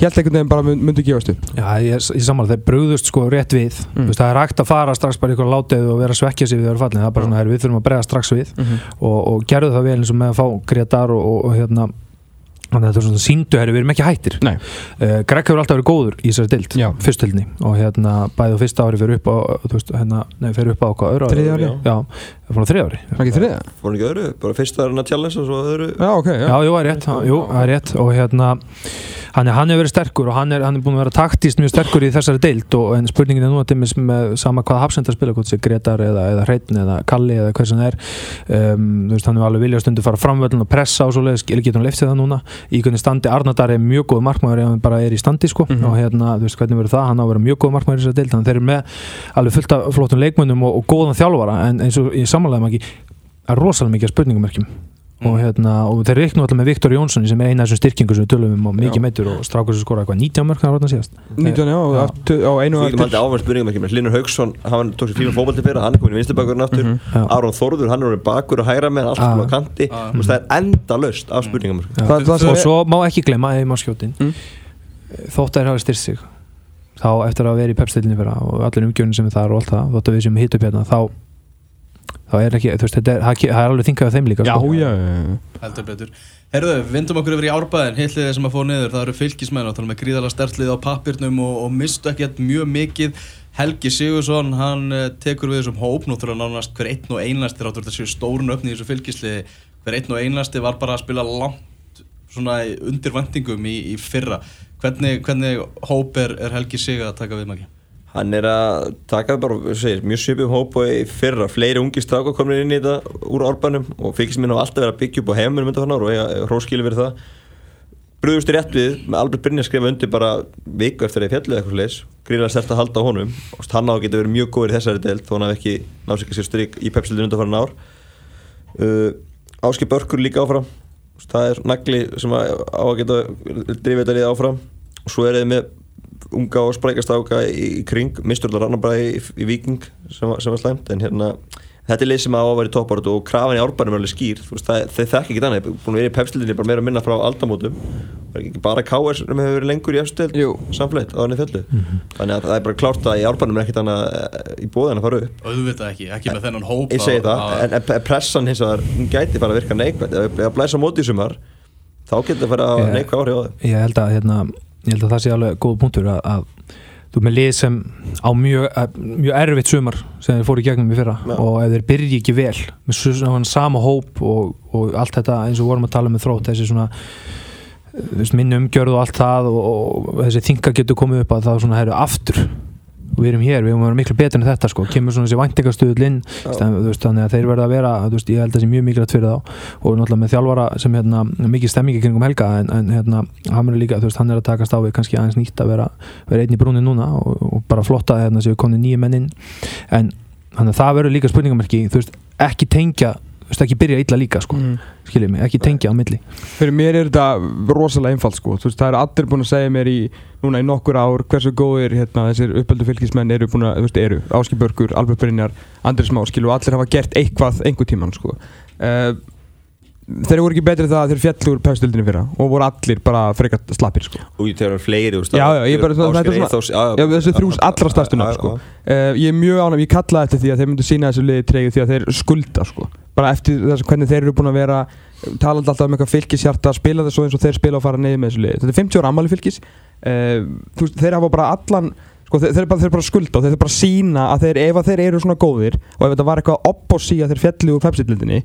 held 0.07 0.19
einhvern 0.19 0.37
veginn 0.39 0.49
bara 0.49 0.63
mynd- 0.63 0.83
myndi 0.89 1.05
gefast 1.07 1.29
upp. 1.33 1.45
Já, 1.57 1.67
ég, 1.83 2.03
ég 2.15 2.25
samanlega, 2.27 2.57
þeir 2.57 2.65
brugðust 2.71 3.07
sko 3.11 3.29
rétt 3.31 3.53
við. 3.57 3.79
Mm. 3.95 4.03
Þú 4.05 4.07
veist, 4.13 4.21
það 4.23 4.31
er 4.35 4.41
hægt 4.43 4.61
að 4.63 4.67
fara 4.71 4.95
strax 4.95 5.17
bara 5.19 5.33
ykkur 5.35 5.49
látið 5.53 5.87
og 5.93 5.99
vera 6.03 6.13
að 6.15 6.21
svekkja 6.23 6.47
sig 6.49 6.59
við 6.59 6.67
þeirra 6.69 6.83
fallin 6.85 7.03
það 7.03 7.07
er 7.07 7.17
bara 7.19 7.27
svona, 7.27 7.39
"Heyrðu, 7.41 7.55
við 7.57 7.63
þurfum 7.65 7.81
að 7.81 7.87
bregða 7.89 8.05
strax 8.09 8.33
við. 8.33 8.53
Og, 9.01 9.19
og 9.33 9.47
gerðu 9.47 9.73
það 9.75 9.83
vel 9.89 9.97
eins 9.99 10.11
og 10.11 10.17
með 10.17 10.29
að 10.29 10.39
fá 10.39 10.47
Gretar 10.67 11.11
og, 11.11 11.25
og, 11.25 11.45
og 11.45 11.57
hérna 11.57 11.89
þannig 12.69 12.85
að 12.85 12.93
þetta 12.93 13.01
er 13.01 13.07
svona 13.09 13.23
síndu, 13.25 13.57
herri, 13.59 13.73
við 13.73 13.81
erum 13.81 13.91
ekki 13.95 14.05
hættir. 14.05 14.35
Nei. 14.45 14.57
uh, 15.01 15.23
Greg 15.25 15.47
hefur 15.49 15.59
alltaf 15.63 15.79
verið 15.79 15.87
góður 15.89 16.17
í 16.21 16.29
þessari 16.29 16.49
dild 16.53 16.75
Já. 16.77 16.89
fyrstöldni 17.01 17.47
og 17.65 17.77
hérna 17.81 18.29
bæði 18.37 18.53
á 18.53 18.59
fyrsta 18.61 18.85
ári 18.85 18.99
fyrir 19.01 19.15
upp 19.17 19.25
á, 19.33 19.37
þú 19.65 19.73
veist, 19.73 19.93
hérna, 19.97 20.25
nei, 20.39 20.53
fyrir 20.53 20.75
upp 20.77 20.85
á 20.85 20.89
hvað, 20.93 21.15
öðru 21.17 21.29
ári? 21.31 21.47
Það 22.49 22.57
fór 22.57 22.65
á 22.65 22.69
þriðja 22.71 22.85
ári 22.89 22.99
Það 23.09 23.19
er 23.19 23.27
ekki 23.29 23.37
þriða? 23.39 23.59
Fór 23.79 23.89
hann 23.89 23.97
ekki 23.99 24.09
öðru, 24.09 24.27
bara 24.41 24.57
fyrst 24.57 24.79
var 24.81 24.89
hann 24.89 25.03
að 25.03 25.09
challenge 25.13 25.37
og 25.43 25.47
svo 25.49 25.59
öðru? 25.69 25.89
Já, 25.99 26.11
ok, 26.17 26.29
já, 26.33 26.47
Já, 26.49 26.57
jú, 26.65 26.73
það 26.73 26.81
er 26.81 26.89
rétt, 26.89 27.07
jú, 27.29 27.39
það 27.53 27.63
er 27.63 27.69
rétt. 27.75 27.91
Og 27.99 28.09
hérna, 28.17 28.47
hann, 29.37 29.47
er- 29.49 29.53
hann 29.59 29.69
hefur 29.69 29.83
verið 29.85 29.93
sterkur 29.93 30.29
og 30.33 30.35
hann 30.39 30.53
er, 30.57 30.63
hann 30.65 30.79
er 30.79 30.83
búin 30.83 30.97
að 30.97 31.03
vera 31.05 31.13
taktíst 31.19 31.61
mjög 31.61 31.73
sterkur 31.75 32.07
í 32.07 32.11
þessari 32.15 32.41
deild 32.41 32.75
og 32.79 32.95
en 32.97 33.07
spurningin 33.11 33.45
er 33.45 33.53
nú 33.53 33.61
að 33.61 33.69
dæmis 33.75 33.93
með 34.01 34.33
sama 34.41 34.63
hvað 34.65 34.81
hafsenda 34.87 35.13
spila, 35.13 35.35
hvort 35.37 35.51
sé 35.51 35.59
Gretar 35.61 36.01
eða, 36.01 36.25
eða 36.33 36.47
Hreitn 36.49 36.81
eða 36.81 36.97
Kalli 37.07 37.37
eða 37.37 37.53
hvað 37.53 37.69
sem 37.69 37.79
það 37.83 37.91
er. 37.93 37.99
Um, 38.49 38.89
þú 39.11 39.19
veist, 39.19 39.29
hann 39.29 39.37
hefur 39.39 39.49
alveg 39.51 39.65
viljað 39.67 39.85
stundu 39.85 40.03
fara 40.09 40.17
framvöldin 40.25 40.65
og 40.65 40.69
pressa 40.73 41.07
og 41.07 41.13
svoleiðis, 41.19 41.45
skil 41.45 41.61
getur 41.61 41.79
hann 41.83 41.87
liftið 41.87 42.09
það 42.09 42.19
núna? 42.23 42.41
Í 42.73 42.81
hvernig 42.83 43.03
standi, 43.05 43.29
Arnardar 43.29 43.75
er 43.77 43.83
mjög 43.85 44.09
góð 44.15 44.25
markmaður 44.25 44.65
ef 44.65 44.71
hann 44.73 44.83
bara 44.89 45.03
er 45.05 45.13
í 45.13 45.21
standi 45.21 45.49
sko. 45.53 45.67
Mhm. 45.69 45.85
og 45.85 45.97
hérna, 46.01 46.35
þú 46.41 46.49
veist 46.49 46.59
hvernig 46.59 46.81
verður 46.81 46.95
það, 46.97 47.07
hann 47.13 47.21
á 47.21 47.25
að 47.25 47.31
vera 47.35 47.45
mjög 47.45 47.59
góð 47.63 47.73
markmaður 47.77 47.99
í 47.99 48.03
þessari 48.03 48.19
deild, 48.19 48.31
þannig 48.33 48.43
að 48.43 48.49
þeir 48.49 48.57
eru 48.57 48.67
með 48.73 48.81
alveg 49.39 49.53
fullt 49.59 49.73
af 49.77 49.95
flottum 49.95 50.23
leikmönnum 50.25 50.63
og, 50.65 50.77
og 50.81 50.87
og 52.47 52.53
samanlega 52.55 52.71
ekki 52.71 52.85
er 53.49 53.57
rosalega 53.65 53.97
mikið 53.99 54.13
spurningumerkjum 54.15 54.67
og, 55.19 55.35
hérna, 55.43 55.73
og 55.91 56.05
þeir 56.07 56.15
reiknum 56.21 56.45
alltaf 56.45 56.55
með 56.61 56.69
Viktor 56.71 56.93
Jónsson 56.95 57.25
sem 57.27 57.41
er 57.43 57.49
eina 57.51 57.65
af 57.65 57.67
þessum 57.73 57.79
styrkingu 57.81 58.15
sem 58.15 58.23
við 58.23 58.29
tölum 58.37 58.53
um 58.55 58.67
og 58.71 58.75
mikið 58.79 59.03
meitur 59.03 59.27
og 59.33 59.41
strákur 59.43 59.75
sem 59.75 59.83
skora 59.83 60.05
eitthvað 60.05 60.21
19 60.21 60.47
mörg 60.47 60.61
hann 60.63 60.71
var 60.77 60.85
síðast 60.93 61.11
19, 61.35 61.67
já, 61.67 61.75
Já. 61.75 61.75
og 61.75 61.97
aftur- 62.05 62.45
á 62.47 62.53
einu 62.63 62.77
Þú 62.79 62.83
og 62.85 62.93
getum 62.93 63.03
haldið 63.03 63.19
áfram 63.19 63.43
spurningum 63.43 63.71
ekki 63.73 63.83
með 63.83 63.95
Linur 63.99 64.15
Haugsson, 64.15 64.53
hann 64.63 64.93
tók 64.95 65.11
sér 65.11 65.19
fíma 65.19 65.35
fótbolti 65.35 65.65
fyrir 65.67 65.81
hann 65.83 65.95
er 65.95 65.99
komin 65.99 66.15
í 66.15 66.21
vinstubakurinn 66.21 66.63
aftur 66.69 66.85
Mhm. 66.85 67.01
Já. 67.17 67.27
Aron 67.35 67.51
Þórður, 67.59 67.89
hann 67.91 68.03
er 68.03 68.07
orðinn 68.13 68.23
bakur 68.31 68.61
og 68.63 68.67
hægra 68.71 68.91
með 68.95 69.09
allt 69.11 69.19
ah. 69.19 69.35
á 69.43 69.47
kanti, 69.51 69.89
Ah. 69.91 70.13
Þú 70.15 70.23
veist, 70.23 70.31
það 70.31 70.39
er 70.39 70.47
enda 70.63 70.95
löst 71.03 71.33
af 71.35 71.45
spurningum 71.51 71.81
Já. 71.83 72.07
Það- 72.07 72.25
það 72.31 72.39
sem 72.39 72.49
og 72.55 72.57
svo 72.63 72.85
má 72.87 72.99
ekki 73.11 73.23
maður 73.67 73.83
skjótin 73.83 74.15
Mm. 74.23 74.35
þá 76.99 77.27
eftir 77.27 77.47
að 77.47 77.57
vera 77.59 77.73
í 77.73 77.79
pepstillinni 77.79 78.17
fyrir 78.17 78.39
og 78.39 78.61
allir 78.63 78.87
umgjörnum 78.87 79.15
sem 79.15 79.27
er 79.27 79.31
þar 79.35 79.51
og 79.51 79.63
allt 79.63 79.71
það 79.71 79.91
að 80.13 80.15
við 80.15 80.23
sem 80.23 80.37
hitt 80.37 80.55
upp 80.55 80.63
hérna 80.63 80.85
þá 80.87 81.11
þá 82.29 82.35
er 82.45 82.57
ekki, 82.59 82.73
þú 82.79 82.87
veist, 82.87 82.99
þetta 82.99 83.15
er, 83.15 83.23
það 83.29 83.63
er 83.63 83.71
alveg 83.73 83.87
þingað 83.89 84.11
af 84.11 84.17
þeim 84.19 84.29
líka 84.33 84.47
Já, 84.49 84.55
sko. 84.59 84.73
já, 84.77 84.91
já, 84.93 85.39
heldur 85.63 85.87
betur 85.89 86.13
Herðu, 86.49 86.75
vindum 86.89 87.19
okkur 87.21 87.35
yfir 87.37 87.45
í 87.45 87.51
árbæðin, 87.53 87.97
hitliðið 87.99 88.31
sem 88.39 88.47
að 88.49 88.53
fóra 88.55 88.69
niður, 88.71 88.93
það 88.95 89.03
eru 89.05 89.15
fylgismenn 89.19 89.67
og 89.69 89.75
tala 89.77 89.89
með 89.91 89.99
gríðala 90.01 90.31
stertlið 90.33 90.71
á 90.73 90.77
pappirnum 90.87 91.41
og, 91.45 91.59
og 91.67 91.75
mistu 91.77 92.09
ekkert 92.09 92.39
mjög 92.41 92.71
mikið. 92.73 93.19
Helgi 93.59 93.91
Sigursson, 93.93 94.55
hann 94.57 94.87
uh, 94.97 95.03
tekur 95.21 95.53
við 95.53 95.59
þessum 95.61 95.77
hóp, 95.83 96.07
nú 96.09 96.17
þurfa 96.17 96.39
nánast 96.41 96.73
hver 96.79 96.89
einn 96.89 97.13
og 97.13 97.21
einlasti, 97.21 97.67
ráttur 97.67 97.85
þetta 97.85 97.97
séu 97.99 98.09
stórun 98.09 98.55
öfni 98.55 98.73
í 98.73 98.79
þessu 98.79 98.89
fylgisliði, 98.89 99.43
hver 99.85 99.99
einn 99.99 100.15
og 100.17 100.23
einlasti 100.23 100.63
var 100.65 100.79
bara 100.81 100.97
að 100.97 101.03
spila 101.05 101.27
langt 101.29 102.01
svona 102.33 102.63
í- 102.65 102.79
undir 102.81 103.13
vendingum 103.19 103.69
í, 103.69 103.77
í 103.93 103.99
fyrra. 104.01 104.41
Hvernig, 104.81 105.21
hvernig 105.29 105.61
hóp 105.91 106.17
er, 106.25 106.33
er 106.49 106.57
Helgi 106.57 106.81
Sig 106.81 107.05
að 107.05 107.13
taka 107.21 107.37
við 107.43 107.51
maki? 107.53 107.69
Hann 108.19 108.35
er 108.35 108.49
að 108.51 108.93
taka 109.11 109.39
bara, 109.41 109.57
segir, 109.79 110.03
mjög 110.03 110.23
svipum 110.25 110.53
hóp 110.53 110.77
og 110.81 110.91
í 110.91 111.03
fyrra, 111.07 111.47
fleiri 111.51 111.79
ungi 111.79 112.03
strákar 112.03 112.35
komin 112.35 112.65
inn 112.65 112.75
í 112.75 112.81
þetta 112.83 113.19
úr 113.31 113.47
orbanum 113.47 113.87
og 113.97 114.17
fylgist 114.19 114.43
minn 114.43 114.51
á 114.51 114.59
alltaf 114.59 114.83
verið 114.83 114.95
að 114.97 115.01
byggja 115.05 115.23
upp 115.23 115.33
á 115.33 115.39
heimunum 115.39 115.71
undan 115.71 115.97
og 115.97 116.09
eiga 116.11 116.29
hróskilu 116.51 116.87
verið 116.87 117.05
það. 117.05 117.27
Brúðust 118.19 118.51
rétt 118.51 118.75
við 118.75 119.05
með 119.07 119.21
Albert 119.21 119.45
Brynjar 119.45 119.69
skrifa 119.69 119.93
undir 119.93 120.11
bara 120.11 120.31
viku 120.67 121.07
eftir 121.07 121.29
ég 121.29 121.37
fjallið 121.37 121.61
eitthvað 121.61 121.79
leis 121.79 122.01
gríðlega 122.29 122.53
stert 122.53 122.73
að 122.75 122.83
halda 122.83 123.01
á 123.01 123.07
honum. 123.07 123.31
Og 123.57 123.69
hann 123.73 123.89
á 123.89 123.93
að 123.95 124.03
geta 124.05 124.21
verið 124.21 124.35
mjög 124.35 124.51
góður 124.53 124.73
í 124.73 124.77
þessari 124.77 125.03
deild 125.05 125.25
þó 125.25 125.33
hann 125.35 125.47
hafði 125.47 125.57
ekki 125.59 125.75
náðu 126.05 126.21
sig 126.21 126.29
að 126.29 126.39
sér 126.39 126.49
stryk 126.49 126.77
í 126.83 126.93
pepsildinu 126.93 127.29
undan 127.29 127.41
farin 127.41 127.57
ár. 127.57 127.73
Uh, 128.77 129.11
Áski 129.65 129.89
Börkur 129.89 130.21
líka 130.21 130.43
áfram. 130.45 130.69
Það 131.29 131.53
er 131.53 131.61
nagli 131.67 132.03
sem 132.21 132.35
á 132.37 132.41
að 132.85 132.99
geta 133.01 133.19
drifið 133.49 134.03
þetta 134.03 134.17
lið 134.19 134.29
áfram. 134.29 134.61
Og 135.05 135.15
svo 135.15 135.25
er 135.29 135.41
þið 135.41 135.49
með 135.55 135.71
unga 136.33 136.61
og 136.69 136.75
sprækast 136.77 137.11
áka 137.15 137.41
í, 137.49 137.81
í 137.81 137.85
kring 137.89 138.19
misturlega 138.25 138.67
rannabræði 138.67 139.09
í, 139.17 139.25
í 139.43 139.49
Viking 139.49 139.81
sem, 140.13 140.29
var- 140.29 140.41
sem 140.45 140.53
var 140.53 140.61
slæmt 140.61 140.91
en 140.93 141.01
hérna 141.01 141.33
þetta 141.89 142.05
er 142.05 142.09
lið 142.11 142.19
sem 142.21 142.35
á 142.37 142.43
að 142.45 142.57
vera 142.59 142.69
í 142.69 142.73
toppáratu 142.75 143.13
og 143.17 143.23
krafan 143.25 143.57
í 143.57 143.61
árbænum 143.65 143.95
er 143.97 144.03
alveg 144.03 144.11
skýr 144.13 144.43
þú 144.45 144.59
veist, 144.59 144.67
það, 144.69 144.83
þeir 144.93 145.07
þekki 145.15 145.33
ekki 145.33 145.41
þannig, 145.47 145.69
búin 145.87 145.95
að 145.95 146.01
vera 146.03 146.11
í 146.11 146.17
pepsildinni 146.19 146.57
bara 146.59 146.69
meira 146.69 146.83
að 146.83 146.89
minna 146.91 147.01
frá 147.07 147.15
aldamótum. 147.17 147.79
Það 148.29 148.37
er 148.37 148.43
ekki 148.45 148.61
bara 148.67 148.83
KS 148.85 149.23
sem 149.23 149.41
hefur 149.41 149.55
verið 149.57 149.71
lengur 149.71 149.97
í 149.97 150.01
efstöld 150.03 150.37
Jú. 150.37 150.51
samfleitt 150.77 151.15
á 151.17 151.21
henni 151.25 151.39
fjallu 151.41 151.63
þannig 152.19 152.35
að 152.37 152.45
það 152.45 152.55
er 152.59 152.65
bara 152.69 152.79
klárt 152.83 153.09
að 153.09 153.23
í 153.23 153.25
árbænum 153.31 153.57
er 153.57 153.65
ekkert 153.65 153.81
annað 153.81 154.03
eh, 154.19 154.53
í 154.61 154.69
bóðan 154.77 155.01
að 155.01 155.07
fara 155.09 155.23
upp. 155.25 155.41
Auðvitað 155.49 155.89
ekki, 155.95 156.11
ekki 156.19 156.35
með 156.37 156.45
þennan 156.45 156.69
hóp. 156.69 156.93
ég 156.93 157.01
segi 157.07 157.23
að- 157.23 157.31
það, 157.31 157.41
að- 157.57 157.65
en, 157.65 157.79
en 157.97 158.05
pressan 158.11 158.53
hins 158.53 158.61
vegar, 158.67 158.85
hún 158.99 159.09
gæti 159.17 159.41
fara 159.41 159.57
að 159.57 159.61
virka 159.63 159.79
neikvægt 159.81 160.13
ef 160.21 160.29
ef 160.29 160.45
að 160.51 160.55
blæsa 160.61 160.83
móti 160.85 161.01
í 161.01 161.09
sumar 161.09 161.39
þá 162.05 162.15
getur 162.21 162.45
það 162.45 162.53
fara 162.53 162.69
að 162.75 162.85
Ég- 162.85 162.95
neikvæð 162.99 163.23
áhrif 163.25 163.33
á 163.33 163.41
þau. 163.41 163.69
ég 163.73 163.81
held 163.89 164.03
að, 164.05 164.13
hérna, 164.19 164.39
ég 164.89 164.95
held 164.97 165.07
að 165.09 165.15
það 165.17 165.25
sé 165.27 165.33
alveg 165.37 165.59
góð 165.65 165.77
punktur 165.85 166.09
að, 166.15 166.21
að 166.25 166.45
þú 167.15 167.23
með 167.25 167.37
lið 167.39 167.51
sem 167.57 167.77
á 168.21 168.31
mjög, 168.37 168.65
að- 168.83 168.97
mjög 169.25 169.37
erfitt 169.43 169.71
sumar 169.73 169.97
sem 170.21 170.37
þeir 170.37 170.47
fóru 170.51 170.61
í 170.61 170.67
gegnum 170.67 170.91
í 170.93 170.99
fyrra 170.99 171.15
Já. 171.25 171.35
og 171.41 171.55
ef 171.65 171.71
þeir 171.73 171.85
byrji 171.89 172.19
ekki 172.21 172.35
vel 172.37 172.57
með 172.89 172.99
svo- 172.99 173.15
svona 173.23 173.49
sama 173.49 173.81
hóp 173.85 174.21
og, 174.23 174.55
og 174.77 174.93
allt 175.01 175.17
þetta 175.17 175.39
eins 175.49 175.61
og 175.65 175.71
vorum 175.71 175.87
að 175.89 175.95
tala 175.97 176.13
með 176.13 176.27
þrótt 176.27 176.51
þessi 176.51 176.69
svona 176.69 176.89
veist, 178.19 178.35
minni 178.37 178.59
umgjörð 178.61 178.93
og 178.95 179.01
allt 179.07 179.17
það 179.19 179.49
og, 179.51 179.61
og 180.13 180.21
þessi 180.27 180.43
þinga 180.51 180.75
getur 180.77 180.99
komið 181.01 181.25
upp 181.25 181.33
að 181.39 181.49
það 181.49 181.63
svona 181.65 181.81
herru 181.81 181.97
aftur 181.97 182.43
við 183.23 183.33
erum 183.33 183.45
hér, 183.45 183.65
við 183.65 183.73
erum 183.73 183.83
að 183.83 183.89
vera 183.89 183.99
miklu 183.99 184.17
betur 184.19 184.41
en 184.41 184.47
þetta 184.49 184.71
sko, 184.73 184.85
kemur 184.93 185.15
svona 185.15 185.29
þessi 185.29 185.39
væntingastuðl 185.41 186.07
inn 186.07 186.19
þannig 186.45 187.25
að 187.25 187.35
þeir 187.35 187.49
verða 187.51 187.67
að 187.67 187.75
vera 187.75 187.93
veist, 188.13 188.31
ég 188.33 188.43
held 188.43 188.53
að 188.53 188.59
það 188.59 188.65
sé 188.65 188.71
mjög 188.73 188.87
mikilvægt 188.89 189.15
fyrir 189.15 189.29
þá. 189.29 189.53
Og 189.83 189.99
náttúrulega 189.99 190.21
með 190.23 190.33
þjálfara 190.35 190.67
sem 190.83 190.97
hérna, 190.99 191.25
mikið 191.55 191.73
stemmingi 191.73 192.03
kringum 192.05 192.27
helga 192.27 192.49
en, 192.63 192.73
en 192.75 192.91
hérna, 192.95 193.23
hann 193.55 193.73
er 193.73 193.79
líka, 193.81 194.01
þú 194.01 194.11
veist, 194.11 194.21
hann 194.21 194.33
er 194.33 194.41
að 194.41 194.47
takast 194.49 194.75
á 194.75 194.79
við 194.85 194.95
kannski 194.99 195.19
aðeins 195.21 195.39
nýtt 195.39 195.63
að 195.63 195.73
vera, 195.75 195.89
vera 196.31 196.45
einn 196.45 196.55
í 196.55 196.61
brúnin 196.61 196.87
núna 196.87 197.11
og, 197.19 197.39
og 197.49 197.65
bara 197.71 197.87
flotta 197.87 198.17
að 198.17 198.27
hérna 198.27 198.45
séu 198.45 198.59
konni 198.59 198.81
nýju 198.83 199.01
menn 199.03 199.19
inn. 199.21 199.31
En 199.91 200.13
þannig 200.57 200.75
að 200.75 200.81
það 200.81 200.99
verður 200.99 201.17
líka 201.17 201.33
spurningamerki 201.33 201.85
þú 201.89 202.03
veist, 202.03 202.15
ekki 202.49 202.69
tengja 202.71 203.17
veist, 203.49 203.63
ekki 203.65 203.77
byrja 203.81 203.99
illa 204.05 204.17
líka, 204.21 204.41
sko, 204.45 204.57
Mm. 204.57 204.79
skiljið 205.09 205.31
mig 205.31 205.41
ekki 205.47 205.59
tengja 205.65 205.91
á 205.91 205.95
milli 205.97 206.19
Fyrir 206.59 206.73
mér 206.77 206.95
er 207.01 207.09
þetta 207.09 207.73
rosalega 207.75 208.13
einfalt 208.17 208.37
sko 208.37 208.57
Þú 208.59 208.69
veist, 208.69 208.79
það 208.79 208.89
er 208.93 208.99
allir 209.01 209.27
búin 209.31 209.41
að 209.45 209.51
segja 209.53 209.71
mér 209.73 209.89
í 209.89 210.11
núna 210.43 210.61
í 210.61 210.67
nokkur 210.69 210.97
ár 211.01 211.25
hversu 211.29 211.51
góðir 211.57 211.97
hérna, 211.97 212.29
þessir 212.33 212.53
uppöldu 212.63 212.85
fylgismenn 212.85 213.31
eru 213.35 213.47
búin 213.49 213.65
að, 213.71 213.81
þú 213.81 213.87
veist, 213.89 213.97
eru 214.05 214.21
Áski 214.31 214.59
Börgur, 214.61 214.93
Albert 214.95 215.19
Brynjar, 215.25 215.51
Andris 215.85 216.13
Már 216.13 216.27
skilu 216.29 216.49
og 216.53 216.61
allir 216.61 216.77
hafa 216.79 216.87
gert 216.91 217.17
eitthvað 217.17 217.63
einhver 217.65 217.87
tíman 217.89 218.13
sko 218.15 218.37
uh, 218.37 219.13
Þeir 220.09 220.41
voru 220.41 220.55
ekki 220.57 220.63
betri 220.65 220.87
það 220.89 221.03
að 221.03 221.11
þeir 221.13 221.19
fjallu 221.21 221.51
úr 221.53 221.59
pæstildinni 221.61 222.05
fyrra 222.07 222.21
og 222.41 222.47
voru 222.49 222.65
allir 222.65 223.01
bara 223.05 223.27
frekat 223.37 223.75
slappir 223.77 224.07
sko 224.07 224.23
og 224.41 224.47
ég 224.49 224.57
tegur 224.57 224.81
fleiri 224.81 225.19
þú 225.19 225.21
veist, 225.21 225.35
Já, 225.37 225.45
já, 225.53 225.65
ég 225.69 225.83
bara- 225.83 225.93
það- 225.99 226.15
þetta 226.15 226.23
er 226.23 226.25
Ásgeir 226.25 226.39
svona- 226.39 226.49
Eyþórs, 226.49 226.71
Já, 226.73 227.05
þessi 227.13 227.35
þrjú 227.37 227.51
allra 227.69 227.91
stærstu 227.93 228.17
nöfn, 228.17 228.39
sko. 228.39 228.53
Uh, 228.89 229.13
ég 229.21 229.29
er 229.29 229.37
mjög 229.37 229.59
ánægð, 229.67 229.83
ég 229.85 229.91
kalla 229.93 230.23
eftir 230.25 230.41
því 230.41 230.49
að 230.55 230.59
þeir 230.63 230.71
myndu 230.73 230.87
sína 230.89 231.11
þessu 231.13 231.27
liði 231.29 231.45
treyju 231.45 231.71
því 231.77 231.83
að 231.85 231.93
þeir 231.93 232.05
skulda 232.23 232.65
sko. 232.65 232.89
Bara 233.19 233.33
eftir 233.35 233.59
þess 233.65 233.83
að 233.83 233.91
hvernig 233.91 234.11
þeir 234.11 234.21
eru 234.23 234.35
búin 234.39 234.51
að 234.53 234.61
vera 234.61 234.83
talandi 235.43 235.73
alltaf 235.73 235.89
um 235.89 235.97
eitthvað 235.97 236.13
fylgishjarta 236.13 236.75
spila 236.77 237.07
þessu 237.07 237.25
eins 237.25 237.35
og 237.37 237.43
þeir 237.43 237.59
spila 237.59 237.81
og 237.81 237.85
fara 237.85 238.01
neyði 238.01 238.21
með 238.21 238.31
þessu 238.31 238.45
liði 238.45 238.61
þetta 238.63 238.71
er 238.71 238.79
50 238.79 239.01
ára 239.01 239.11
ammali 239.13 239.33
fylgis 239.33 239.59
uh, 239.59 240.47
veist, 240.79 241.01
þeir 241.01 241.19
hafa 241.19 241.33
bara 241.35 241.49
allan 241.57 241.91
sko, 242.29 242.41
þeir, 242.45 242.55
þeir, 242.55 242.69
bara, 242.71 242.83
þeir 242.85 242.95
bara 242.95 243.09
skulda 243.09 243.41
og 243.41 243.47
þeir 243.49 243.59
bara 243.65 243.75
sína 243.75 244.29
að 244.35 244.47
þeir, 244.47 244.63
ef 244.69 244.81
að 244.81 244.93
þeir 244.93 245.05
eru 245.09 245.23
svona 245.25 245.39
góðir 245.43 245.81
og 245.81 246.07
ef 246.07 246.15
þetta 246.15 246.29
var 246.31 246.43
eitthvað 246.43 246.71
opposí 246.71 247.19
að 247.19 247.35
þeir 247.35 247.45
fjalli 247.47 247.75
úr 247.75 247.85
pepsillindinni 247.85 248.41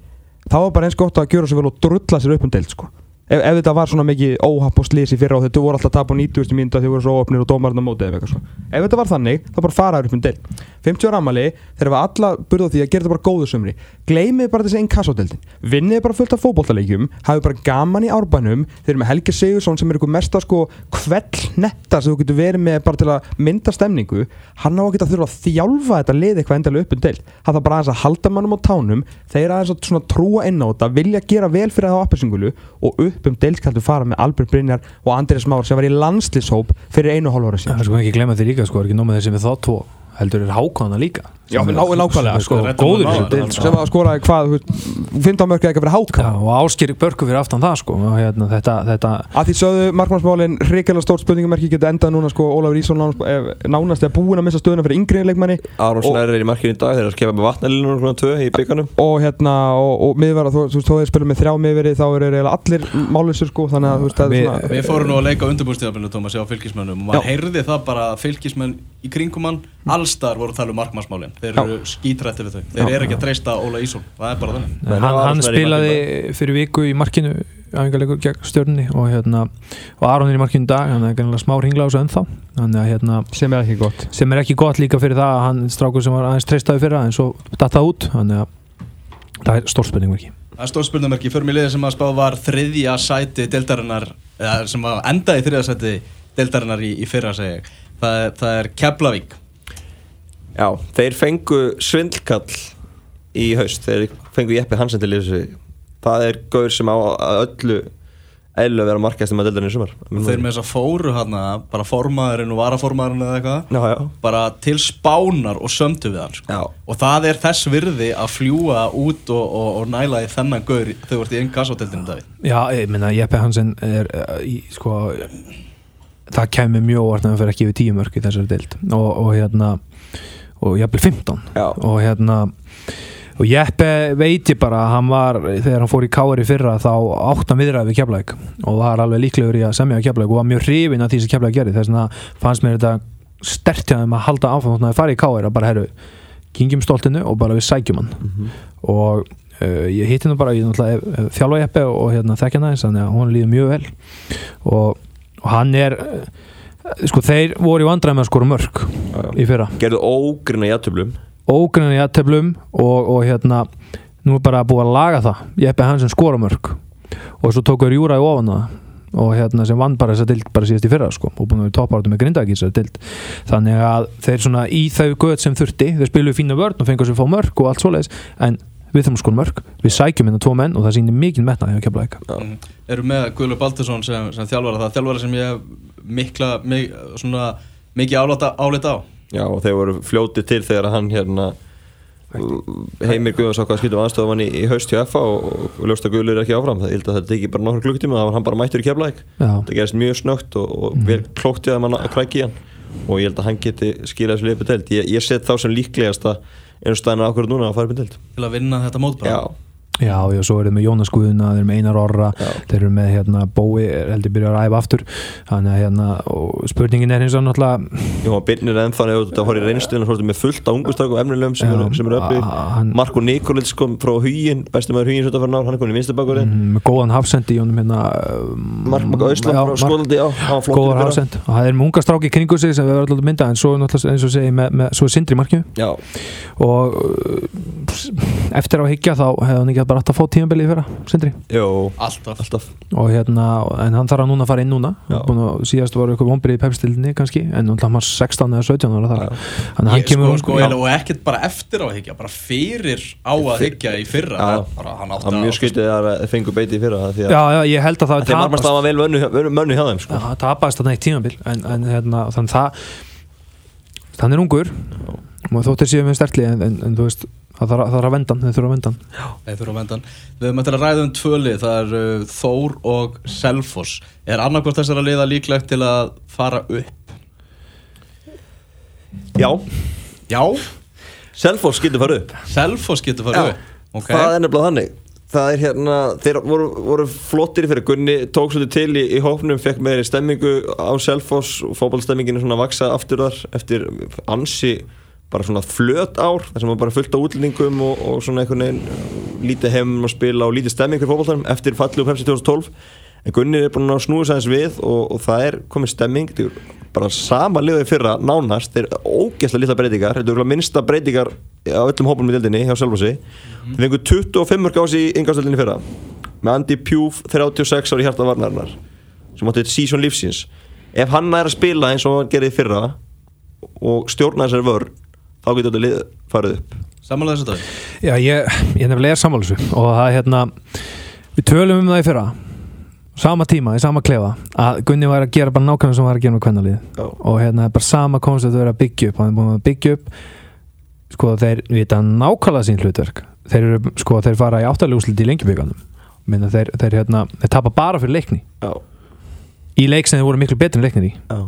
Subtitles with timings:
[0.49, 2.73] þá var bara eins gott að gjöra svo vel og drulla sér upp um deild
[2.73, 2.89] sko.
[3.29, 5.91] Ef, ef þetta var svona mikið óhapp og slís í fyrra og þetta voru alltaf
[5.91, 6.57] að tapa á 90.
[6.57, 8.41] mínútu að þau voru svo opnir og dómarinn á móti eða eitthvað svo
[8.73, 10.62] ef þetta var þannig, þá bara faraður upp um deild.
[10.83, 11.43] 50 ára ammali,
[11.79, 13.73] þeir hafa alla burð á því að gera þetta bara góðu sumri.
[14.09, 15.41] Gleymið bara þessi einn kassodeldin
[15.73, 19.77] vinnið bara fullt af fótboltaleikjum hafið bara gaman í árbænum þeir eru með Helgi Sigursson
[19.79, 20.59] sem er eitthvað mesta sko
[20.91, 24.25] kvell netta sem þú getur verið með bara til að mynda stemningu.
[24.65, 27.21] Hann á að geta þurfa að þjálfa þetta lið eitthvað endalega upp um deild.
[27.45, 30.67] Hann þarf bara aðeins að halda mannum á tánum þeir aðeins að trúa inn á
[30.73, 34.86] þetta vilja gera vel fyrir það á upp um deild kaltu fara með Albert Brynjar
[35.04, 37.84] og Andrés Már sem var í landslýshóp fyrir einu hálf ára Það síðan.
[37.84, 39.78] Er sko ekki glemma því líka, sko, er ekki nómið þessi með þá tvo
[40.19, 43.62] heldur er hákvæðana líka Já, nákvæmlega, sko, Ræddum góður sko.
[43.62, 44.67] sem að skoraði hvað, þú veist,
[45.25, 48.47] 15 mörg eitthvað fyrir háka Já, og Áskir Börku fyrir aftan það sko og hérna,
[48.47, 52.97] þetta, þetta að því sögðu markmannsmálin hrikalega stórt spurningamerki geta endað núna sko Ólafur Ísson
[52.97, 55.60] nánast, eh, nánast er búinn að missa stöðuna fyrir yngri leikmanni.
[55.77, 58.15] Aron Og- Snær er í markinu í dag þeir eru að skefa með vatnalínur svona
[58.23, 61.41] tvö í bygganum og hérna og, og miðvara, þú þú veist, þó þeir spila með
[61.43, 64.21] þrjá miðveri þá eru allir málusur sko þannig að þú veist,
[71.43, 74.56] þeir eru skítrætti við þau, þeir eru ekki að treysta Óla Ísson, það er bara
[74.58, 74.77] þannig.
[74.79, 75.97] Nei, hann, hann spilaði
[76.39, 77.34] fyrir viku í markinu
[77.73, 79.47] æfingarleikur gegn stjörnni og hérna
[79.97, 82.25] og Aron er í markinu í dag, hann er gannilega smá ringla á þessu ennþá.
[82.60, 84.06] Þannig að hérna sem er ekki gott.
[84.13, 86.99] sem er ekki gott líka fyrir það að hann strákur sem var aðeins treystaði fyrir
[87.01, 88.10] en svo datt það út.
[88.13, 91.95] Þannig að það er stór spurning ekki Það er stórspilnumerki, för mig liðið sem að
[91.95, 94.03] spáð var þriðja sæti deildarinnar
[94.38, 95.93] eða sem að enda í þriðja sæti
[96.38, 97.71] deildarinnar í, í fyrra segi ég.
[98.03, 99.34] Það, það er Keflavík
[100.53, 102.61] Já, þeir fengu svindlkall
[103.33, 105.43] í haust þeir fengu Jeppi Hansen til þessu.
[106.03, 107.81] Það er gaur sem á að öllu
[108.53, 109.93] eðlu að vera markast með deldarinn í sumar.
[110.11, 111.33] Þeir með þess að fóru hann
[111.71, 116.37] bara formaðurinn og varaformaðurinn eða eitthvað Já, já, bara til spánar og sömdu við hann
[116.37, 116.59] sko.
[116.85, 120.93] og það er þess virði að fljúa út og, og, og næla í þennan gaur
[120.93, 124.59] þegar þú ert í einn gasótildinu Davíð Já, ég minna Jeppe Hansen er uh, í,
[124.75, 124.99] sko
[126.33, 128.77] það kemur mjög óvart að hann fer ekki yfir tíu mörg í þessari deild.
[128.89, 129.73] Og, og hérna
[130.63, 131.67] og jafnvel 15 Já.
[131.69, 132.39] og hérna
[133.34, 136.76] og Jeppe veit ég bara að hann var þegar hann fór í káir í fyrra
[136.82, 136.91] þá
[137.32, 138.34] átt hann viðræði við Keflæk
[138.69, 141.32] og var alveg líklegur í að semja Keflæk og var mjög hrifin að því sem
[141.34, 141.73] Keflæk gerði.
[141.78, 142.04] Þess vegna
[142.43, 142.93] fannst mér þetta
[143.54, 145.88] stert hjá þeim að halda áfram þannig að fara í káir að bara herru
[146.54, 148.13] kingjum stoltinu og bara við sækjum hann.
[148.93, 152.69] Og uh, ég hitti hann bara ég náttúrulega hef þjálfa Jeppe og, hérna þekkja hann
[152.69, 153.93] aðeins þannig að hún líður mjög vel.
[154.69, 155.02] Og,
[155.41, 156.28] og hann er uh,
[157.10, 159.30] sko þeir voru í vandræði með að skora mörg já.
[159.36, 159.69] í fyrra.
[159.82, 161.13] Gerðu ógrina jættöflum
[161.50, 163.65] ógrinni jætteflum og, og hérna
[164.24, 165.43] nú er bara búið að laga það.
[165.65, 166.72] Jeppe Hansen skora mörg
[167.43, 168.80] og svo tókur Júra í ofan það
[169.13, 171.67] og hérna sem vann bara þessa dild bara síðast í fyrra sko og búin að
[171.67, 172.96] vera toppáratu með grindaki þessari dild
[173.52, 177.10] þannig að þeir svona í þau göð sem þurfti þeir spiluðu fína vörn og fengur
[177.10, 178.10] sér fá mörg og allt svoleiðis
[178.41, 178.58] en
[178.93, 181.82] við þurfum sko mörg við sækjum hérna tvo menn og það sýnir mikið metna hjá
[181.88, 182.53] keflaðika mm.
[182.93, 186.95] eru með Guðlu Baldursson sem, sem þjálfara það er þjálfara sem ég hef mikla mik,
[187.19, 187.53] svona,
[187.97, 188.97] mikið álita, álita á.
[189.34, 191.53] Já, og þeir voru fljótið til þegar hann hérna
[192.34, 196.41] Heimir Guðjóns ákvað skildum aðstofan í, í haust hjá FA og, og, og ljósta Guðlur
[196.41, 196.82] ekki áfram.
[196.82, 198.95] Það held að þetta ekki bara nokkur klukktíma það var hann bara mættur í Já,
[199.38, 202.58] það gerist mjög snögt og, og vel klóktið að mann að krækja hann.
[203.06, 204.91] Og ég held að hann geti skilað þessu liðið deild.
[204.97, 206.41] Ég, ég set þá sem líklegast að
[206.84, 209.43] einu stæðina akkurat núna að fara upp í deild til að vinna þetta mót bara
[210.01, 212.47] Já, já, svo eru þeir með Jónas Guðuna þeir eru með Einar Orra Já.
[212.71, 215.03] þeir eru með hérna Bói heldur byrjar að æfa aftur.
[215.51, 216.08] Þannig að hérna
[216.71, 220.65] spurningin er eins og náttúrulega byrnir ennþá ef þú horfir reynstuna svo ertu með fullt
[220.65, 222.39] á ungustöku og efnilegum sem eru sem uppi.
[222.41, 225.77] a- hann- Marko Nikolits kom frá Hugin bestum maður Hugin svo þetta fyrir nár, hann
[225.77, 228.01] komin í vinstubakurinn mm, með góðan hafsendi í honum hérna
[228.41, 231.06] um, Mark Ísland já, frá Skólandi, já, hann var góðar fyrra.
[231.06, 231.38] hafsend.
[231.45, 233.75] Og það er með unga stráki kringu sig sem við verðum alltaf mynda en svo
[233.77, 235.08] eins og segi með, með svo
[239.84, 241.32] ekki bara átt að fá tímabili í fyrra Sindri?
[241.52, 241.67] Jú,
[242.02, 242.39] alltaf.
[242.43, 242.67] Alltaf.
[242.96, 243.48] Og hérna
[243.84, 244.93] en hann þarf að núna að fara inn núna.
[245.67, 249.24] Síðast var eitthvað vombrið í pepstildinni kannski en hann var 16 eða 17 ára þar.
[249.78, 252.34] Þannig að hann sko, kemur sko, já, og ekkert bara eftir á að higgja bara
[252.34, 254.38] fyrir á að higgja í fyrra.
[254.43, 254.65] Já.
[254.78, 257.28] bara hann átti Það er mjög skritið að þeir fengu beiti í fyrra það því
[257.28, 258.80] að já, já, ég held að það þeir marmast tapast.
[258.80, 260.13] að vel mönnu, mönnu, mönnu hjá þeim sko.
[260.13, 262.84] Já, það tapaðist þarna eitt tímabil en, en hérna, þannig það
[264.24, 264.69] hann er ungur.
[265.54, 267.26] Og þóttir séu með stertli en, en, en þú veist,
[267.71, 270.06] það þarf að venda hann, þeir þurfa að venda hann Þeir þurfa að venda hann.
[270.39, 273.93] Við höfum eftir að ræða um tvöli, það er uh, Þór og Selfoss.
[274.26, 277.15] Er annarkvort þessara liða líklegt til að fara upp?
[279.38, 279.49] Já,
[280.32, 280.41] Já,
[281.38, 283.54] Selfoss getur farið upp Selfoss getur fara Já.
[283.54, 283.71] upp.
[283.93, 284.99] Ok, Það er nefnilega þannig
[285.34, 289.58] Það er hérna, þeir voru, voru flottir fyrir Gunni tók svolítið til í, í hópnum
[289.62, 293.88] fekk meiri stemmingu á Selfoss og fótballstemmingin er svona að vaksa aftur þar eftir
[294.30, 294.76] ansi
[295.34, 298.63] bara svona flöt ár þar sem var bara fullt á útlendingum og, og svona einhvern
[298.63, 302.69] veginn lítið hefum að spila og lítið stemming fyrir fótballstæðum eftir falli og Pepsi 2012
[303.24, 306.32] en Gunni er búin að snúa sæðins við og, og það er komið stemming.
[306.32, 308.74] Þetta er bara sama liðið fyrra nánast.
[308.74, 310.19] Þeir ógeðslega litla breytingar.
[310.19, 311.32] Þetta eru minnsta breytingar
[311.72, 313.13] á öllum hópunum í deildinni hjá Selfossi.
[313.69, 315.78] Þeir fengu 25 mörg á sig í ingastöldinni fyrra
[316.43, 318.74] með Andy Pjúf 36 ári hjarta varnarnar
[319.39, 320.43] sem átti eitt season lífsins.
[320.91, 322.82] Ef hann er að spila eins og hann gerði fyrra
[323.80, 324.91] og stjórna þessari vörn
[325.43, 325.99] þá getur þetta lið
[326.32, 326.77] farið upp.
[327.03, 327.67] Samanlega þessu dag.
[328.03, 330.43] Já, ég, ég nefnilega er sammálusu og það er hérna
[331.36, 332.25] við tölum um það í fyrra
[333.19, 336.19] sama tíma, í sama klefa að Gunni var að gera bara nákvæmlega sem hann var
[336.19, 336.77] að gera með kvennalið.
[337.03, 339.19] Og hérna er bara sama koncept að vera að byggja upp.
[339.21, 340.15] Hann er búin að byggja upp
[341.13, 343.21] sko þeir vita nákvæmlega sín hlutverk.
[343.51, 345.89] Þeir eru, sko þeir fara í áttaljóðslit í lengjubíkanum
[346.29, 348.39] minna þeir, þeir hérna, þeir tapa bara fyrir leikni.
[348.63, 348.71] Já,
[349.79, 351.12] í leik sem þeir voru miklu betri en leiknir í.
[351.27, 351.41] Já,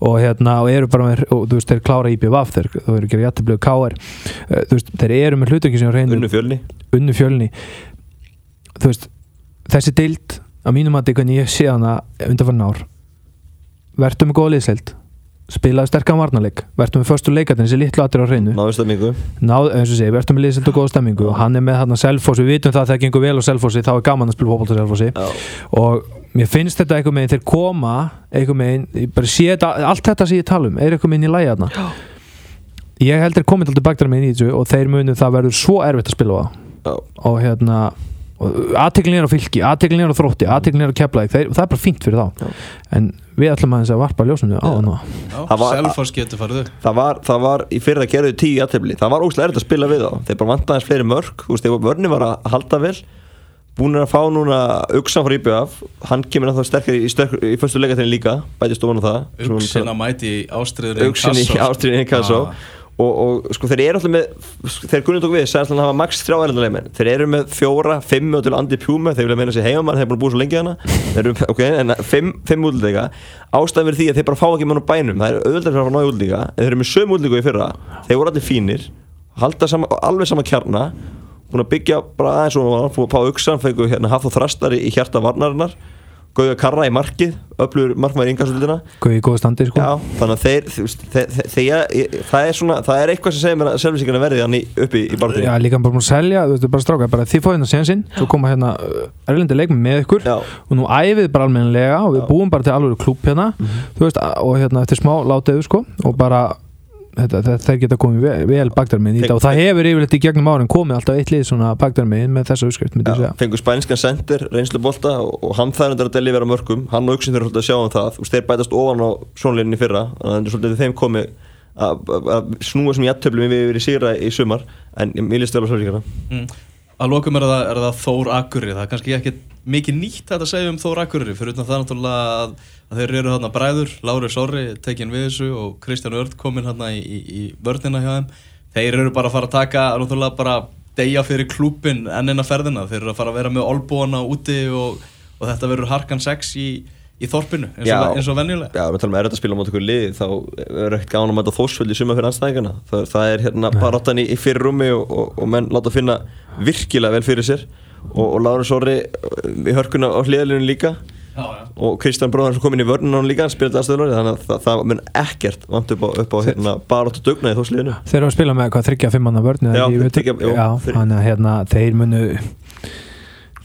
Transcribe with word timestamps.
og 0.00 0.18
hérna 0.22 0.58
og 0.64 0.70
eru 0.72 0.90
bara 0.90 1.08
með, 1.10 1.24
og, 1.28 1.46
þú 1.50 1.58
veist, 1.58 1.70
þeir 1.70 1.82
klára 1.86 2.12
IPVF 2.14 2.54
þeir, 2.56 2.68
þú 2.76 2.96
eru 2.96 3.08
að 3.08 3.14
gera 3.14 3.26
jættiblegu 3.26 3.62
KR 3.66 3.96
uh, 3.96 4.62
þú 4.70 4.78
veist, 4.78 4.92
þeir 5.02 5.16
eru 5.18 5.40
með 5.40 5.54
hlutverki 5.54 5.82
sem 5.82 5.92
reynir 5.94 6.20
unnu 6.20 6.30
fjölni. 6.32 6.60
Unnu 6.96 7.16
fjölni. 7.16 7.50
Þú 8.80 8.92
veist, 8.92 9.10
þessi 9.70 9.96
deild 9.96 10.40
að 10.64 10.76
mínum 10.76 10.96
að 10.98 11.12
hvernig 11.14 11.42
ég 11.42 11.52
sé 11.52 11.68
hana 11.70 12.00
undanfarn 12.26 12.64
ár 12.64 12.82
verður 14.00 14.30
með 14.30 14.38
góða 14.38 14.54
liðseld 14.56 14.94
spilaði 15.50 15.90
sterkan 15.90 16.20
varnarleik. 16.20 16.62
Verður 16.78 17.02
með 17.02 17.08
förstu 17.10 17.34
leikatinn, 17.34 17.66
þessi 17.66 17.78
litlu 17.80 18.04
aðrir 18.04 18.24
á 18.24 18.30
hreinu. 18.30 18.54
Náðu 18.56 18.76
stemmingu. 18.76 19.10
Náð, 19.42 19.70
eins 19.78 19.90
og 19.90 19.98
segi, 19.98 20.14
verður 20.14 20.36
með 20.36 20.44
liðseld 20.46 20.70
og 20.70 20.78
góða 20.78 20.92
stemmingu. 20.92 21.26
Og 21.30 21.36
hann 21.40 21.58
er 21.58 21.64
með 21.66 21.78
hann 21.80 21.94
að 21.96 22.00
Selfoss, 22.04 22.42
við 22.42 22.52
vitum 22.54 22.74
það 22.76 22.82
að 22.84 22.92
það 22.92 23.00
gengur 23.04 23.24
vel 23.24 23.34
á 23.34 23.42
Selfossi, 23.48 23.82
þá 23.86 23.92
er 23.96 24.04
gaman 24.06 24.30
að 24.30 24.36
spila 24.38 24.52
fótbolt 24.54 24.70
á 24.70 24.78
Selfossi. 24.78 25.10
Já, 25.10 25.26
og 25.80 26.20
mér 26.38 26.50
finnst 26.50 26.80
þetta 26.80 27.00
einhver 27.00 27.16
meginn 27.16 27.32
þeir 27.34 27.42
koma 27.50 27.96
einhver 28.30 28.58
meginn, 28.58 28.86
ég 28.94 29.10
bara 29.14 29.30
sé 29.30 29.48
þetta 29.50 29.72
allt 29.90 30.06
þetta 30.06 30.28
sem 30.30 30.40
ég 30.40 30.46
tala 30.46 30.70
um, 30.70 30.78
er 30.78 30.94
einhver 30.94 31.10
meginn 31.10 31.26
í 31.26 31.32
lægi 31.34 31.50
þarna. 31.50 31.88
Ég 33.00 33.24
held 33.24 33.38
þeir 33.38 33.48
komið 33.48 33.72
alltaf 33.72 33.86
baktar 33.88 34.10
meginn 34.12 34.30
í 34.30 34.36
þessu 34.36 34.52
og 34.54 34.68
þeir 34.70 34.92
munu 34.92 35.16
það 35.18 35.36
verður 35.38 35.58
svo 35.58 35.80
erfitt 35.86 36.12
að 36.12 36.16
spila 36.18 36.36
á 36.36 36.38
það. 36.38 36.58
Já, 36.80 36.94
og 37.28 37.40
hérna 37.42 37.80
aðteglin 38.40 39.18
er 39.20 39.26
á 39.28 39.30
fylki, 39.30 39.60
aðteglin 39.60 40.00
er 40.06 40.12
á 40.12 40.16
þrótti 40.16 40.46
aðteglin 40.48 40.86
er 40.86 40.92
á 40.92 40.98
keflaðik, 41.00 41.32
það 41.34 41.60
er 41.60 41.70
bara 41.74 41.80
fínt 41.80 42.04
fyrir 42.06 42.16
þá. 42.20 42.28
Já. 42.40 42.48
en 42.96 43.10
við 43.36 43.52
ætlum 43.52 43.74
aðeins 43.76 43.92
að 43.92 44.00
varpa 44.00 44.24
ljósinu 44.28 44.56
á 44.56 44.64
það 44.64 44.84
Það 45.50 45.60
var- 45.60 45.76
það 46.80 46.94
var, 47.00 47.20
það 47.28 47.40
var 47.44 47.64
í 47.70 47.80
fyrra 47.84 48.06
gerðu 48.08 48.32
tíu 48.40 48.56
jættefli 48.60 48.96
það 49.00 49.10
var 49.14 49.20
erfitt 49.28 49.60
að 49.60 49.66
spila 49.66 49.86
við 49.92 50.04
þá. 50.06 50.10
Þeir 50.26 50.36
bara 50.40 50.52
vantaðins 50.56 50.88
fleiri 50.88 51.04
mörg 51.04 51.44
þú 51.44 51.52
veist, 51.54 51.64
þegar 51.64 51.84
vörni 51.88 52.08
var 52.12 52.20
að 52.30 52.50
halda 52.54 52.78
vel 52.80 52.96
búin 53.80 53.96
að 53.96 54.08
fá 54.10 54.20
núna 54.28 54.58
Uxan 54.98 55.24
frá 55.24 55.34
IBF 55.38 55.76
hann 56.10 56.24
kemur 56.24 56.50
ennþá 56.50 56.64
sterkar 56.68 56.96
í, 56.96 57.06
í 57.06 57.56
fyrstu 57.60 57.80
leikatinni 57.80 58.10
líka 58.10 58.42
bætist 58.60 58.82
ofan 58.84 59.00
á 59.00 59.04
það. 59.04 59.20
Að 59.88 59.96
mæti 59.96 60.32
í 60.32 60.46
ástriður 60.50 61.00
Og, 63.00 63.10
og 63.22 63.54
sko 63.56 63.68
þeir 63.70 63.82
eru 63.84 64.00
alltaf 64.00 64.12
með 64.12 64.24
þeir 64.90 65.04
Gunni 65.06 65.20
tók 65.22 65.32
við, 65.32 65.44
að 65.56 65.70
hafa 65.80 65.96
max 65.96 66.20
þrjá 66.26 66.36
erlendarleikmenn 66.36 66.88
þeir 66.96 67.10
eru 67.14 67.28
með 67.32 67.52
fjóra, 67.54 67.96
fimm 68.04 68.34
og 68.36 68.42
til 68.44 68.54
Andi 68.58 68.78
Pjúme 68.80 69.14
þeir 69.16 69.28
vilja 69.28 69.38
meina 69.40 69.54
sér 69.54 69.66
heimamann, 69.68 69.96
þeir 70.00 70.06
eru 70.06 70.10
búin 70.10 70.18
að 70.18 70.24
búa 70.24 70.32
svo 70.34 70.40
lengi 70.42 70.58
hana 70.58 70.74
þeir 71.14 71.22
eru, 71.22 71.32
ok, 71.52 71.62
en 71.82 71.94
fimm, 72.10 72.32
fimm 72.48 72.66
útlendinga. 72.68 73.06
Ástæðan 73.56 73.88
verið 73.88 74.02
því 74.02 74.08
að 74.10 74.20
þeir 74.20 74.28
bara 74.30 74.40
fá 74.42 74.48
ekki 74.50 74.68
mann 74.68 74.82
á 74.82 74.90
bænum 74.90 75.22
það 75.22 75.28
er 75.30 75.36
auðvitað 75.46 75.70
fyrir 75.70 75.80
að 75.80 75.88
fá 75.88 75.94
náðu 75.96 76.10
útlendinga 76.10 76.42
en 76.42 76.58
þeir 76.58 76.70
eru 76.70 76.80
með 76.82 76.90
sömu 76.90 77.16
útlendingu 77.16 77.40
í 77.40 77.46
fyrra, 77.46 77.68
þeir 78.08 78.20
voru 78.20 78.34
allir 78.34 78.46
fínir 78.50 78.82
halda 79.40 79.70
sama, 79.70 79.86
alveg 80.04 80.28
sama 80.28 80.44
kjarna 80.46 80.82
búin 81.50 81.64
að 81.64 81.72
byggja 81.72 82.02
bara 82.18 82.34
aðeins 82.44 82.58
og 82.60 82.98
fá 83.10 83.18
Uxan, 83.30 83.62
fengu 83.62 83.88
hérna 83.90 84.10
Gauða 86.38 86.54
Karra 86.60 86.84
í 86.86 86.90
markið, 86.94 87.32
öflugur 87.60 87.96
markmaður 87.98 88.28
í 88.28 88.32
innkastundina 88.34 88.76
Guð 89.02 89.14
í 89.16 89.22
góðu 89.26 89.40
standi 89.40 89.66
sko. 89.66 89.80
Já, 89.82 90.12
þannig 90.20 90.36
að 90.36 90.44
þeir, 90.44 90.68
þú 90.70 90.84
þeir, 91.14 91.32
þeir, 91.34 91.50
þeir, 91.54 92.14
það 92.30 92.50
er 92.50 92.58
svona, 92.60 92.76
það 92.86 93.00
er 93.02 93.12
eitthvað 93.14 93.34
sem 93.34 93.42
segir 93.42 93.58
mér 93.58 93.70
að 93.72 93.80
selvinsíkarna 93.82 94.22
verði 94.22 94.44
hann 94.44 94.56
í, 94.56 94.62
uppi 94.86 95.02
í 95.10 95.18
barðinu. 95.20 95.48
Já, 95.48 95.52
líka 95.64 95.82
bara 95.82 95.96
búin 95.96 96.04
að 96.04 96.06
selja, 96.06 96.46
þú 96.46 96.54
veist, 96.54 96.68
bara 96.76 96.86
stráka 96.86 97.10
bara 97.16 97.26
þið 97.34 97.44
fóðu 97.44 97.56
hérna 97.58 97.70
séðan 97.72 97.90
sinn, 97.90 98.06
svo 98.14 98.30
koma 98.30 98.54
hérna 98.54 98.72
erlendi 99.26 99.58
leikmi 99.58 99.78
með 99.82 100.04
ykkur 100.04 100.24
Já, 100.30 100.36
og 100.38 100.78
nú 100.78 100.86
æfið 100.86 101.30
bara 101.34 101.50
almennilega 101.50 102.00
og 102.06 102.14
við 102.14 102.22
Já. 102.22 102.28
búum 102.30 102.54
bara 102.54 102.68
til 102.68 102.76
alveg 102.78 102.98
klúb 103.02 103.26
hérna, 103.26 103.50
þú 103.98 104.06
veist, 104.06 104.22
og 104.22 104.56
hérna 104.62 104.86
eftir 104.86 105.02
smá 105.02 105.16
látiðu 105.26 105.66
sko 105.66 105.82
og 106.06 106.14
bara 106.20 106.46
þeir 107.16 107.78
geta 107.82 107.98
komið 108.00 108.22
vel, 108.24 108.46
vel 108.48 108.70
bakdarminn 108.74 109.18
í 109.18 109.22
þetta 109.24 109.36
og 109.36 109.42
það 109.42 109.60
hefur 109.60 109.88
yfirleitt 109.90 110.14
í 110.14 110.20
gegnum 110.22 110.50
árin 110.52 110.70
komið 110.70 110.98
alltaf 110.98 111.18
eitt 111.18 111.32
lið 111.34 111.42
svona 111.48 111.72
bakdarminn 111.80 112.32
með 112.36 112.52
þessa 112.52 112.68
uppskrift 112.70 112.96
myndi 112.96 113.10
ég 113.10 113.16
já, 113.16 113.20
segja. 113.24 113.32
fengu 113.40 113.60
spænskan 113.60 114.00
sendir, 114.00 114.46
reynslu 114.54 114.80
bolta 114.82 115.16
og, 115.24 115.34
og 115.42 115.56
hann 115.58 115.74
þærundar 115.74 116.10
að 116.10 116.18
delivera 116.18 116.48
mörgum, 116.48 116.86
hann 116.94 117.10
og 117.10 117.18
Uxin 117.18 117.34
þurfa 117.34 117.50
svolítið 117.50 117.62
að 117.62 117.68
sjá 117.68 117.76
um 117.80 117.92
það, 117.96 118.20
veist, 118.22 118.36
þeir 118.36 118.46
bætast 118.50 118.76
ofan 118.80 119.02
á 119.02 119.10
sjónlinni 119.42 119.80
fyrra, 119.80 120.06
þannig 120.20 120.30
að 120.30 120.36
það 120.36 120.40
er 120.40 120.54
svolítið 120.54 120.74
við 120.74 120.84
þeim 120.84 120.96
komið 121.02 121.30
að 121.80 122.10
að 122.36 122.50
snúa 122.66 122.96
sem 122.96 123.06
jættöflum 123.06 123.52
við 123.52 123.78
í 123.78 123.82
sigra 123.82 124.14
í 124.18 124.30
sumar, 124.34 124.66
en 125.00 125.14
mér 125.16 125.42
líst 125.44 125.56
vel 125.56 125.64
á 125.64 125.70
selvinsíkarna. 125.70 126.02
Mm. 126.30 126.46
Að 127.00 127.14
lokum 127.14 127.38
er 127.38 127.46
það, 127.48 127.62
er 127.70 127.80
það 127.86 128.00
Þór 128.02 128.30
Akurri, 128.36 128.74
það 128.74 128.82
er 128.84 128.90
kannski 128.90 129.14
ekki 129.16 129.32
mikið 129.68 129.96
nýtt 129.98 130.30
þetta 130.30 130.46
að 130.46 130.52
segja 130.52 130.72
um 130.72 130.78
Þór 130.80 131.02
Akurri, 131.04 131.34
fyrir 131.36 131.54
utan 131.54 131.68
það 131.68 131.82
náttúrulega 131.82 132.36
að, 132.40 132.52
að 132.88 133.00
þeir 133.00 133.14
eru 133.20 133.32
þarna 133.34 133.50
bræður, 133.54 133.94
Lári 134.08 134.30
Sorri 134.32 134.64
tekin 134.82 135.12
við 135.12 135.26
þessu 135.28 135.48
og 135.52 135.74
Kristján 135.84 136.16
Örd 136.20 136.36
kominn 136.40 136.68
hérna 136.68 136.92
í, 136.94 137.00
í, 137.00 137.18
í 137.20 137.42
vörnina 137.64 138.00
hjá 138.02 138.12
þeim. 138.14 138.30
Þeir 138.76 139.00
eru 139.00 139.12
bara 139.14 139.28
að 139.28 139.36
fara 139.36 139.50
að 139.50 139.56
taka, 139.58 139.88
náttúrulega 140.00 140.38
bara 140.38 140.54
deyja 140.98 141.24
fyrir 141.26 141.48
klúpin 141.50 142.06
ennina 142.10 142.46
ferðina, 142.46 142.86
þeir 142.88 143.02
eru 143.02 143.12
að 143.12 143.20
fara 143.20 143.34
að 143.34 143.40
vera 143.40 143.52
með 143.52 143.68
olbúana 143.68 144.22
úti 144.26 144.62
og, 144.72 145.02
og 145.38 145.44
þetta 145.50 145.70
verður 145.70 145.92
harkan 145.92 146.22
6 146.22 146.54
í, 146.60 146.68
í 147.20 147.28
þorpinu 147.30 147.68
eins 147.76 147.90
Já. 147.90 147.98
og, 148.00 148.16
eins 148.16 148.30
og 148.32 148.38
venjulega. 148.38 148.72
Já, 148.74 148.86
við 148.90 149.04
talum 149.04 149.14
um 149.14 149.20
erfitt 149.20 149.36
að 149.36 149.42
spila 149.42 149.56
á 149.56 149.58
mót 149.60 149.70
okkur 149.70 149.84
lið 149.84 150.06
þá 150.16 150.26
er 150.86 150.96
ekkert 150.96 151.12
gáðan 151.14 151.34
að 151.34 151.38
mæta 151.38 151.54
þósfjöld 151.56 151.92
í 151.92 151.98
suma 151.98 152.16
fyrir 152.16 152.30
anstæðingana 152.30 152.74
það, 152.90 153.04
það 153.12 153.34
er 153.34 153.44
hérna 153.46 153.72
bara 153.76 154.00
áttan 154.00 154.22
í, 154.22 154.26
í 154.32 154.38
fyrir 154.40 154.66
rúmi 154.66 154.90
og, 154.96 155.04
og, 155.10 155.32
og 155.36 155.52
menn 155.52 155.70
láta 155.74 155.92
finna 155.94 156.20
virkilega 156.58 157.18
vel 157.18 157.26
fyrir 157.26 157.46
sér 157.46 157.66
og, 158.10 158.26
og 158.26 158.38
Láður 158.44 158.68
Sóri 158.68 158.98
í 159.46 159.74
hörkuna 159.76 160.10
á 160.12 160.20
hliðalinu 160.24 160.66
líka. 160.66 160.94
Já, 161.30 161.44
já. 161.46 161.60
og 161.78 161.94
Kristján 162.02 162.32
Bróðar 162.34 162.56
sem 162.56 162.60
kom 162.64 162.74
inn 162.74 162.82
í 162.82 162.86
vörnuna 162.88 163.20
hann 163.20 163.28
líka 163.30 163.44
hann 163.46 163.52
spilaði 163.52 163.78
aðstöðunari 163.80 164.16
þannig 164.16 164.32
að 164.34 164.40
það, 164.48 164.58
það 164.64 164.80
mun 164.90 165.02
ekkert 165.20 165.68
vant 165.70 165.92
upp 165.94 166.02
á, 166.02 166.08
upp 166.24 166.34
á 166.34 166.38
hérna, 166.48 166.72
bara 166.90 167.12
áttu 167.12 167.22
dugna 167.24 167.52
í 167.54 167.56
þósliðinu 167.56 167.94
Þeir 168.10 168.18
eru 168.18 168.28
að 168.28 168.34
spila 168.34 168.56
með 168.58 168.72
hvað 168.74 168.88
þryggja 168.90 169.12
fimm 169.14 169.28
manna 169.28 169.44
vörn 169.46 169.70
þannig 170.90 171.16
að 171.20 171.24
hérna 171.28 171.54
þeir 171.70 171.96
munu 172.02 172.22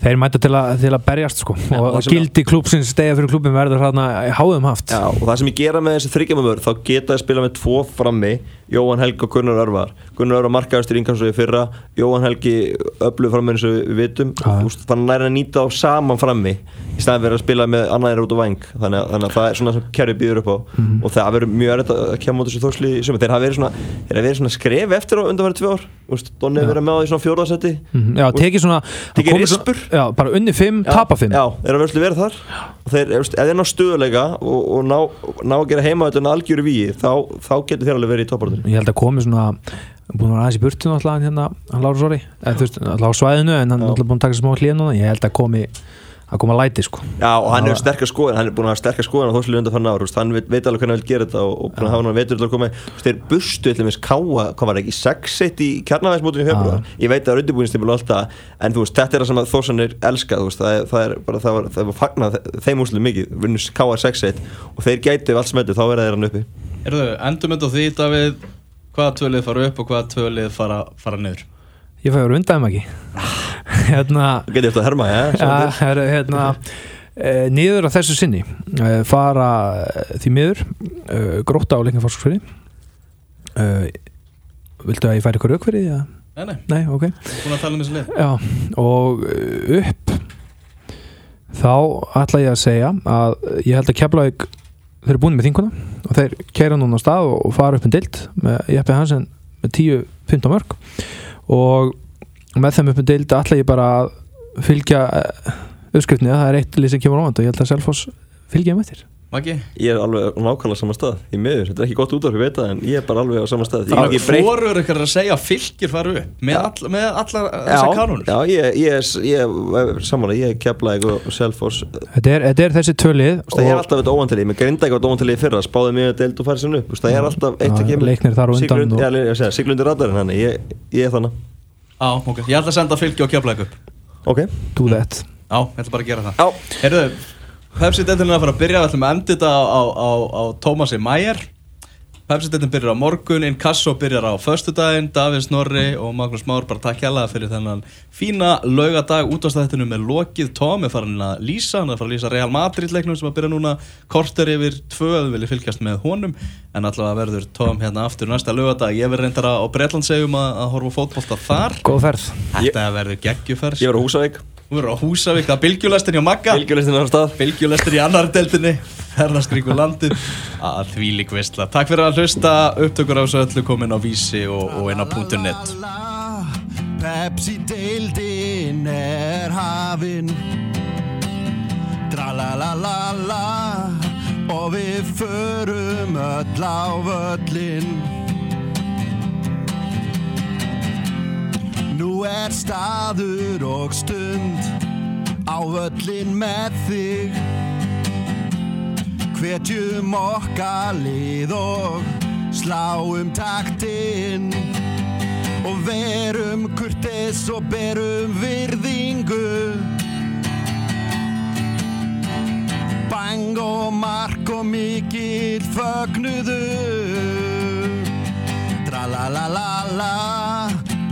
þeir 0.05 0.19
mæta 0.21 0.39
til 0.41 0.51
að, 0.53 0.71
til 0.83 0.91
að 0.93 1.03
berjast 1.07 1.41
sko. 1.41 1.55
Já, 1.57 1.79
og 1.81 2.03
sem- 2.05 2.13
gildi 2.13 2.43
klúpsins 2.45 2.91
stegja 2.93 3.15
fyrir 3.17 3.31
klúpin 3.31 3.55
verður 3.55 3.81
hérna 3.81 4.05
háðum 4.37 4.67
haft. 4.69 4.91
Já, 4.93 5.07
og 5.09 5.23
það 5.23 5.39
sem 5.41 5.49
ég 5.49 5.57
gera 5.63 5.81
með 5.81 5.97
þessi 5.97 6.11
þryggjamöfur 6.13 6.61
þá 6.65 6.71
geta 6.89 7.15
ég 7.17 7.23
spila 7.23 7.45
með 7.45 7.55
tvo 7.57 7.79
frammi 7.97 8.33
Jóhann 8.71 8.97
Helgi 8.99 9.21
og 9.21 9.29
Gunnar 9.35 9.59
Örvar. 9.61 9.91
Gunnar 10.17 10.39
Örvar 10.41 10.53
markaðastur 10.55 10.97
innkvæmstöði 10.97 11.35
fyrra. 11.37 11.67
Jóhann 11.99 12.23
Helgi 12.25 12.53
öllu 13.05 13.29
frammi 13.29 13.53
eins 13.53 13.65
og 13.67 13.75
við 13.75 13.99
vitum. 13.99 14.31
Þannig 14.41 14.89
að 14.89 15.03
næra 15.05 15.27
að 15.29 15.35
nýta 15.35 15.61
á 15.61 15.67
saman 15.69 16.17
frammi 16.21 16.55
í 16.95 17.03
staðan 17.03 17.21
fyrir 17.25 17.35
að 17.37 17.43
spila 17.43 17.67
með 17.69 17.91
annaðir 17.93 18.23
út 18.23 18.33
á 18.33 18.37
væng. 18.41 18.57
Þannig 18.73 18.99
að, 19.01 19.09
þannig 19.13 19.27
að 19.29 19.35
það 19.35 19.49
er 19.51 19.59
svona 19.59 19.73
sem 19.75 19.85
kerfi 19.93 20.15
býður 20.23 20.41
upp 20.41 20.49
á. 20.49 20.57
Mhm. 20.79 20.95
og 21.05 21.11
það 21.13 21.31
verður 21.35 21.53
mjög 21.61 21.73
erfitt 21.75 21.93
að 21.95 22.17
kemja 22.25 22.41
út 22.41 22.49
þessu 22.49 22.63
þórsli 22.65 22.91
í 22.95 23.03
sumar. 23.05 23.19
Þeir 23.21 23.33
hafa 23.35 23.45
verið 23.45 23.57
svona, 23.59 23.71
verið 24.09 24.37
svona 24.39 24.53
skref 24.55 24.91
eftir 24.97 25.21
á 25.21 25.23
undanverið 25.29 25.59
tvö 25.61 25.73
ár. 25.75 25.85
Donni 26.39 26.61
hefur 26.61 26.73
verið 26.73 26.85
með 26.85 26.95
á 26.95 26.99
því 27.01 27.07
svona 27.11 27.25
fjórðasetti 27.25 27.71
Mhm, 27.95 28.17
Já, 28.17 28.31
tekið 28.31 28.61
svona 28.61 28.81
Tekið 29.15 29.37
rispur. 29.41 29.75
Já, 29.91 30.03
bara 30.15 30.29
unni 30.31 30.53
fimm, 30.53 30.83
tapa 30.83 31.15
fimm. 31.15 31.31
Já, 31.31 31.53
þeir 32.91 33.13
og 33.15 33.25
ef 33.25 33.33
þeir 33.33 33.57
ná 33.57 33.65
stöðuleika 33.65 34.23
og, 34.37 34.61
og 34.77 34.85
ná, 34.85 34.97
ná 35.47 35.57
að 35.57 35.67
gera 35.71 35.85
heima 35.85 36.09
þetta 36.09 36.21
en 36.21 36.31
algjöru 36.35 36.65
víi 36.65 36.87
þá, 36.93 37.11
þá 37.41 37.53
getur 37.65 37.85
þeir 37.87 37.97
alveg 37.97 38.13
verið 38.13 38.27
í 38.27 38.31
topparöðinu 38.31 38.71
Ég 38.73 38.81
held 38.81 38.91
að 38.91 38.97
komið 39.01 39.27
svona 39.27 39.45
búin 40.13 40.29
að 40.29 40.35
vera 40.35 40.43
aðeins 40.45 40.59
í 40.59 40.63
burtu 40.65 40.91
náttúrulega 40.91 41.15
hann 41.15 41.25
hérna, 41.25 41.45
hann 41.71 41.85
Lára 41.85 42.01
Sori 42.01 42.19
alltaf 42.45 43.09
á 43.09 43.19
svæðinu 43.21 43.55
en 43.57 43.73
hann 43.73 43.81
Já. 43.81 43.85
náttúrulega 43.87 44.09
búin 44.11 44.19
að 44.19 44.25
taka 44.27 44.37
smá 44.37 44.51
hlýðin 44.53 44.81
núna. 44.81 44.97
Ég 44.99 45.09
held 45.09 45.25
að 45.25 45.33
komi 45.39 45.63
að 46.25 46.41
koma 46.41 46.55
læti 46.57 46.81
sko. 46.85 47.01
Já, 47.19 47.37
og 47.37 47.51
hann 47.53 47.67
hefur 47.69 47.79
sterkar 47.81 48.09
skoðan, 48.09 48.37
hann 48.39 48.47
er 48.49 48.53
búin 48.55 48.65
að 48.65 48.71
hafa 48.73 48.81
sterkar 48.81 49.05
skoðan 49.05 49.29
á 49.29 49.37
þóslu 49.37 49.59
undan 49.59 49.73
fann 49.75 49.89
ára, 49.89 50.07
hann 50.17 50.33
veit, 50.33 50.47
veit 50.49 50.65
alveg 50.65 50.79
hvernig 50.81 50.95
hann 50.95 51.03
vil 51.03 51.09
gera 51.11 51.25
þetta 51.27 51.41
og, 51.45 51.53
og 51.67 51.69
að 51.77 51.89
hann 51.93 52.17
veitur 52.17 52.37
til 52.39 52.47
að 52.47 52.53
koma 52.55 52.67
þú 52.73 52.93
veist, 52.95 53.05
þeir 53.05 53.17
burstu 53.29 53.65
eitthvað 53.69 53.89
með 53.89 53.97
káa, 54.07 54.43
hvað 54.57 54.67
var 54.71 54.77
ekki 54.81 54.93
6-1 54.97 55.61
í 55.61 55.69
kjarnavæðismótinu 55.89 56.43
í 56.43 56.49
februar 56.49 56.79
ég 57.03 57.09
veit 57.13 57.21
að 57.21 57.27
það 57.29 57.35
er 57.35 57.41
undirbúinstipil 57.43 57.89
og 57.89 57.95
allt 57.95 58.09
það 58.09 58.23
en 58.65 58.73
þú 58.75 58.79
veist, 58.85 58.97
þetta 58.97 59.13
er 59.13 59.21
það 59.21 59.29
sem 59.29 59.41
að 59.41 59.51
þósanir 59.53 59.91
elska 60.09 60.33
þú 60.41 60.45
veist, 60.49 60.59
það, 60.63 60.71
er, 60.73 60.83
það 60.91 61.01
er 61.05 61.11
bara, 61.29 61.39
það 61.45 61.53
var, 61.59 61.63
það 61.75 61.83
var 61.91 61.97
fagnað 62.01 62.31
þeim 62.65 62.79
úrslu 62.85 62.99
mikið, 63.05 63.25
vinnus 63.45 63.69
káa 63.75 63.95
6-1 64.01 64.41
og 64.73 64.81
þeir 64.85 64.99
gætu 65.05 65.29
ef 65.35 65.37
allt 65.41 65.51
smetu, 65.53 65.77
þá 65.77 65.85
verða 65.93 66.09
Ég 72.05 72.13
fæði 72.13 72.21
að 72.21 72.31
runda 72.31 72.55
þeim 72.55 72.67
ekki 72.69 72.83
Hérna 73.89 74.25
Þú 74.45 74.55
getur 74.55 74.69
eftir 74.69 74.81
að 74.81 74.87
herma, 74.89 75.07
ja, 75.09 75.21
Ja, 75.39 75.55
her, 75.79 76.01
hérna, 76.11 76.43
e, 77.17 77.31
niður 77.53 77.87
á 77.89 77.95
þessu 77.95 78.17
sinni 78.17 78.43
e, 78.45 78.91
fara 79.09 79.47
e, 79.89 80.05
því 80.21 80.33
miður 80.37 80.61
e, 80.61 81.21
gróta 81.47 81.79
á 81.79 81.85
e, 83.55 83.65
Viltu 84.85 85.09
að 85.09 85.17
ég 85.17 85.25
færi 85.25 85.41
ykkur 85.41 85.55
því? 85.57 85.81
eða? 85.81 86.03
Nei, 86.35 86.45
nei, 86.45 86.55
Nei, 86.67 86.81
ok. 86.91 87.07
Búin 87.09 87.55
að 87.55 87.61
tala 87.63 87.77
um 87.77 87.81
og 88.75 89.21
upp. 89.79 90.13
Þá 91.55 91.75
ætla 92.19 92.41
ég 92.43 92.51
að 92.51 92.59
segja 92.59 92.89
að 93.07 93.37
ég 93.63 93.77
held 93.79 93.89
að 93.93 93.97
Keflavík 94.01 94.45
þeir 95.05 95.13
eru 95.13 95.21
búin 95.23 95.37
með 95.39 95.47
þinguna 95.47 95.85
og 96.03 96.17
þeir 96.17 96.35
keira 96.51 96.77
núna 96.81 96.99
á 96.99 97.03
stað 97.05 97.29
og, 97.31 97.53
fara 97.55 97.79
upp 97.79 97.87
en 97.87 97.93
dild 97.95 98.19
með 98.43 98.73
Jeppe 98.75 98.97
Hansen 98.97 99.29
með 99.63 99.73
10-15 99.79 100.51
mörg 100.51 100.75
og 101.51 101.93
með 102.55 102.77
þeim 102.77 102.91
upp 102.93 103.01
en 103.01 103.09
dild 103.09 103.35
ætla 103.35 103.59
ég 103.59 103.67
bara 103.67 103.89
að 103.99 104.13
fylgja 104.65 105.01
uppskrifni 105.95 106.31
það 106.31 106.47
er 106.49 106.59
eitt 106.61 106.79
lið 106.79 106.95
sem 106.95 107.03
kemur 107.03 107.21
ávand 107.23 107.41
og 107.41 107.45
ég 107.45 107.51
held 107.51 107.61
að 107.65 107.71
Selfoss 107.73 108.07
fylgja 108.51 108.75
þeim 108.75 108.85
eftir 108.85 109.03
Maggi? 109.35 109.55
Ég 109.83 109.91
er 109.91 109.99
alveg 109.99 110.31
á 110.31 110.39
nákvæmlega 110.45 110.79
saman 110.79 110.95
stað 110.95 111.17
Í 111.35 111.39
miður, 111.41 111.67
þetta 111.71 111.81
er 111.83 111.87
ekki 111.89 111.97
gott 111.99 112.13
útvarf, 112.15 112.35
ég 112.37 112.43
veit 112.45 112.55
það 112.59 112.69
En 112.71 112.79
ég 112.87 112.99
er 113.01 113.05
bara 113.09 113.23
alveg 113.25 113.43
á 113.43 113.47
saman 113.51 113.67
stað. 113.67 113.83
Það 113.89 113.95
get 113.95 114.05
er 114.05 114.15
ekki 114.15 114.21
breytt- 114.29 114.45
hvorur 114.47 114.79
ykkur 114.81 114.99
að 115.03 115.09
segja 115.11 115.35
að 115.35 115.43
fylgir 115.45 115.91
faru 115.91 116.13
upp 116.21 116.45
með, 116.49 116.59
all, 116.61 116.89
með 116.95 117.07
allar 117.21 117.49
þessar 117.65 117.91
kanunur 117.99 118.25
já, 118.29 118.37
ég, 118.53 118.79
ég, 118.79 119.09
ég, 119.27 119.55
ég 119.75 120.01
samanlega, 120.07 120.49
ég 120.53 120.59
kepla 120.63 120.95
eitthvað 120.95 121.27
Selfoss. 121.35 121.81
Þetta 122.15 122.33
er, 122.35 122.47
þetta 122.49 122.65
er 122.69 122.75
þessi 122.79 122.95
veist, 122.95 123.51
Það 123.55 123.69
er 123.69 123.75
alltaf 123.81 123.99
þetta 124.01 124.15
óvantilið, 124.15 124.47
mér 124.51 124.59
grinda 124.61 124.87
eitthvað 124.87 125.09
óvantilið 125.09 125.35
í 125.35 125.41
fyrra 125.43 125.61
spáði 125.65 125.93
mig 125.97 126.09
að 126.11 126.17
deild 126.21 126.39
og 126.39 126.47
færi 126.49 126.63
sinni 126.63 126.79
upp. 126.81 126.95
Það 126.95 127.17
er 127.19 127.27
alltaf 127.29 127.59
eitt 127.59 127.75
að 127.75 127.87
kemur. 127.91 128.07
Leiknir 128.09 128.35
þar 128.37 128.47
á 128.47 128.53
undan 128.55 128.63
Siglund- 128.63 128.93
og- 128.95 129.03
Já, 129.03 129.09
ég 129.11 129.35
segja, 129.41 129.51
siglundi 129.59 129.83
radarinn 129.87 130.19
hann 130.21 130.33
ég, 130.35 130.59
ég 130.95 131.05
er 131.09 131.11
þannig 131.11 131.31
Já, 131.99 132.09
ok, 132.27 132.37
ég 132.47 132.55
ætla 132.59 132.71
að 132.71 132.77
senda 132.79 132.95
fylgi 132.99 133.23
og 133.23 133.29
kjapla 133.31 133.55
ykkur 133.55 133.67
Ok, 134.25 134.39
Do 134.75 134.87
that. 134.89 135.23
Já, 135.51 135.59
ég 135.61 135.77
ætla 135.83 135.91
bara 135.93 136.03
að 136.03 136.07
gera 136.09 136.21
það. 136.25 136.35
Já, 136.41 137.09
Heyrðu, 137.75 137.81
Pepsi-deltin 137.81 138.29
er 138.29 138.37
að 138.37 138.43
fara 138.45 138.53
að 138.53 138.59
byrja 138.61 138.79
Við 138.79 138.87
ætlum 138.87 139.03
að 139.03 139.13
enda 139.15 139.33
þetta 139.33 139.49
á, 139.51 139.63
á, 139.67 139.81
á, 139.99 140.11
á 140.31 140.43
Tómasi 140.63 140.97
Mæjer 141.01 141.41
Pepsi-deltin 142.25 142.71
byrjar 142.71 142.95
á 142.95 142.97
morgun 142.97 143.43
Inkasso 143.43 143.93
byrjar 143.99 144.25
á 144.31 144.33
föstudaginn 144.39 145.09
Davíð 145.13 145.43
Snorri 145.43 145.83
og 145.99 146.15
Magnús 146.15 146.45
Már 146.47 146.65
bara 146.65 146.79
takk 146.79 147.03
hjálpa 147.03 147.27
fyrir 147.29 147.51
þennan 147.51 147.83
fína 148.15 148.61
laugadag 148.63 149.27
útastættinu 149.27 149.85
með 149.85 150.07
lokið. 150.07 150.53
Er 150.55 150.89
farin 150.89 151.19
að 151.21 151.43
lýsa 151.45 151.83
hann 151.83 151.91
er 151.91 151.97
að 151.97 152.01
fara 152.01 152.09
að 152.09 152.15
lýsa 152.15 152.31
Real 152.31 152.49
Madrid 152.55 152.95
leiknum 152.95 153.19
sem 153.19 153.29
að 153.29 153.35
byrja 153.37 153.51
núna. 153.51 153.75
Korter 154.07 154.53
yfir 154.55 154.79
tvö 154.95 155.11
við 155.11 155.35
viljum 155.35 155.51
fylgjast 155.51 155.85
með 155.85 156.01
honum. 156.07 156.33
En 156.73 156.87
allavega 156.87 157.19
verður 157.19 157.45
Tom 157.53 157.83
hérna 157.83 158.07
aftur 158.07 158.31
næsta 158.31 158.55
laugadag 158.55 158.95
ég 158.95 159.11
verður 159.11 159.27
reyndar 159.27 159.51
á 159.51 159.67
Bretlandsegjum 159.67 160.39
að, 160.39 160.49
að 160.63 160.73
horfa 160.79 160.89
á 160.89 160.97
fótbolta 160.97 161.41
þar. 161.45 161.79
Góð 161.85 162.03
ferð. 162.07 162.27
Þetta 162.57 162.89
verður 162.97 163.23
geggjufærs 163.27 163.83
ég 163.83 163.93
á 163.93 163.99
Húsavík 163.99 164.43
Þú 164.65 164.79
verður 164.79 164.95
á 164.97 165.01
Húsavík 165.03 165.49
að 165.53 165.59
bylgjulestin 165.61 166.15
hjá 166.17 166.23
Magga. 166.25 166.55
Fylgjulistin 166.57 166.97
á 166.97 167.05
stað. 167.05 167.33
Bylgjulestur 167.37 167.97
í 167.97 167.99
annar 168.01 168.31
deildinni 168.33 168.71
Herðast 169.15 169.51
kringu 169.51 169.75
landið 169.77 170.15
að 170.65 170.89
því 170.95 171.09
lík 171.19 171.29
veistla 171.31 171.67
Takk 171.71 171.91
fyrir 171.91 172.07
að 172.07 172.19
hlusta. 172.19 172.53
Upptökur 172.81 173.21
á 173.21 173.23
þessu 173.23 173.43
öllu 173.43 173.63
komin 173.67 173.93
á 173.93 173.99
vísi 174.01 174.41
og, 174.49 174.73
og 174.81 174.89
inn 174.91 175.03
á 175.03 175.07
.net. 175.45 175.75
Pepsi 176.99 177.59
deildin 177.69 178.83
er 178.89 179.53
hafin. 179.53 180.33
Dralalalala 182.09 183.45
Og 184.49 184.73
við 184.73 185.15
förum 185.21 186.17
öll 186.17 186.65
á 186.65 186.89
völlin 187.05 188.24
Nú 191.95 192.25
er 192.27 192.51
staður 192.51 193.63
og 193.63 193.93
stund 193.95 194.85
Á 195.45 195.61
völlin 195.61 196.33
með 196.35 196.73
þig. 196.87 197.35
Hvetjum 199.37 200.15
okkar 200.17 200.97
lið 200.97 201.53
og 201.53 202.07
sláum 202.55 203.29
taktinn 203.37 204.49
og 205.65 205.77
verum 205.85 206.65
kurtis 206.79 207.43
og 207.53 207.67
berum 207.69 208.33
virðingu. 208.41 209.77
Bang 213.11 213.59
og 213.61 213.93
mark 213.93 214.49
og 214.49 214.65
mikill 214.65 215.61
fögnuðu 215.77 216.61
Dralalalala 218.89 220.64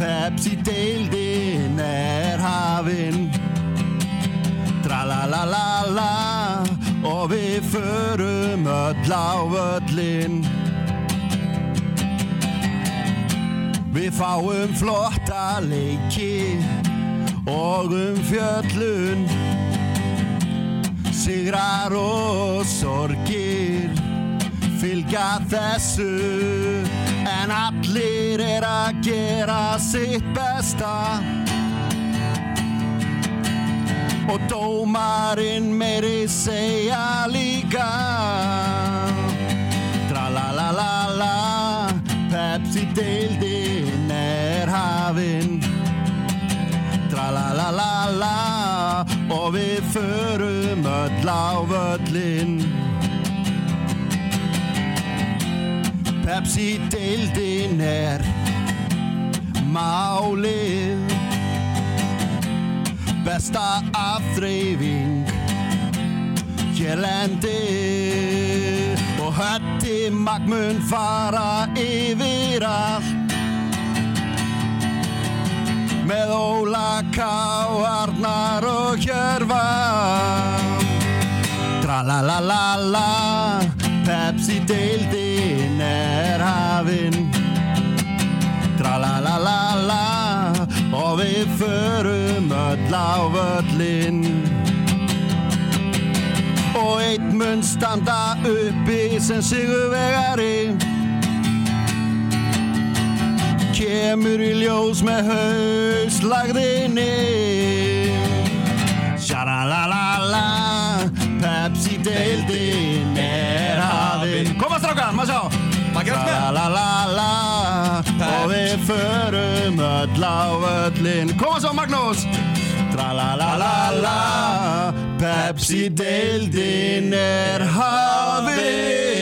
Pepsi 0.04 0.58
deildin 0.66 1.80
er 1.80 2.38
hafin. 2.44 3.30
Dralalalala 4.84 6.64
og 7.08 7.30
við 7.32 7.64
förum 7.72 8.68
öll 8.68 9.14
á 9.16 9.32
völlin 9.54 10.42
Við 13.96 14.12
fáum 14.20 14.76
flotta 14.76 15.62
leiki 15.64 16.60
og 17.48 17.96
um 17.96 18.20
fjöllun. 18.28 19.24
Sigrar 21.16 21.96
og 21.96 22.68
sorgir 22.68 23.96
fylgja 24.84 25.30
þessu 25.48 26.12
En 27.28 27.52
allir 27.52 28.42
er 28.44 28.66
að 28.68 29.00
gera 29.06 29.78
sitt 29.80 30.26
besta. 30.36 31.20
Og 34.32 34.40
dómarinn 34.50 35.72
meiri 35.78 36.28
segja 36.28 37.26
líka. 37.32 37.90
Tralalalala 40.10 41.34
Pepsi 42.32 42.88
deildin 42.96 44.12
er 44.12 44.72
hafin. 44.72 45.60
Tralalalala 47.12 48.34
Og 49.34 49.54
við 49.56 49.84
förum 49.94 50.86
öll 50.86 51.30
á 51.30 51.62
völlin 51.68 52.83
Pepsi 56.24 56.80
deildin 56.88 57.82
er 57.84 58.22
málið. 59.74 61.02
Besta 63.24 63.82
afþreyfing 63.96 65.28
Hérlendi 66.76 67.60
Og 69.24 69.32
hötti 69.38 70.10
magmun 70.12 70.82
fara 70.90 71.68
yfir 71.80 72.66
allt. 72.68 73.36
Með 76.04 76.34
Óla 76.36 77.04
K, 77.16 77.28
Arnar 77.88 78.66
og 78.68 79.00
Hjörva 79.00 79.68
Tralalalala 81.84 83.08
Pepsi 84.04 84.60
deildin 84.68 85.33
er 85.84 86.44
hafin 86.48 87.16
Tralalalala 88.80 90.04
Og 90.94 91.20
við 91.22 91.56
förum 91.60 92.52
öll 92.52 92.94
á 92.94 93.14
völlin 93.36 94.24
Og 96.74 97.02
einn 97.02 97.38
mun 97.38 97.62
standa 97.64 98.36
uppi 98.42 99.20
sem 99.22 99.42
sigurvegari. 99.46 100.74
Kemur 103.78 104.42
í 104.42 104.52
ljós 104.64 105.04
með 105.06 105.30
hauslagðinni. 105.30 107.10
Sha-la-la-la-la 109.24 110.48
Pepsi 111.44 112.00
deildin 112.04 113.18
er 113.20 113.80
hafin 113.84 114.56
Koma 114.60 114.82
strákar, 114.82 115.14
maður 115.16 115.32
sjá 115.32 115.63
La-la-la-la 115.94 117.32
Og 118.42 118.50
við 118.50 118.86
förum 118.88 119.80
öll 119.80 120.24
á 120.26 120.50
völlin 120.64 121.38
Koma 121.38 121.60
svo 121.62 121.74
Magnús! 121.74 122.26
Tra-la-la-la-la 122.94 124.18
Pepsi 125.22 125.90
deildin 125.90 127.14
er 127.14 127.62
hafin 127.78 129.13